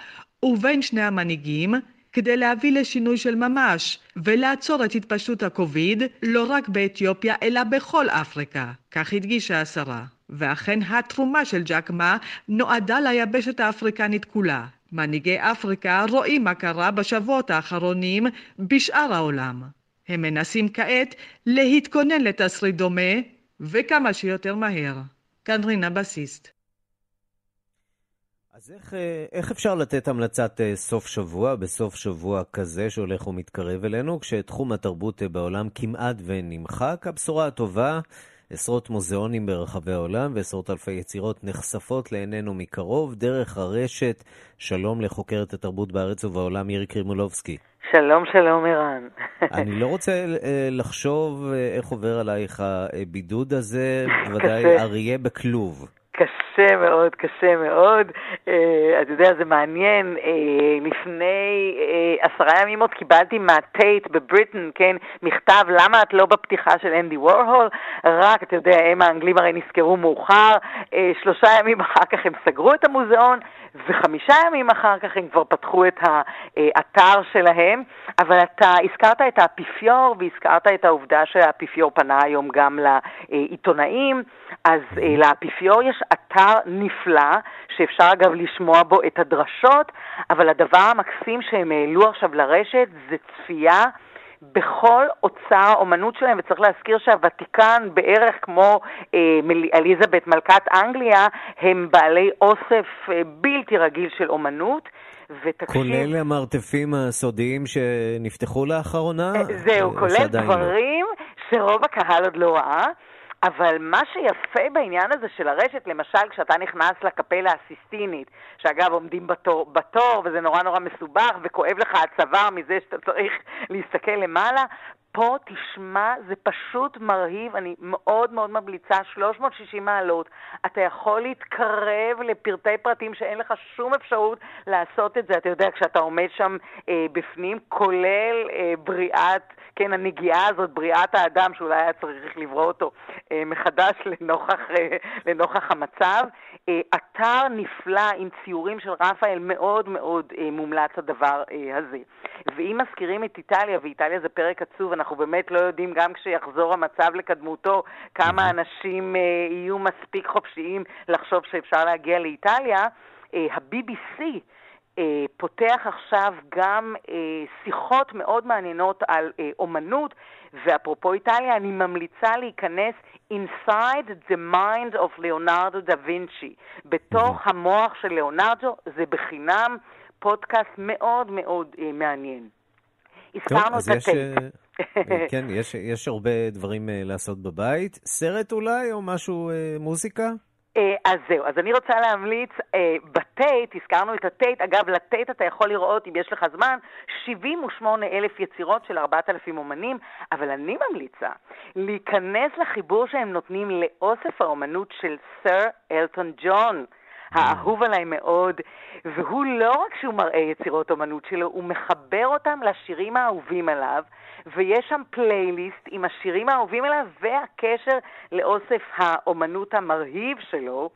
ובין 0.44 0.82
שני 0.82 1.02
המנהיגים, 1.02 1.74
כדי 2.12 2.36
להביא 2.36 2.72
לשינוי 2.72 3.16
של 3.16 3.34
ממש 3.34 3.98
ולעצור 4.16 4.84
את 4.84 4.94
התפשטות 4.94 5.42
הקוביד 5.42 6.02
לא 6.22 6.46
רק 6.48 6.68
באתיופיה 6.68 7.34
אלא 7.42 7.64
בכל 7.64 8.08
אפריקה, 8.08 8.72
כך 8.90 9.12
הדגישה 9.12 9.60
השרה. 9.60 10.04
ואכן 10.30 10.82
התרומה 10.82 11.44
של 11.44 11.62
ג'קמה 11.64 12.16
נועדה 12.48 13.00
ליבשת 13.00 13.60
האפריקנית 13.60 14.24
כולה. 14.24 14.66
מנהיגי 14.92 15.38
אפריקה 15.38 16.04
רואים 16.10 16.44
מה 16.44 16.54
קרה 16.54 16.90
בשבועות 16.90 17.50
האחרונים 17.50 18.26
בשאר 18.58 19.14
העולם. 19.14 19.62
הם 20.08 20.22
מנסים 20.22 20.68
כעת 20.68 21.14
להתכונן 21.46 22.20
לתסריט 22.20 22.74
דומה 22.74 23.12
וכמה 23.60 24.12
שיותר 24.12 24.54
מהר. 24.54 24.96
כאן 25.44 25.64
רינה 25.64 25.90
בסיסט. 25.90 26.59
אז 28.54 28.72
איך, 28.76 28.94
אה, 28.94 29.24
איך 29.32 29.50
אפשר 29.50 29.74
לתת 29.74 30.08
המלצת 30.08 30.60
אה, 30.60 30.76
סוף 30.76 31.06
שבוע, 31.06 31.56
בסוף 31.56 31.94
שבוע 31.94 32.42
כזה 32.52 32.90
שהולך 32.90 33.26
ומתקרב 33.26 33.84
אלינו, 33.84 34.20
כשתחום 34.20 34.72
התרבות 34.72 35.22
אה, 35.22 35.28
בעולם 35.28 35.68
כמעט 35.74 36.16
ונמחק? 36.26 37.06
הבשורה 37.06 37.46
הטובה, 37.46 38.00
עשרות 38.50 38.90
מוזיאונים 38.90 39.46
ברחבי 39.46 39.92
העולם 39.92 40.32
ועשרות 40.34 40.70
אלפי 40.70 40.92
יצירות 40.92 41.44
נחשפות 41.44 42.12
לעינינו 42.12 42.54
מקרוב 42.54 43.14
דרך 43.14 43.58
הרשת. 43.58 44.24
שלום 44.58 45.00
לחוקרת 45.00 45.52
התרבות 45.52 45.92
בארץ 45.92 46.24
ובעולם 46.24 46.66
מירי 46.66 46.86
קרימולובסקי. 46.86 47.56
שלום, 47.92 48.24
שלום, 48.32 48.64
ערן. 48.64 49.08
אני 49.60 49.80
לא 49.80 49.86
רוצה 49.86 50.24
לחשוב 50.70 51.52
איך 51.76 51.86
עובר 51.86 52.18
עלייך 52.18 52.62
הבידוד 52.62 53.52
הזה, 53.52 54.06
בוודאי 54.26 54.78
אריה 54.78 55.18
בכלוב. 55.18 55.99
קשה 56.20 56.76
מאוד, 56.76 57.14
קשה 57.14 57.56
מאוד. 57.56 58.12
אה, 58.48 59.02
אתה 59.02 59.12
יודע, 59.12 59.34
זה 59.38 59.44
מעניין. 59.44 60.16
אה, 60.24 60.30
לפני 60.80 61.76
אה, 61.78 62.26
עשרה 62.26 62.62
ימים 62.62 62.80
עוד 62.80 62.90
קיבלתי 62.90 63.38
מהטייט 63.38 64.06
בבריטן, 64.10 64.70
כן, 64.74 64.96
מכתב, 65.22 65.64
למה 65.68 66.02
את 66.02 66.12
לא 66.12 66.26
בפתיחה 66.26 66.70
של 66.82 66.92
אנדי 66.92 67.16
וורהול? 67.16 67.68
רק, 68.04 68.42
אתה 68.42 68.56
יודע, 68.56 68.76
הם 68.84 69.02
האנגלים 69.02 69.38
הרי 69.38 69.52
נזכרו 69.52 69.96
מאוחר. 69.96 70.52
שלושה 71.22 71.46
ימים 71.60 71.80
אחר 71.80 72.04
כך 72.10 72.18
הם 72.26 72.32
סגרו 72.44 72.74
את 72.74 72.84
המוזיאון. 72.84 73.38
וחמישה 73.74 74.34
ימים 74.46 74.70
אחר 74.70 74.98
כך 74.98 75.16
הם 75.16 75.28
כבר 75.28 75.44
פתחו 75.44 75.86
את 75.86 76.00
האתר 76.02 77.22
שלהם, 77.32 77.82
אבל 78.18 78.38
אתה 78.38 78.74
הזכרת 78.84 79.20
את 79.28 79.38
האפיפיור 79.38 80.16
והזכרת 80.18 80.66
את 80.74 80.84
העובדה 80.84 81.26
שהאפיפיור 81.26 81.90
פנה 81.90 82.18
היום 82.22 82.48
גם 82.52 82.78
לעיתונאים, 82.78 84.22
אז 84.64 84.80
אה, 85.02 85.14
לאפיפיור 85.16 85.82
יש 85.82 86.02
אתר 86.12 86.58
נפלא, 86.66 87.36
שאפשר 87.76 88.08
אגב 88.12 88.32
לשמוע 88.34 88.82
בו 88.82 88.96
את 89.06 89.18
הדרשות, 89.18 89.92
אבל 90.30 90.48
הדבר 90.48 90.78
המקסים 90.90 91.42
שהם 91.42 91.72
העלו 91.72 92.08
עכשיו 92.08 92.34
לרשת 92.34 92.88
זה 93.10 93.16
צפייה 93.36 93.84
בכל 94.42 95.06
אוצר 95.22 95.68
האומנות 95.68 96.14
שלהם, 96.18 96.38
וצריך 96.38 96.60
להזכיר 96.60 96.98
שהוותיקן, 97.04 97.88
בערך 97.94 98.34
כמו 98.42 98.80
אה, 99.14 99.40
אליזבת 99.74 100.26
מלכת 100.26 100.62
אנגליה, 100.74 101.26
הם 101.60 101.88
בעלי 101.92 102.30
אוסף 102.40 102.86
אה, 103.08 103.22
בלתי 103.24 103.76
רגיל 103.76 104.08
של 104.18 104.30
אומנות. 104.30 104.88
ותקשיב... 105.44 105.82
כולל 105.82 106.16
המרתפים 106.16 106.94
הסודיים 106.94 107.66
שנפתחו 107.66 108.66
לאחרונה? 108.66 109.32
אה, 109.36 109.44
זהו, 109.44 109.96
כולל 109.96 110.20
לא. 110.20 110.26
דברים 110.26 111.06
לא. 111.06 111.24
שרוב 111.50 111.84
הקהל 111.84 112.24
עוד 112.24 112.36
לא 112.36 112.56
ראה. 112.56 112.86
אבל 113.42 113.76
מה 113.80 114.00
שיפה 114.12 114.70
בעניין 114.72 115.12
הזה 115.12 115.26
של 115.36 115.48
הרשת, 115.48 115.82
למשל 115.86 116.28
כשאתה 116.30 116.58
נכנס 116.58 116.92
לקפלה 117.02 117.52
הסיסטינית, 117.52 118.30
שאגב 118.58 118.92
עומדים 118.92 119.26
בתור, 119.26 119.70
בתור 119.72 120.22
וזה 120.24 120.40
נורא 120.40 120.62
נורא 120.62 120.78
מסובך 120.78 121.36
וכואב 121.42 121.78
לך 121.78 121.94
הצוואר 121.94 122.50
מזה 122.50 122.78
שאתה 122.84 122.98
צריך 123.12 123.32
להסתכל 123.70 124.10
למעלה, 124.10 124.64
פה 125.12 125.36
תשמע, 125.44 126.14
זה 126.28 126.34
פשוט 126.42 126.96
מרהיב, 126.96 127.56
אני 127.56 127.74
מאוד 127.78 128.32
מאוד 128.32 128.50
ממליצה, 128.50 129.04
360 129.04 129.84
מעלות. 129.84 130.28
אתה 130.66 130.80
יכול 130.80 131.20
להתקרב 131.20 132.22
לפרטי 132.28 132.78
פרטים 132.82 133.14
שאין 133.14 133.38
לך 133.38 133.54
שום 133.76 133.94
אפשרות 133.94 134.38
לעשות 134.66 135.18
את 135.18 135.26
זה. 135.26 135.34
אתה 135.36 135.48
יודע, 135.48 135.70
כשאתה 135.70 135.98
עומד 135.98 136.28
שם 136.36 136.56
אה, 136.88 137.06
בפנים, 137.12 137.58
כולל 137.68 138.48
אה, 138.52 138.74
בריאת, 138.84 139.52
כן, 139.76 139.92
הנגיעה 139.92 140.48
הזאת, 140.48 140.70
בריאת 140.70 141.14
האדם, 141.14 141.54
שאולי 141.54 141.82
היה 141.82 141.92
צריך 141.92 142.36
לברוא 142.36 142.64
אותו 142.64 142.90
אה, 143.32 143.42
מחדש 143.46 143.94
לנוכח, 144.20 144.60
אה, 144.78 144.96
לנוכח 145.26 145.70
המצב. 145.70 146.24
אה, 146.68 146.80
אתר 146.94 147.48
נפלא 147.48 148.10
עם 148.16 148.28
ציורים 148.44 148.80
של 148.80 148.90
רפאל, 148.90 149.38
מאוד 149.38 149.88
מאוד 149.88 150.32
אה, 150.38 150.50
מומלץ 150.50 150.90
הדבר 150.96 151.42
אה, 151.52 151.78
הזה. 151.78 151.98
ואם 152.56 152.78
מזכירים 152.80 153.24
את 153.24 153.38
איטליה, 153.38 153.78
ואיטליה 153.82 154.20
זה 154.20 154.28
פרק 154.28 154.62
עצוב, 154.62 154.92
אנחנו 154.92 155.16
באמת 155.16 155.50
לא 155.50 155.58
יודעים 155.58 155.92
גם 155.92 156.12
כשיחזור 156.12 156.72
המצב 156.72 157.14
לקדמותו, 157.14 157.82
כמה 158.14 158.50
אנשים 158.50 159.16
אה, 159.16 159.20
יהיו 159.50 159.78
מספיק 159.78 160.26
חופשיים 160.26 160.84
לחשוב 161.08 161.42
שאפשר 161.50 161.84
להגיע 161.84 162.18
לאיטליה. 162.18 162.88
אה, 163.34 163.46
ה-BBC 163.50 164.22
פותח 165.36 165.80
עכשיו 165.84 166.34
גם 166.56 166.94
אה, 167.08 167.14
שיחות 167.64 168.14
מאוד 168.14 168.46
מעניינות 168.46 169.02
על 169.08 169.32
אה, 169.40 169.50
אומנות, 169.58 170.14
ואפרופו 170.66 171.12
איטליה, 171.12 171.56
אני 171.56 171.70
ממליצה 171.70 172.36
להיכנס 172.36 172.94
Inside 173.32 174.08
the 174.30 174.36
Mind 174.52 174.94
of 174.94 175.18
Leonardo 175.18 175.90
da 175.90 175.94
Vinci, 176.06 176.54
בתוך 176.84 177.40
המוח 177.44 177.92
של 178.02 178.08
ליאונרדו, 178.08 178.76
זה 178.96 179.04
בחינם 179.08 179.76
פודקאסט 180.18 180.70
מאוד 180.78 181.30
מאוד 181.30 181.66
אה, 181.78 181.92
מעניין. 181.92 182.48
הזכרנו 183.34 183.78
את 183.78 183.96
הטייק. 183.96 184.16
אה, 184.18 185.26
כן, 185.30 185.46
יש, 185.50 185.74
יש 185.74 186.08
הרבה 186.08 186.50
דברים 186.50 186.88
uh, 186.88 186.92
לעשות 187.04 187.38
בבית. 187.42 187.98
סרט 188.04 188.52
אולי, 188.52 188.92
או 188.92 189.02
משהו, 189.02 189.50
uh, 189.50 189.82
מוזיקה? 189.82 190.28
Uh, 190.80 190.82
אז 191.04 191.18
זהו, 191.28 191.44
אז 191.44 191.58
אני 191.58 191.72
רוצה 191.72 192.00
להמליץ, 192.00 192.50
uh, 192.50 192.76
בטייט, 193.12 193.74
הזכרנו 193.74 194.14
את 194.14 194.24
הטייט, 194.24 194.60
אגב, 194.60 194.88
לטייט 194.88 195.30
אתה 195.30 195.44
יכול 195.44 195.68
לראות, 195.68 196.06
אם 196.06 196.16
יש 196.16 196.32
לך 196.32 196.46
זמן, 196.56 196.78
78 197.24 198.06
אלף 198.06 198.40
יצירות 198.40 198.84
של 198.84 198.98
4,000 198.98 199.58
אומנים, 199.58 199.98
אבל 200.32 200.50
אני 200.50 200.76
ממליצה 200.90 201.28
להיכנס 201.76 202.52
לחיבור 202.60 203.06
שהם 203.06 203.32
נותנים 203.32 203.70
לאוסף 203.70 204.40
האומנות 204.42 204.94
של 205.00 205.16
סר 205.42 205.66
אלטון 205.92 206.32
ג'ון. 206.42 206.84
האהוב 207.32 207.82
עליי 207.82 208.04
מאוד, 208.04 208.60
והוא 209.04 209.44
לא 209.44 209.70
רק 209.70 209.94
שהוא 210.00 210.14
מראה 210.14 210.38
יצירות 210.38 210.90
אומנות 210.90 211.24
שלו, 211.30 211.46
הוא 211.46 211.64
מחבר 211.64 212.26
אותם 212.26 212.60
לשירים 212.62 213.16
האהובים 213.16 213.68
עליו, 213.68 214.02
ויש 214.56 214.86
שם 214.88 215.02
פלייליסט 215.10 215.88
עם 215.90 216.04
השירים 216.04 216.48
האהובים 216.48 216.84
עליו 216.84 217.06
והקשר 217.20 217.98
לאוסף 218.32 218.82
האומנות 218.96 219.74
המרהיב 219.74 220.38
שלו. 220.50 220.90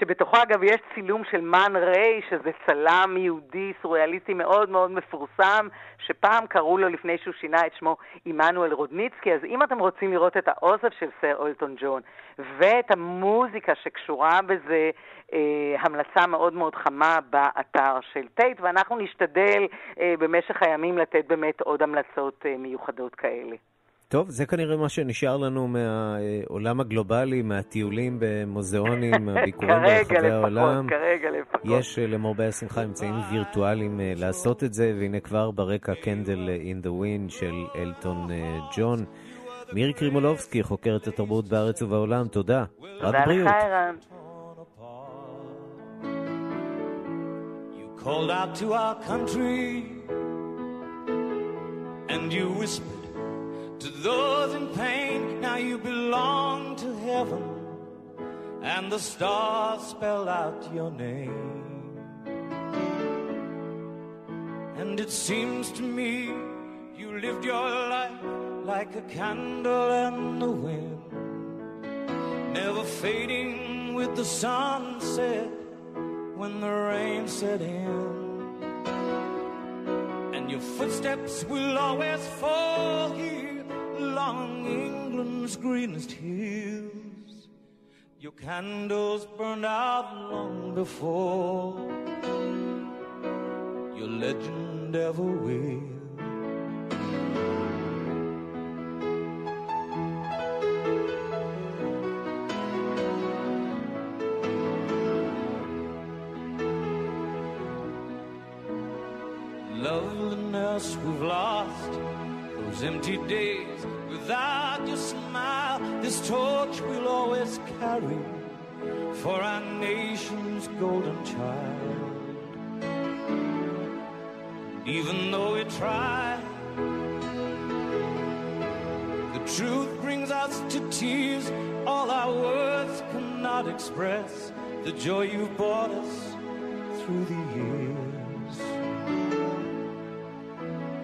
שבתוכו 0.00 0.36
אגב 0.42 0.62
יש 0.62 0.80
צילום 0.94 1.22
של 1.30 1.40
מן 1.40 1.76
ריי, 1.76 2.20
שזה 2.30 2.50
צלם 2.66 3.16
יהודי 3.18 3.72
סוריאליסטי 3.82 4.34
מאוד 4.34 4.70
מאוד 4.70 4.90
מפורסם, 4.90 5.68
שפעם 5.98 6.46
קראו 6.46 6.78
לו 6.78 6.88
לפני 6.88 7.18
שהוא 7.18 7.34
שינה 7.34 7.66
את 7.66 7.72
שמו 7.78 7.96
עמנואל 8.24 8.72
רודניצקי, 8.72 9.34
אז 9.34 9.44
אם 9.44 9.62
אתם 9.62 9.78
רוצים 9.78 10.12
לראות 10.12 10.36
את 10.36 10.48
האוסף 10.48 10.92
של 10.98 11.08
סר 11.20 11.36
אולטון 11.36 11.74
ג'ון 11.80 12.02
ואת 12.58 12.90
המוזיקה 12.90 13.72
שקשורה 13.74 14.42
בזה, 14.42 14.90
אה, 15.32 15.74
המלצה 15.80 16.26
מאוד 16.26 16.52
מאוד 16.52 16.74
חמה 16.74 17.18
באתר 17.30 17.98
של 18.12 18.28
טייט, 18.34 18.60
ואנחנו 18.60 18.98
נשתדל 18.98 19.66
אה, 20.00 20.14
במשך 20.18 20.62
הימים 20.62 20.98
לתת 20.98 21.24
באמת 21.26 21.60
עוד 21.60 21.82
המלצות 21.82 22.46
אה, 22.46 22.56
מיוחדות 22.58 23.14
כאלה. 23.14 23.56
טוב, 24.12 24.30
זה 24.30 24.46
כנראה 24.46 24.76
מה 24.76 24.88
שנשאר 24.88 25.36
לנו 25.36 25.68
מהעולם 25.68 26.80
הגלובלי, 26.80 27.42
מהטיולים 27.42 28.16
במוזיאונים, 28.20 29.12
מהביקורים 29.26 29.82
ברחבי 29.82 30.30
העולם. 30.30 30.86
כרגע 30.88 31.30
לפחות. 31.30 31.60
יש 31.64 31.98
אה, 31.98 32.06
למרבה 32.06 32.48
השמחה 32.48 32.84
אמצעים 32.84 33.14
וירטואליים 33.30 34.00
אה, 34.00 34.12
לעשות 34.16 34.64
את 34.64 34.74
זה, 34.74 34.92
והנה 34.98 35.20
כבר 35.20 35.50
ברקע 35.50 35.94
קנדל 35.94 36.48
אין 36.48 36.80
דה 36.80 36.92
ווין 36.92 37.28
של 37.28 37.54
אלטון 37.76 38.30
אה, 38.30 38.58
ג'ון. 38.76 39.04
מירי 39.72 39.92
קרימולובסקי, 39.92 40.62
חוקרת 40.62 41.06
התרבות 41.06 41.48
בארץ 41.48 41.82
ובעולם, 41.82 42.28
תודה. 42.28 42.64
תודה 43.00 43.24
לך, 43.24 43.46
ערן. 43.46 43.96
called 48.04 48.30
out 48.30 48.54
to 48.60 48.66
our 48.72 48.96
country 49.10 49.84
and 52.08 52.32
you 52.32 52.46
whispered 52.60 53.01
To 53.82 53.88
those 53.88 54.54
in 54.54 54.68
pain, 54.68 55.40
now 55.40 55.56
you 55.56 55.76
belong 55.76 56.76
to 56.76 56.94
heaven, 56.98 57.42
and 58.62 58.92
the 58.92 58.98
stars 59.00 59.82
spell 59.82 60.28
out 60.28 60.72
your 60.72 60.92
name. 60.92 61.98
And 64.76 65.00
it 65.00 65.10
seems 65.10 65.72
to 65.72 65.82
me 65.82 66.26
you 66.96 67.18
lived 67.18 67.44
your 67.44 67.68
life 67.88 68.22
like 68.64 68.94
a 68.94 69.02
candle 69.02 69.90
in 70.06 70.38
the 70.38 70.50
wind, 70.50 71.02
never 72.52 72.84
fading 72.84 73.94
with 73.94 74.14
the 74.14 74.24
sunset 74.24 75.50
when 76.36 76.60
the 76.60 76.70
rain 76.70 77.26
set 77.26 77.60
in. 77.60 78.52
And 80.34 80.48
your 80.48 80.60
footsteps 80.60 81.42
will 81.46 81.76
always 81.76 82.24
fall 82.38 83.10
here 83.10 83.61
along 84.02 84.66
England's 84.66 85.56
greenest 85.56 86.10
hills. 86.12 87.48
Your 88.18 88.32
candles 88.32 89.26
burned 89.38 89.64
out 89.64 90.08
long 90.30 90.74
before 90.74 91.74
your 93.98 94.10
legend 94.24 94.96
ever 94.96 95.30
will. 95.46 95.82
Loveliness 109.88 110.96
we've 111.04 111.22
lost, 111.22 111.92
those 112.56 112.82
empty 112.84 113.16
days 113.26 113.51
for 119.22 119.40
our 119.40 119.60
nation's 119.78 120.68
golden 120.80 121.24
child. 121.24 122.22
Even 124.86 125.30
though 125.30 125.54
we 125.54 125.64
try, 125.64 126.38
the 129.32 129.42
truth 129.56 130.00
brings 130.00 130.30
us 130.30 130.60
to 130.72 130.80
tears. 130.90 131.50
All 131.86 132.10
our 132.10 132.32
words 132.32 133.02
cannot 133.12 133.68
express 133.68 134.52
the 134.84 134.92
joy 134.92 135.22
you've 135.22 135.56
brought 135.56 135.90
us 135.90 136.34
through 137.00 137.24
the 137.24 137.42
years. 137.56 138.56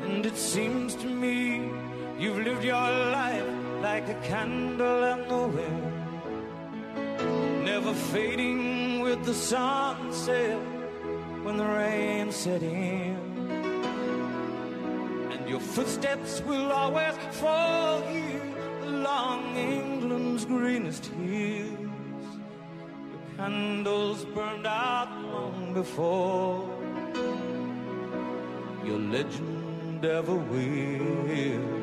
And 0.05 0.27
it 0.27 0.37
seems 0.37 0.95
to 0.97 1.07
me 1.07 1.71
you've 2.19 2.39
lived 2.39 2.65
your 2.65 2.75
life 2.75 3.49
like 3.81 4.09
a 4.09 4.15
candle 4.23 5.05
in 5.05 5.29
the 5.29 5.47
wind, 5.57 5.98
never 7.89 8.01
fading 8.13 9.01
with 9.01 9.25
the 9.25 9.33
sunset 9.33 10.59
when 11.43 11.57
the 11.57 11.65
rain 11.65 12.31
set 12.31 12.63
in. 12.63 13.17
And 15.33 15.49
your 15.49 15.61
footsteps 15.61 16.43
will 16.43 16.71
always 16.71 17.17
fall 17.33 18.03
here 18.03 18.43
along 18.83 19.57
England's 19.57 20.45
greenest 20.45 21.07
hills. 21.07 22.27
Your 23.11 23.37
candles 23.37 24.25
burned 24.35 24.67
out 24.67 25.09
long 25.33 25.73
before 25.73 26.69
your 28.85 28.99
legend 28.99 30.05
ever 30.05 30.35
will. 30.35 31.78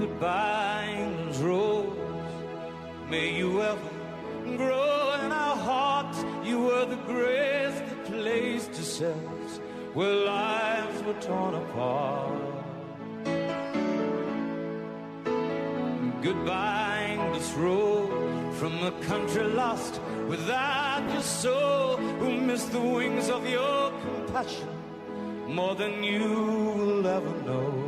Goodbye, 0.00 0.94
England's 0.96 1.38
rose. 1.38 1.96
May 3.10 3.36
you 3.36 3.60
ever 3.62 3.90
grow 4.56 5.14
in 5.24 5.32
our 5.32 5.56
hearts. 5.56 6.24
You 6.44 6.60
were 6.60 6.86
the 6.86 7.00
grace 7.12 7.74
that 7.80 8.04
placed 8.04 8.74
yourselves 8.74 9.60
where 9.94 10.14
lives 10.14 11.02
were 11.02 11.20
torn 11.20 11.54
apart. 11.56 12.58
Goodbye, 16.22 17.18
English 17.18 17.50
road 17.54 18.54
from 18.54 18.74
a 18.84 18.92
country 19.02 19.44
lost 19.44 20.00
without 20.28 21.02
your 21.12 21.22
soul, 21.22 21.96
who 21.96 22.40
missed 22.40 22.70
the 22.70 22.80
wings 22.80 23.28
of 23.30 23.48
your 23.48 23.90
compassion 23.90 24.68
more 25.48 25.74
than 25.74 26.04
you 26.04 26.22
will 26.76 27.06
ever 27.06 27.42
know. 27.42 27.87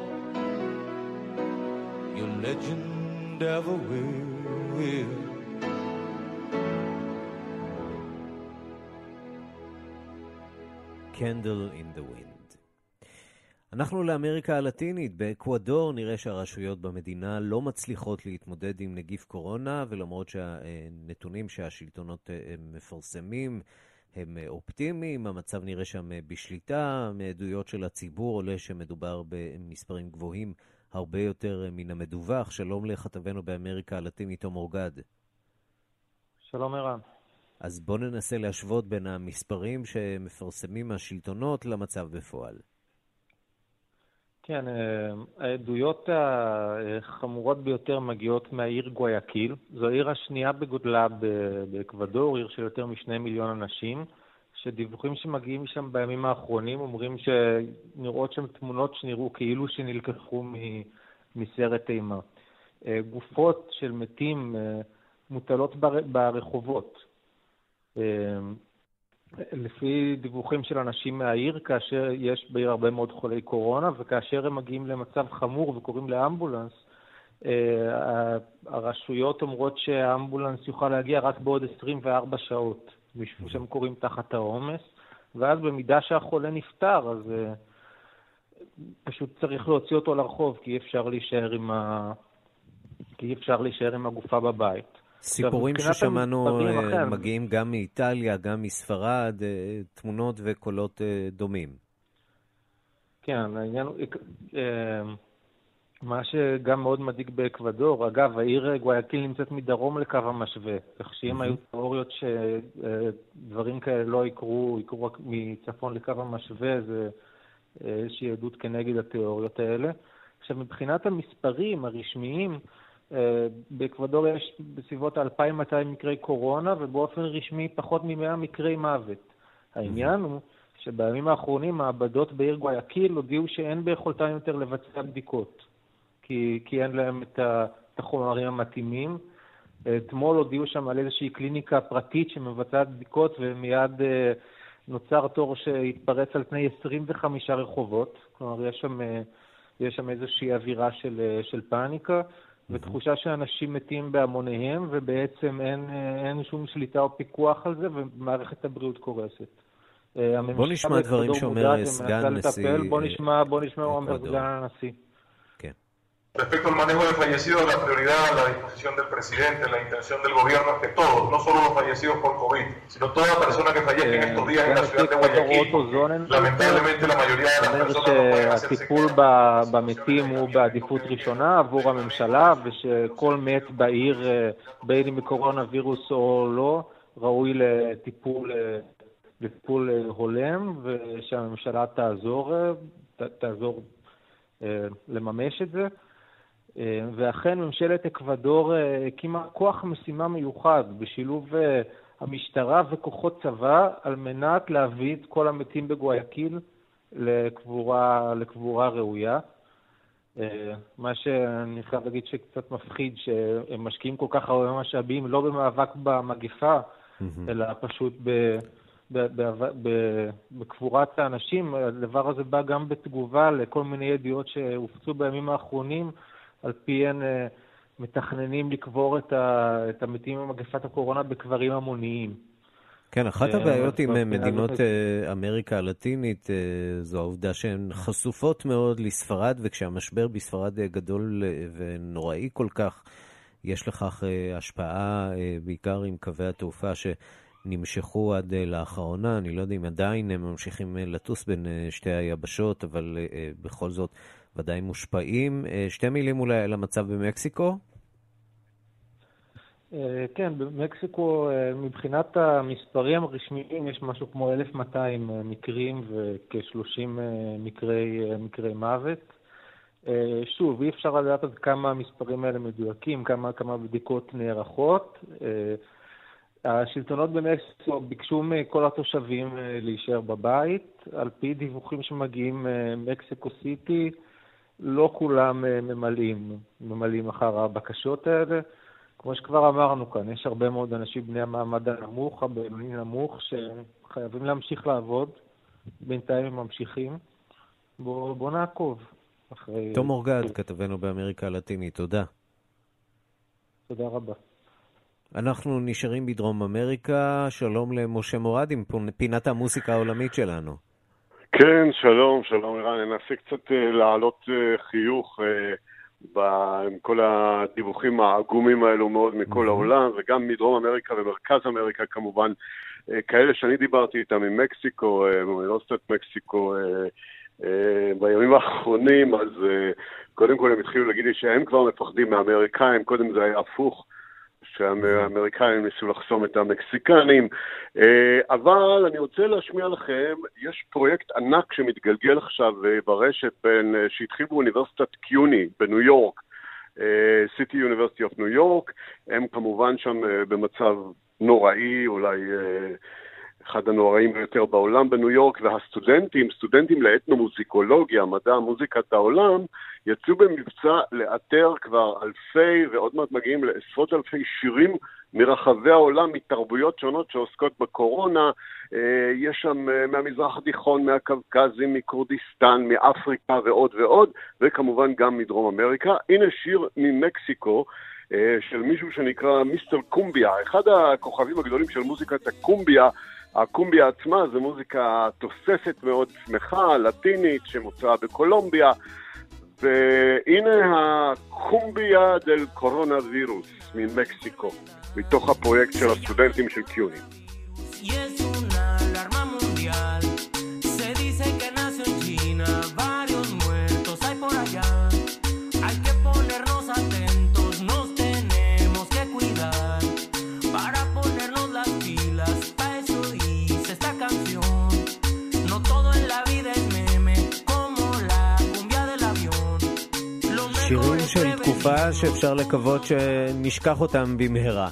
legend 2.41 3.41
ever 3.57 3.77
will. 4.77 5.13
Candle 11.13 11.69
in 11.81 11.87
the 11.97 12.03
Wind. 12.03 12.57
אנחנו 13.73 14.03
לאמריקה 14.03 14.57
הלטינית. 14.57 15.15
באקוודור 15.15 15.93
נראה 15.93 16.17
שהרשויות 16.17 16.81
במדינה 16.81 17.39
לא 17.39 17.61
מצליחות 17.61 18.25
להתמודד 18.25 18.81
עם 18.81 18.95
נגיף 18.95 19.23
קורונה, 19.23 19.85
ולמרות 19.89 20.29
שהנתונים 20.29 21.49
שהשלטונות 21.49 22.29
מפרסמים 22.59 23.61
הם 24.15 24.37
אופטימיים, 24.47 25.27
המצב 25.27 25.63
נראה 25.63 25.85
שם 25.85 26.09
בשליטה. 26.27 27.11
מעדויות 27.15 27.67
של 27.67 27.83
הציבור 27.83 28.35
עולה 28.35 28.57
שמדובר 28.57 29.23
במספרים 29.29 30.09
גבוהים 30.09 30.53
הרבה 30.93 31.19
יותר 31.19 31.69
מן 31.71 31.91
המדווח. 31.91 32.51
שלום 32.51 32.85
לכתבנו 32.85 33.43
באמריקה 33.43 33.97
הלטינית, 33.97 34.41
תום 34.41 34.55
אורגד. 34.55 34.91
שלום 36.39 36.73
ערן. 36.73 36.99
אז 37.59 37.79
בואו 37.79 37.97
ננסה 37.97 38.37
להשוות 38.37 38.87
בין 38.87 39.07
המספרים 39.07 39.85
שמפרסמים 39.85 40.91
השלטונות 40.91 41.65
למצב 41.65 42.07
בפועל. 42.11 42.57
כן, 44.43 44.65
העדויות 45.37 46.09
החמורות 46.13 47.63
ביותר 47.63 47.99
מגיעות 47.99 48.53
מהעיר 48.53 48.89
גויאקיל. 48.89 49.55
זו 49.73 49.87
העיר 49.87 50.09
השנייה 50.09 50.51
בגודלה 50.51 51.07
באקוודור, 51.71 52.37
עיר 52.37 52.47
של 52.47 52.61
יותר 52.61 52.85
משני 52.85 53.17
מיליון 53.17 53.49
אנשים, 53.49 54.05
שדיווחים 54.63 55.15
שמגיעים 55.15 55.63
משם 55.63 55.91
בימים 55.91 56.25
האחרונים 56.25 56.79
אומרים 56.79 57.15
שנראות 57.17 58.33
שם 58.33 58.47
תמונות 58.47 58.95
שנראו 58.95 59.33
כאילו 59.33 59.67
שנלקחו 59.67 60.43
מסרט 61.35 61.89
אימה. 61.89 62.19
גופות 63.09 63.69
של 63.71 63.91
מתים 63.91 64.55
מוטלות 65.29 65.75
ברחובות. 66.11 66.97
לפי 69.51 70.15
דיווחים 70.21 70.63
של 70.63 70.77
אנשים 70.77 71.17
מהעיר, 71.17 71.59
כאשר 71.59 72.09
יש 72.11 72.51
בעיר 72.51 72.69
הרבה 72.69 72.89
מאוד 72.89 73.11
חולי 73.11 73.41
קורונה, 73.41 73.89
וכאשר 73.97 74.47
הם 74.47 74.55
מגיעים 74.55 74.87
למצב 74.87 75.25
חמור 75.29 75.77
וקוראים 75.77 76.09
לאמבולנס, 76.09 76.71
הרשויות 78.65 79.41
אומרות 79.41 79.77
שהאמבולנס 79.77 80.67
יוכל 80.67 80.89
להגיע 80.89 81.19
רק 81.19 81.39
בעוד 81.39 81.63
24 81.77 82.37
שעות, 82.37 82.91
משום 83.15 83.49
שהם 83.49 83.65
קוראים 83.65 83.95
תחת 83.95 84.33
העומס, 84.33 84.81
ואז 85.35 85.59
במידה 85.59 86.01
שהחולה 86.01 86.49
נפטר, 86.49 87.11
אז 87.11 87.31
פשוט 89.03 89.39
צריך 89.41 89.67
להוציא 89.67 89.95
אותו 89.95 90.15
לרחוב, 90.15 90.57
כי 90.63 90.71
אי 90.71 90.77
אפשר 90.77 91.01
להישאר 91.01 91.51
עם, 91.51 91.71
ה... 91.71 92.11
כי 93.17 93.25
אי 93.25 93.33
אפשר 93.33 93.61
להישאר 93.61 93.95
עם 93.95 94.05
הגופה 94.05 94.39
בבית. 94.39 94.85
סיפורים 95.21 95.75
ששמענו 95.79 96.59
מגיעים 97.11 97.47
גם 97.47 97.71
מאיטליה, 97.71 98.37
גם 98.37 98.61
מספרד, 98.61 99.35
תמונות 99.93 100.39
וקולות 100.43 101.01
דומים. 101.31 101.69
כן, 103.21 103.57
העניין 103.57 103.87
הוא... 103.87 103.95
מה 106.03 106.23
שגם 106.23 106.81
מאוד 106.81 107.01
מדאיג 107.01 107.29
באקוודור, 107.29 108.07
אגב, 108.07 108.39
העיר 108.39 108.75
גואיאקיל 108.77 109.21
נמצאת 109.21 109.51
מדרום 109.51 109.97
לקו 109.97 110.17
המשווה, 110.17 110.77
כך 110.99 111.13
שאם 111.13 111.41
היו 111.41 111.55
תיאוריות 111.71 112.11
שדברים 112.11 113.79
כאלה 113.79 114.03
לא 114.03 114.25
יקרו, 114.25 114.77
יקרו 114.79 115.03
רק 115.03 115.17
מצפון 115.25 115.93
לקו 115.93 116.11
המשווה, 116.11 116.81
זה 116.81 117.09
איזושהי 117.81 118.31
עדות 118.31 118.55
כנגד 118.55 118.97
התיאוריות 118.97 119.59
האלה. 119.59 119.91
עכשיו, 120.39 120.57
מבחינת 120.57 121.05
המספרים 121.05 121.85
הרשמיים, 121.85 122.59
באקוודור 123.71 124.27
יש 124.27 124.61
בסביבות 124.75 125.17
2,200 125.17 125.91
מקרי 125.91 126.17
קורונה, 126.17 126.75
ובאופן 126.79 127.21
רשמי 127.21 127.67
פחות 127.67 128.03
מ-100 128.03 128.35
מקרי 128.35 128.75
מוות. 128.75 129.33
העניין 129.75 130.19
הוא 130.19 130.39
שבימים 130.77 131.27
האחרונים 131.27 131.75
מעבדות 131.75 132.33
בעיר 132.33 132.55
גואיאקיל 132.55 133.11
הודיעו 133.11 133.47
שאין 133.47 133.85
ביכולתן 133.85 134.29
יותר 134.29 134.55
לבצע 134.55 135.01
בדיקות, 135.01 135.70
כי, 136.31 136.59
כי 136.65 136.83
אין 136.83 136.91
להם 136.91 137.23
את 137.23 137.39
החומרים 137.97 138.47
המתאימים. 138.47 139.17
אתמול 139.97 140.37
הודיעו 140.37 140.67
שם 140.67 140.87
על 140.87 140.99
איזושהי 140.99 141.29
קליניקה 141.29 141.81
פרטית 141.81 142.29
שמבצעת 142.29 142.89
בדיקות, 142.89 143.35
ומיד 143.39 143.91
נוצר 144.87 145.27
תור 145.27 145.55
שהתפרץ 145.55 146.29
על 146.33 146.43
פני 146.43 146.69
25 146.79 147.49
רחובות. 147.49 148.17
כלומר, 148.37 148.67
יש 148.67 148.75
שם, 148.81 148.99
יש 149.79 149.95
שם 149.95 150.09
איזושהי 150.09 150.53
אווירה 150.53 150.91
של, 150.91 151.39
של 151.41 151.61
פאניקה. 151.69 152.21
ותחושה 152.69 153.15
שאנשים 153.15 153.73
מתים 153.73 154.11
בהמוניהם, 154.11 154.87
ובעצם 154.91 155.61
אין, 155.61 155.89
אין 156.25 156.43
שום 156.43 156.67
שליטה 156.67 156.99
או 156.99 157.17
פיקוח 157.17 157.65
על 157.67 157.75
זה, 157.75 157.87
ומערכת 157.93 158.65
הבריאות 158.65 158.97
קורסת. 158.97 159.61
בוא 160.55 160.67
נשמע 160.67 161.01
דברים 161.01 161.33
שאומר 161.33 161.85
סגן 161.85 162.33
נשיא... 162.33 162.77
בוא 162.89 163.01
נשמע, 163.01 163.43
בוא 163.43 163.61
נשמע 163.61 163.83
מה 163.83 163.93
אומר 163.93 164.17
סגן 164.17 164.35
הנשיא. 164.35 164.91
Respecto 166.33 166.69
al 166.69 166.77
manejo 166.77 167.03
de 167.03 167.13
fallecidos, 167.13 167.61
la 167.65 167.83
prioridad, 167.85 168.35
la 168.37 168.45
disposición 168.53 168.95
del 168.95 169.07
presidente, 169.07 169.69
la 169.69 169.81
intención 169.81 170.23
del 170.23 170.33
gobierno 170.33 170.75
es 170.75 170.87
que 170.87 170.93
todos, 170.95 171.29
no 171.29 171.37
solo 171.41 171.59
los 171.61 171.73
fallecidos 171.73 172.17
por 172.19 172.37
COVID, 172.37 172.65
sino 172.87 173.11
toda 173.11 173.35
persona 173.45 173.73
que 173.73 173.81
fallezca 173.81 174.15
en 174.15 174.23
estos 174.23 174.47
días 174.47 174.67
en 174.69 174.75
la 174.75 174.83
ciudad 174.83 175.09
de 175.09 175.15
Guayaquil, 175.17 176.29
lamentablemente 176.29 177.05
la 177.05 177.17
mayoría 177.17 177.49
de 177.49 177.61
las 177.61 177.69
personas 177.69 177.93
no 177.93 178.03
pueden 178.03 178.49
hacerse 178.49 178.75
שהטיפול 178.77 179.07
במתים 179.71 180.25
הוא 180.25 180.49
בעדיפות 180.49 181.01
ראשונה 181.09 181.59
עבור 181.59 181.89
הממשלה, 181.89 182.53
ושכל 182.63 183.37
מת 183.37 183.71
בעיר, 183.71 184.19
בין 184.83 185.07
אם 185.07 185.15
מקורונה 185.15 185.65
וירוס 185.69 186.11
או 186.11 186.47
לא, 186.55 186.89
ראוי 187.17 187.53
לטיפול 187.53 188.51
לטיפול 189.41 189.89
הולם, 190.07 190.75
ושהממשלה 190.83 191.85
תעזור, 191.95 192.53
תעזור 193.39 193.83
לממש 195.07 195.61
את 195.61 195.71
זה. 195.71 195.87
ואכן 197.15 197.59
ממשלת 197.59 198.05
אקוודור 198.05 198.73
הקימה 199.07 199.43
כוח 199.53 199.83
משימה 199.83 200.27
מיוחד 200.27 200.83
בשילוב 200.99 201.53
המשטרה 202.19 202.83
וכוחות 202.91 203.41
צבא 203.43 203.89
על 204.03 204.15
מנת 204.15 204.69
להביא 204.69 205.15
את 205.15 205.25
כל 205.29 205.47
המתים 205.47 205.87
בגואיקיל 205.87 206.59
לקבורה, 207.11 208.33
לקבורה 208.35 208.89
ראויה. 208.89 209.39
אה, 210.39 210.73
מה 210.97 211.15
שאני 211.15 211.83
חייב 211.83 212.05
להגיד 212.05 212.25
שקצת 212.25 212.71
מפחיד, 212.71 213.13
שהם 213.17 213.83
משקיעים 213.83 214.17
כל 214.17 214.27
כך 214.29 214.49
הרבה 214.49 214.79
משאבים, 214.79 215.27
לא 215.27 215.41
במאבק 215.41 215.89
במגפה, 215.95 216.79
אלא 217.47 217.65
פשוט 217.81 218.13
ב... 218.23 218.57
בקבורת 220.51 221.19
האנשים, 221.19 221.75
הדבר 221.75 222.29
הזה 222.29 222.43
בא 222.43 222.61
גם 222.61 222.89
בתגובה 222.89 223.51
לכל 223.51 223.83
מיני 223.83 224.05
ידיעות 224.05 224.47
שהופצו 224.47 225.13
בימים 225.13 225.49
האחרונים, 225.49 226.11
על 226.63 226.73
פיהן 226.85 227.21
אה, 227.21 227.47
מתכננים 227.99 228.71
לקבור 228.71 229.17
את 229.89 230.03
המתים 230.03 230.39
ממגפת 230.39 230.85
הקורונה 230.85 231.23
בקברים 231.23 231.71
המוניים. 231.71 232.33
כן, 233.11 233.27
אחת 233.27 233.49
אה, 233.49 233.61
הבעיות 233.61 233.99
עם 233.99 234.29
מדינות 234.29 234.71
אה, 234.79 235.31
אמריקה 235.31 235.77
הלטינית 235.77 236.47
זו 237.01 237.19
העובדה 237.19 237.53
שהן 237.53 237.89
חשופות 237.93 238.65
מאוד 238.65 238.99
לספרד, 238.99 239.57
וכשהמשבר 239.61 240.27
בספרד 240.27 240.79
גדול 240.79 241.43
ונוראי 241.77 242.49
כל 242.53 242.67
כך, 242.75 243.03
יש 243.63 243.87
לכך 243.87 244.23
השפעה 244.57 245.31
בעיקר 245.63 246.03
עם 246.03 246.17
קווי 246.17 246.47
התעופה 246.47 246.91
שנמשכו 246.95 248.33
עד 248.33 248.53
לאחרונה. 248.53 249.37
אני 249.37 249.55
לא 249.55 249.61
יודע 249.61 249.75
אם 249.75 249.85
עדיין 249.85 250.31
הם 250.31 250.41
ממשיכים 250.41 250.97
לטוס 250.97 251.45
בין 251.45 251.65
שתי 251.89 252.09
היבשות, 252.09 252.83
אבל 252.83 253.17
בכל 253.61 253.89
זאת 253.89 254.09
ודאי 254.55 254.81
מושפעים. 254.81 255.65
שתי 255.89 256.09
מילים 256.09 256.39
אולי 256.39 256.61
על 256.61 256.73
המצב 256.73 257.13
במקסיקו. 257.13 257.77
אה, 259.93 260.25
כן, 260.35 260.53
במקסיקו 260.57 261.49
אה, 261.49 261.73
מבחינת 261.73 262.37
המספרים 262.37 263.23
הרשמיים 263.23 263.87
יש 263.87 264.01
משהו 264.01 264.31
כמו 264.31 264.53
1,200 264.53 265.29
אה, 265.29 265.43
מקרים 265.43 266.01
וכ-30 266.07 267.07
מקרי, 267.59 268.35
מקרי 268.39 268.73
מוות. 268.73 269.33
שוב, 270.57 270.81
אי 270.81 270.89
אפשר 270.89 271.21
לדעת 271.21 271.43
עד 271.43 271.53
כמה 271.53 271.89
המספרים 271.89 272.43
האלה 272.43 272.59
מדויקים, 272.59 273.23
כמה, 273.23 273.53
כמה 273.53 273.77
בדיקות 273.77 274.33
נערכות. 274.33 275.19
השלטונות 276.65 277.29
במקסיקו 277.29 277.99
ביקשו 277.99 278.43
מכל 278.43 278.85
התושבים 278.85 279.49
להישאר 279.57 280.21
בבית. 280.21 281.03
על 281.13 281.29
פי 281.39 281.53
דיווחים 281.53 282.03
שמגיעים 282.03 282.63
ממקסיקו 282.63 283.49
סיטי, 283.61 284.11
לא 284.81 285.11
כולם 285.13 285.61
ממלאים, 285.61 286.57
ממלאים 286.81 287.29
אחר 287.29 287.59
הבקשות 287.59 288.27
האלה. 288.27 288.59
כמו 289.17 289.35
שכבר 289.35 289.69
אמרנו 289.69 290.11
כאן, 290.11 290.29
יש 290.29 290.45
הרבה 290.45 290.69
מאוד 290.69 290.93
אנשים 290.93 291.27
בני 291.27 291.41
המעמד 291.41 291.89
הנמוך, 291.89 292.43
הבינוני 292.43 292.93
נמוך, 292.93 293.37
שחייבים 293.41 294.45
להמשיך 294.45 294.87
לעבוד. 294.87 295.29
בינתיים 296.01 296.45
הם 296.45 296.55
ממשיכים. 296.55 297.17
בואו 297.99 298.35
בוא 298.35 298.51
נעקוב 298.51 299.03
אחרי... 299.53 299.93
תום 299.93 300.09
אורגד, 300.09 300.51
כתבנו 300.53 300.97
באמריקה 300.97 301.47
הלטינית, 301.47 301.95
תודה. 301.95 302.23
תודה 303.87 304.07
רבה. 304.07 304.33
אנחנו 305.35 305.79
נשארים 305.79 306.25
בדרום 306.25 306.63
אמריקה. 306.63 307.47
שלום 307.49 307.91
למשה 307.91 308.39
מורד 308.39 308.71
עם 308.71 308.83
פינת 309.17 309.47
המוסיקה 309.47 309.93
העולמית 309.93 310.33
שלנו. 310.33 310.90
כן, 311.51 311.91
שלום, 311.91 312.43
שלום 312.43 312.79
ערן. 312.79 313.09
ננסה 313.09 313.35
קצת 313.35 313.71
אה, 313.71 313.91
להעלות 313.91 314.45
אה, 314.49 314.77
חיוך. 314.77 315.39
אה, 315.39 316.81
עם 316.87 316.99
כל 317.01 317.19
הדיווחים 317.23 318.19
העגומים 318.19 318.83
האלו 318.83 319.09
מאוד 319.09 319.35
מכל 319.35 319.67
העולם, 319.67 320.11
וגם 320.17 320.47
מדרום 320.47 320.85
אמריקה 320.85 321.13
ומרכז 321.13 321.61
אמריקה 321.65 322.03
כמובן, 322.05 322.51
כאלה 323.27 323.53
שאני 323.53 323.77
דיברתי 323.77 324.17
איתם 324.17 324.41
ממקסיקו, 324.41 325.25
מאוניברסיטת 325.45 325.99
מקסיקו, 326.09 326.75
בימים 328.19 328.53
האחרונים, 328.53 329.35
אז 329.35 329.47
קודם 330.33 330.57
כל 330.57 330.71
הם 330.71 330.79
התחילו 330.79 331.05
להגיד 331.05 331.25
לי 331.25 331.33
שהם 331.33 331.65
כבר 331.65 331.83
מפחדים 331.83 332.29
מהאמריקאים, 332.29 333.03
קודם 333.03 333.33
זה 333.33 333.43
היה 333.43 333.59
הפוך. 333.59 334.05
שהאמריקאים 334.77 335.85
ניסו 335.85 336.07
לחסום 336.07 336.45
את 336.45 336.57
המקסיקנים. 336.57 337.47
אה, 337.97 338.39
אבל 338.49 339.05
אני 339.07 339.19
רוצה 339.19 339.47
להשמיע 339.47 339.87
לכם, 339.87 340.35
יש 340.61 340.85
פרויקט 340.89 341.31
ענק 341.31 341.73
שמתגלגל 341.73 342.37
עכשיו 342.37 342.85
אה, 342.85 342.99
ברשת 343.05 343.53
בין, 343.63 343.95
אה, 343.95 344.05
שהתחיל 344.09 344.45
באוניברסיטת 344.49 345.15
CUNY 345.15 345.67
בניו 345.79 346.01
יורק, 346.01 346.41
City 347.57 347.77
University 347.77 348.23
of 348.23 348.37
New 348.37 348.47
York, 348.47 348.91
הם 349.27 349.47
כמובן 349.47 349.97
שם 349.97 350.21
במצב 350.47 350.95
נוראי, 351.41 352.07
אולי 352.07 352.41
אחד 353.65 353.89
הנוראים 353.89 354.33
ביותר 354.33 354.65
בעולם 354.65 355.09
בניו 355.09 355.29
יורק, 355.29 355.61
והסטודנטים, 355.61 356.47
סטודנטים 356.57 357.01
לאתנומוזיקולוגיה, 357.01 358.25
מדע 358.25 358.59
מוזיקת 358.59 359.13
העולם, 359.13 359.59
יצאו 360.07 360.35
במבצע 360.35 360.99
לאתר 361.11 361.73
כבר 361.81 362.23
אלפי, 362.23 362.85
ועוד 362.91 363.11
מעט 363.15 363.31
מגיעים 363.31 363.63
לעשרות 363.63 364.13
אלפי 364.13 364.43
שירים 364.59 364.95
מרחבי 365.33 365.91
העולם, 365.91 366.31
מתרבויות 366.33 366.99
שונות 366.99 367.31
שעוסקות 367.31 367.73
בקורונה. 367.79 368.51
אה, 368.93 369.31
יש 369.35 369.57
שם 369.61 369.89
אה, 369.89 370.07
מהמזרח 370.07 370.57
התיכון, 370.57 371.05
מהקווקזים, 371.05 371.93
מכורדיסטן, 371.93 372.85
מאפריקה 372.87 373.59
ועוד 373.65 373.95
ועוד, 373.95 374.29
וכמובן 374.61 375.13
גם 375.13 375.37
מדרום 375.37 375.79
אמריקה. 375.79 376.15
הנה 376.29 376.45
שיר 376.63 376.87
ממקסיקו. 376.97 377.85
אה, 378.33 378.57
של 378.69 378.77
מישהו 378.77 379.11
שנקרא 379.11 379.63
מיסטר 379.63 379.97
קומביה, 380.09 380.51
אחד 380.63 380.81
הכוכבים 380.87 381.59
הגדולים 381.59 381.89
של 381.89 381.99
מוזיקת 381.99 382.47
הקומביה, 382.47 383.09
הקומביה 383.55 384.07
עצמה 384.07 384.43
זה 384.53 384.59
מוזיקה 384.59 385.29
תוססת 385.37 386.03
מאוד 386.03 386.27
שמחה, 386.45 386.97
לטינית, 386.97 387.61
שמוצאה 387.65 388.15
בקולומביה, 388.21 388.91
והנה 389.81 390.93
הקומביה 391.31 392.37
דל 392.45 392.65
קורונה 392.73 393.15
וירוס 393.31 393.71
ממקסיקו, 393.95 394.71
מתוך 395.15 395.49
הפרויקט 395.49 395.93
של 395.93 396.07
הסטודנטים 396.09 396.69
של 396.69 396.81
קיוני. 396.81 397.40
תקופה 421.81 422.13
שאפשר 422.13 422.53
לקוות 422.53 423.03
שנשכח 423.03 424.01
אותם 424.01 424.37
במהרה. 424.37 424.89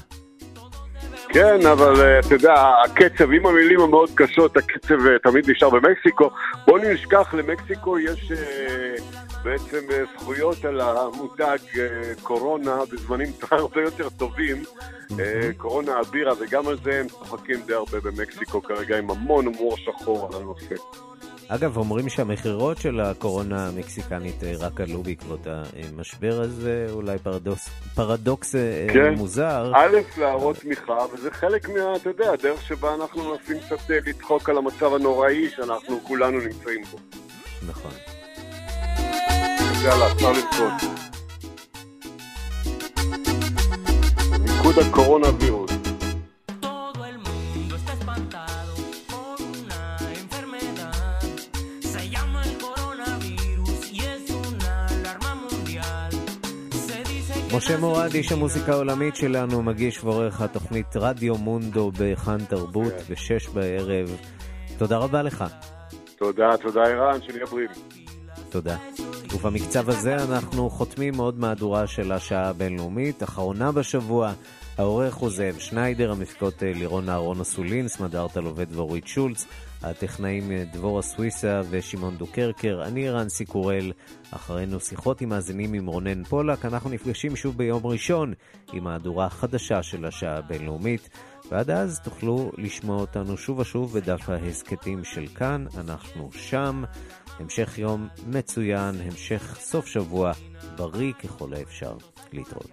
כן, 1.27 1.65
אבל 1.71 2.01
אה, 2.01 2.19
אתה 2.19 2.35
יודע, 2.35 2.53
הקצב, 2.85 3.31
עם 3.31 3.45
המילים 3.45 3.79
המאוד 3.79 4.09
קשות, 4.15 4.57
הקצב 4.57 5.07
אה, 5.07 5.19
תמיד 5.23 5.49
נשאר 5.49 5.69
במקסיקו. 5.69 6.29
בוא 6.67 6.79
נשכח, 6.79 7.33
למקסיקו 7.33 7.99
יש 7.99 8.31
אה, 8.31 8.95
בעצם 9.43 9.77
זכויות 10.15 10.65
על 10.65 10.81
המותג 10.81 11.57
קורונה 12.23 12.77
בזמנים 12.91 13.27
הרבה 13.51 13.81
יותר 13.81 14.09
טובים. 14.09 14.63
קורונה 15.57 15.91
הבירה, 15.99 16.33
וגם 16.39 16.67
על 16.67 16.77
זה 16.83 16.99
הם 16.99 17.07
צוחקים 17.07 17.59
די 17.65 17.73
הרבה 17.73 17.99
במקסיקו 17.99 18.61
כרגע, 18.61 18.97
עם 18.97 19.09
המון 19.09 19.45
הומור 19.45 19.77
שחור 19.77 20.27
על 20.27 20.41
הנושא. 20.41 20.75
אגב, 21.51 21.77
אומרים 21.77 22.09
שהמכירות 22.09 22.77
של 22.77 22.99
הקורונה 22.99 23.67
המקסיקנית 23.67 24.43
אה, 24.43 24.53
רק 24.59 24.81
עלו 24.81 25.03
בעקבות 25.03 25.39
המשבר 25.47 26.41
הזה, 26.41 26.87
אולי 26.91 27.17
פרדוקס, 27.17 27.69
פרדוקס 27.95 28.55
אה, 28.55 28.87
כן. 28.93 29.13
מוזר. 29.13 29.71
א', 29.75 29.97
להראות 30.17 30.57
תמיכה, 30.57 30.97
וזה 31.13 31.31
חלק 31.31 31.69
מה, 31.69 31.95
אתה 31.95 32.09
יודע, 32.09 32.31
הדרך 32.31 32.61
שבה 32.65 32.95
אנחנו 32.95 33.23
מנסים 33.31 33.57
קצת 33.59 33.91
אה, 33.91 33.97
לצחוק 34.05 34.49
על 34.49 34.57
המצב 34.57 34.93
הנוראי 34.93 35.49
שאנחנו 35.49 35.99
כולנו 36.03 36.39
נמצאים 36.39 36.83
בו. 36.91 36.97
נכון. 37.67 37.91
יאללה, 39.83 40.11
אפשר 40.11 40.31
לצחוק. 40.31 40.91
מיקוד 44.39 44.75
הקורונה 44.79 45.27
וירוס. 45.39 45.68
משה 57.53 57.77
מורד, 57.77 58.13
איש 58.13 58.31
המוזיקה 58.31 58.71
העולמית 58.71 59.15
שלנו, 59.15 59.63
מגיש 59.63 60.03
ועורך 60.03 60.41
התוכנית 60.41 60.85
רדיו 60.95 61.35
מונדו 61.35 61.91
בכאן 61.99 62.37
תרבות 62.49 62.93
כן. 62.93 63.13
בשש 63.13 63.47
בערב. 63.47 64.17
תודה 64.77 64.97
רבה 64.97 65.21
לך. 65.21 65.45
תודה, 66.15 66.57
תודה 66.61 66.81
ערן, 66.81 67.21
שנהיה 67.21 67.45
בריאים. 67.45 67.69
תודה. 68.49 68.77
ובמקצב 69.33 69.89
הזה 69.89 70.15
אנחנו 70.15 70.69
חותמים 70.69 71.17
עוד 71.17 71.39
מהדורה 71.39 71.87
של 71.87 72.11
השעה 72.11 72.49
הבינלאומית, 72.49 73.23
אחרונה 73.23 73.71
בשבוע. 73.71 74.33
העורך 74.79 75.15
הוא 75.15 75.29
זאב 75.29 75.59
שניידר, 75.59 76.11
המפיקות 76.11 76.63
אה, 76.63 76.73
לירון 76.73 77.09
אהרון 77.09 77.41
אסולין, 77.41 77.87
סמדארטה 77.87 78.41
לובד 78.41 78.75
ואורית 78.75 79.07
שולץ, 79.07 79.45
הטכנאים 79.83 80.51
אה, 80.51 80.63
דבורה 80.73 81.01
סוויסה 81.01 81.61
ושמעון 81.69 82.17
דוקרקר, 82.17 82.81
אני 82.85 83.09
רנסי 83.09 83.45
קורל, 83.45 83.91
אחרינו 84.31 84.79
שיחות 84.79 85.21
עם 85.21 85.29
מאזינים 85.29 85.73
עם 85.73 85.85
רונן 85.85 86.23
פולק, 86.23 86.65
אנחנו 86.65 86.89
נפגשים 86.89 87.35
שוב 87.35 87.57
ביום 87.57 87.87
ראשון 87.87 88.33
עם 88.73 88.83
מהדורה 88.83 89.25
החדשה 89.25 89.83
של 89.83 90.05
השעה 90.05 90.37
הבינלאומית, 90.37 91.09
ועד 91.51 91.71
אז 91.71 91.99
תוכלו 91.99 92.51
לשמוע 92.57 92.99
אותנו 92.99 93.37
שוב 93.37 93.59
ושוב 93.59 93.93
בדף 93.93 94.29
ההסכתים 94.29 95.03
של 95.03 95.27
כאן, 95.27 95.65
אנחנו 95.77 96.29
שם. 96.31 96.83
המשך 97.39 97.77
יום 97.77 98.07
מצוין, 98.27 98.95
המשך 99.05 99.57
סוף 99.59 99.87
שבוע 99.87 100.31
בריא 100.75 101.13
ככל 101.13 101.53
האפשר. 101.53 101.93
להתראות. 102.33 102.71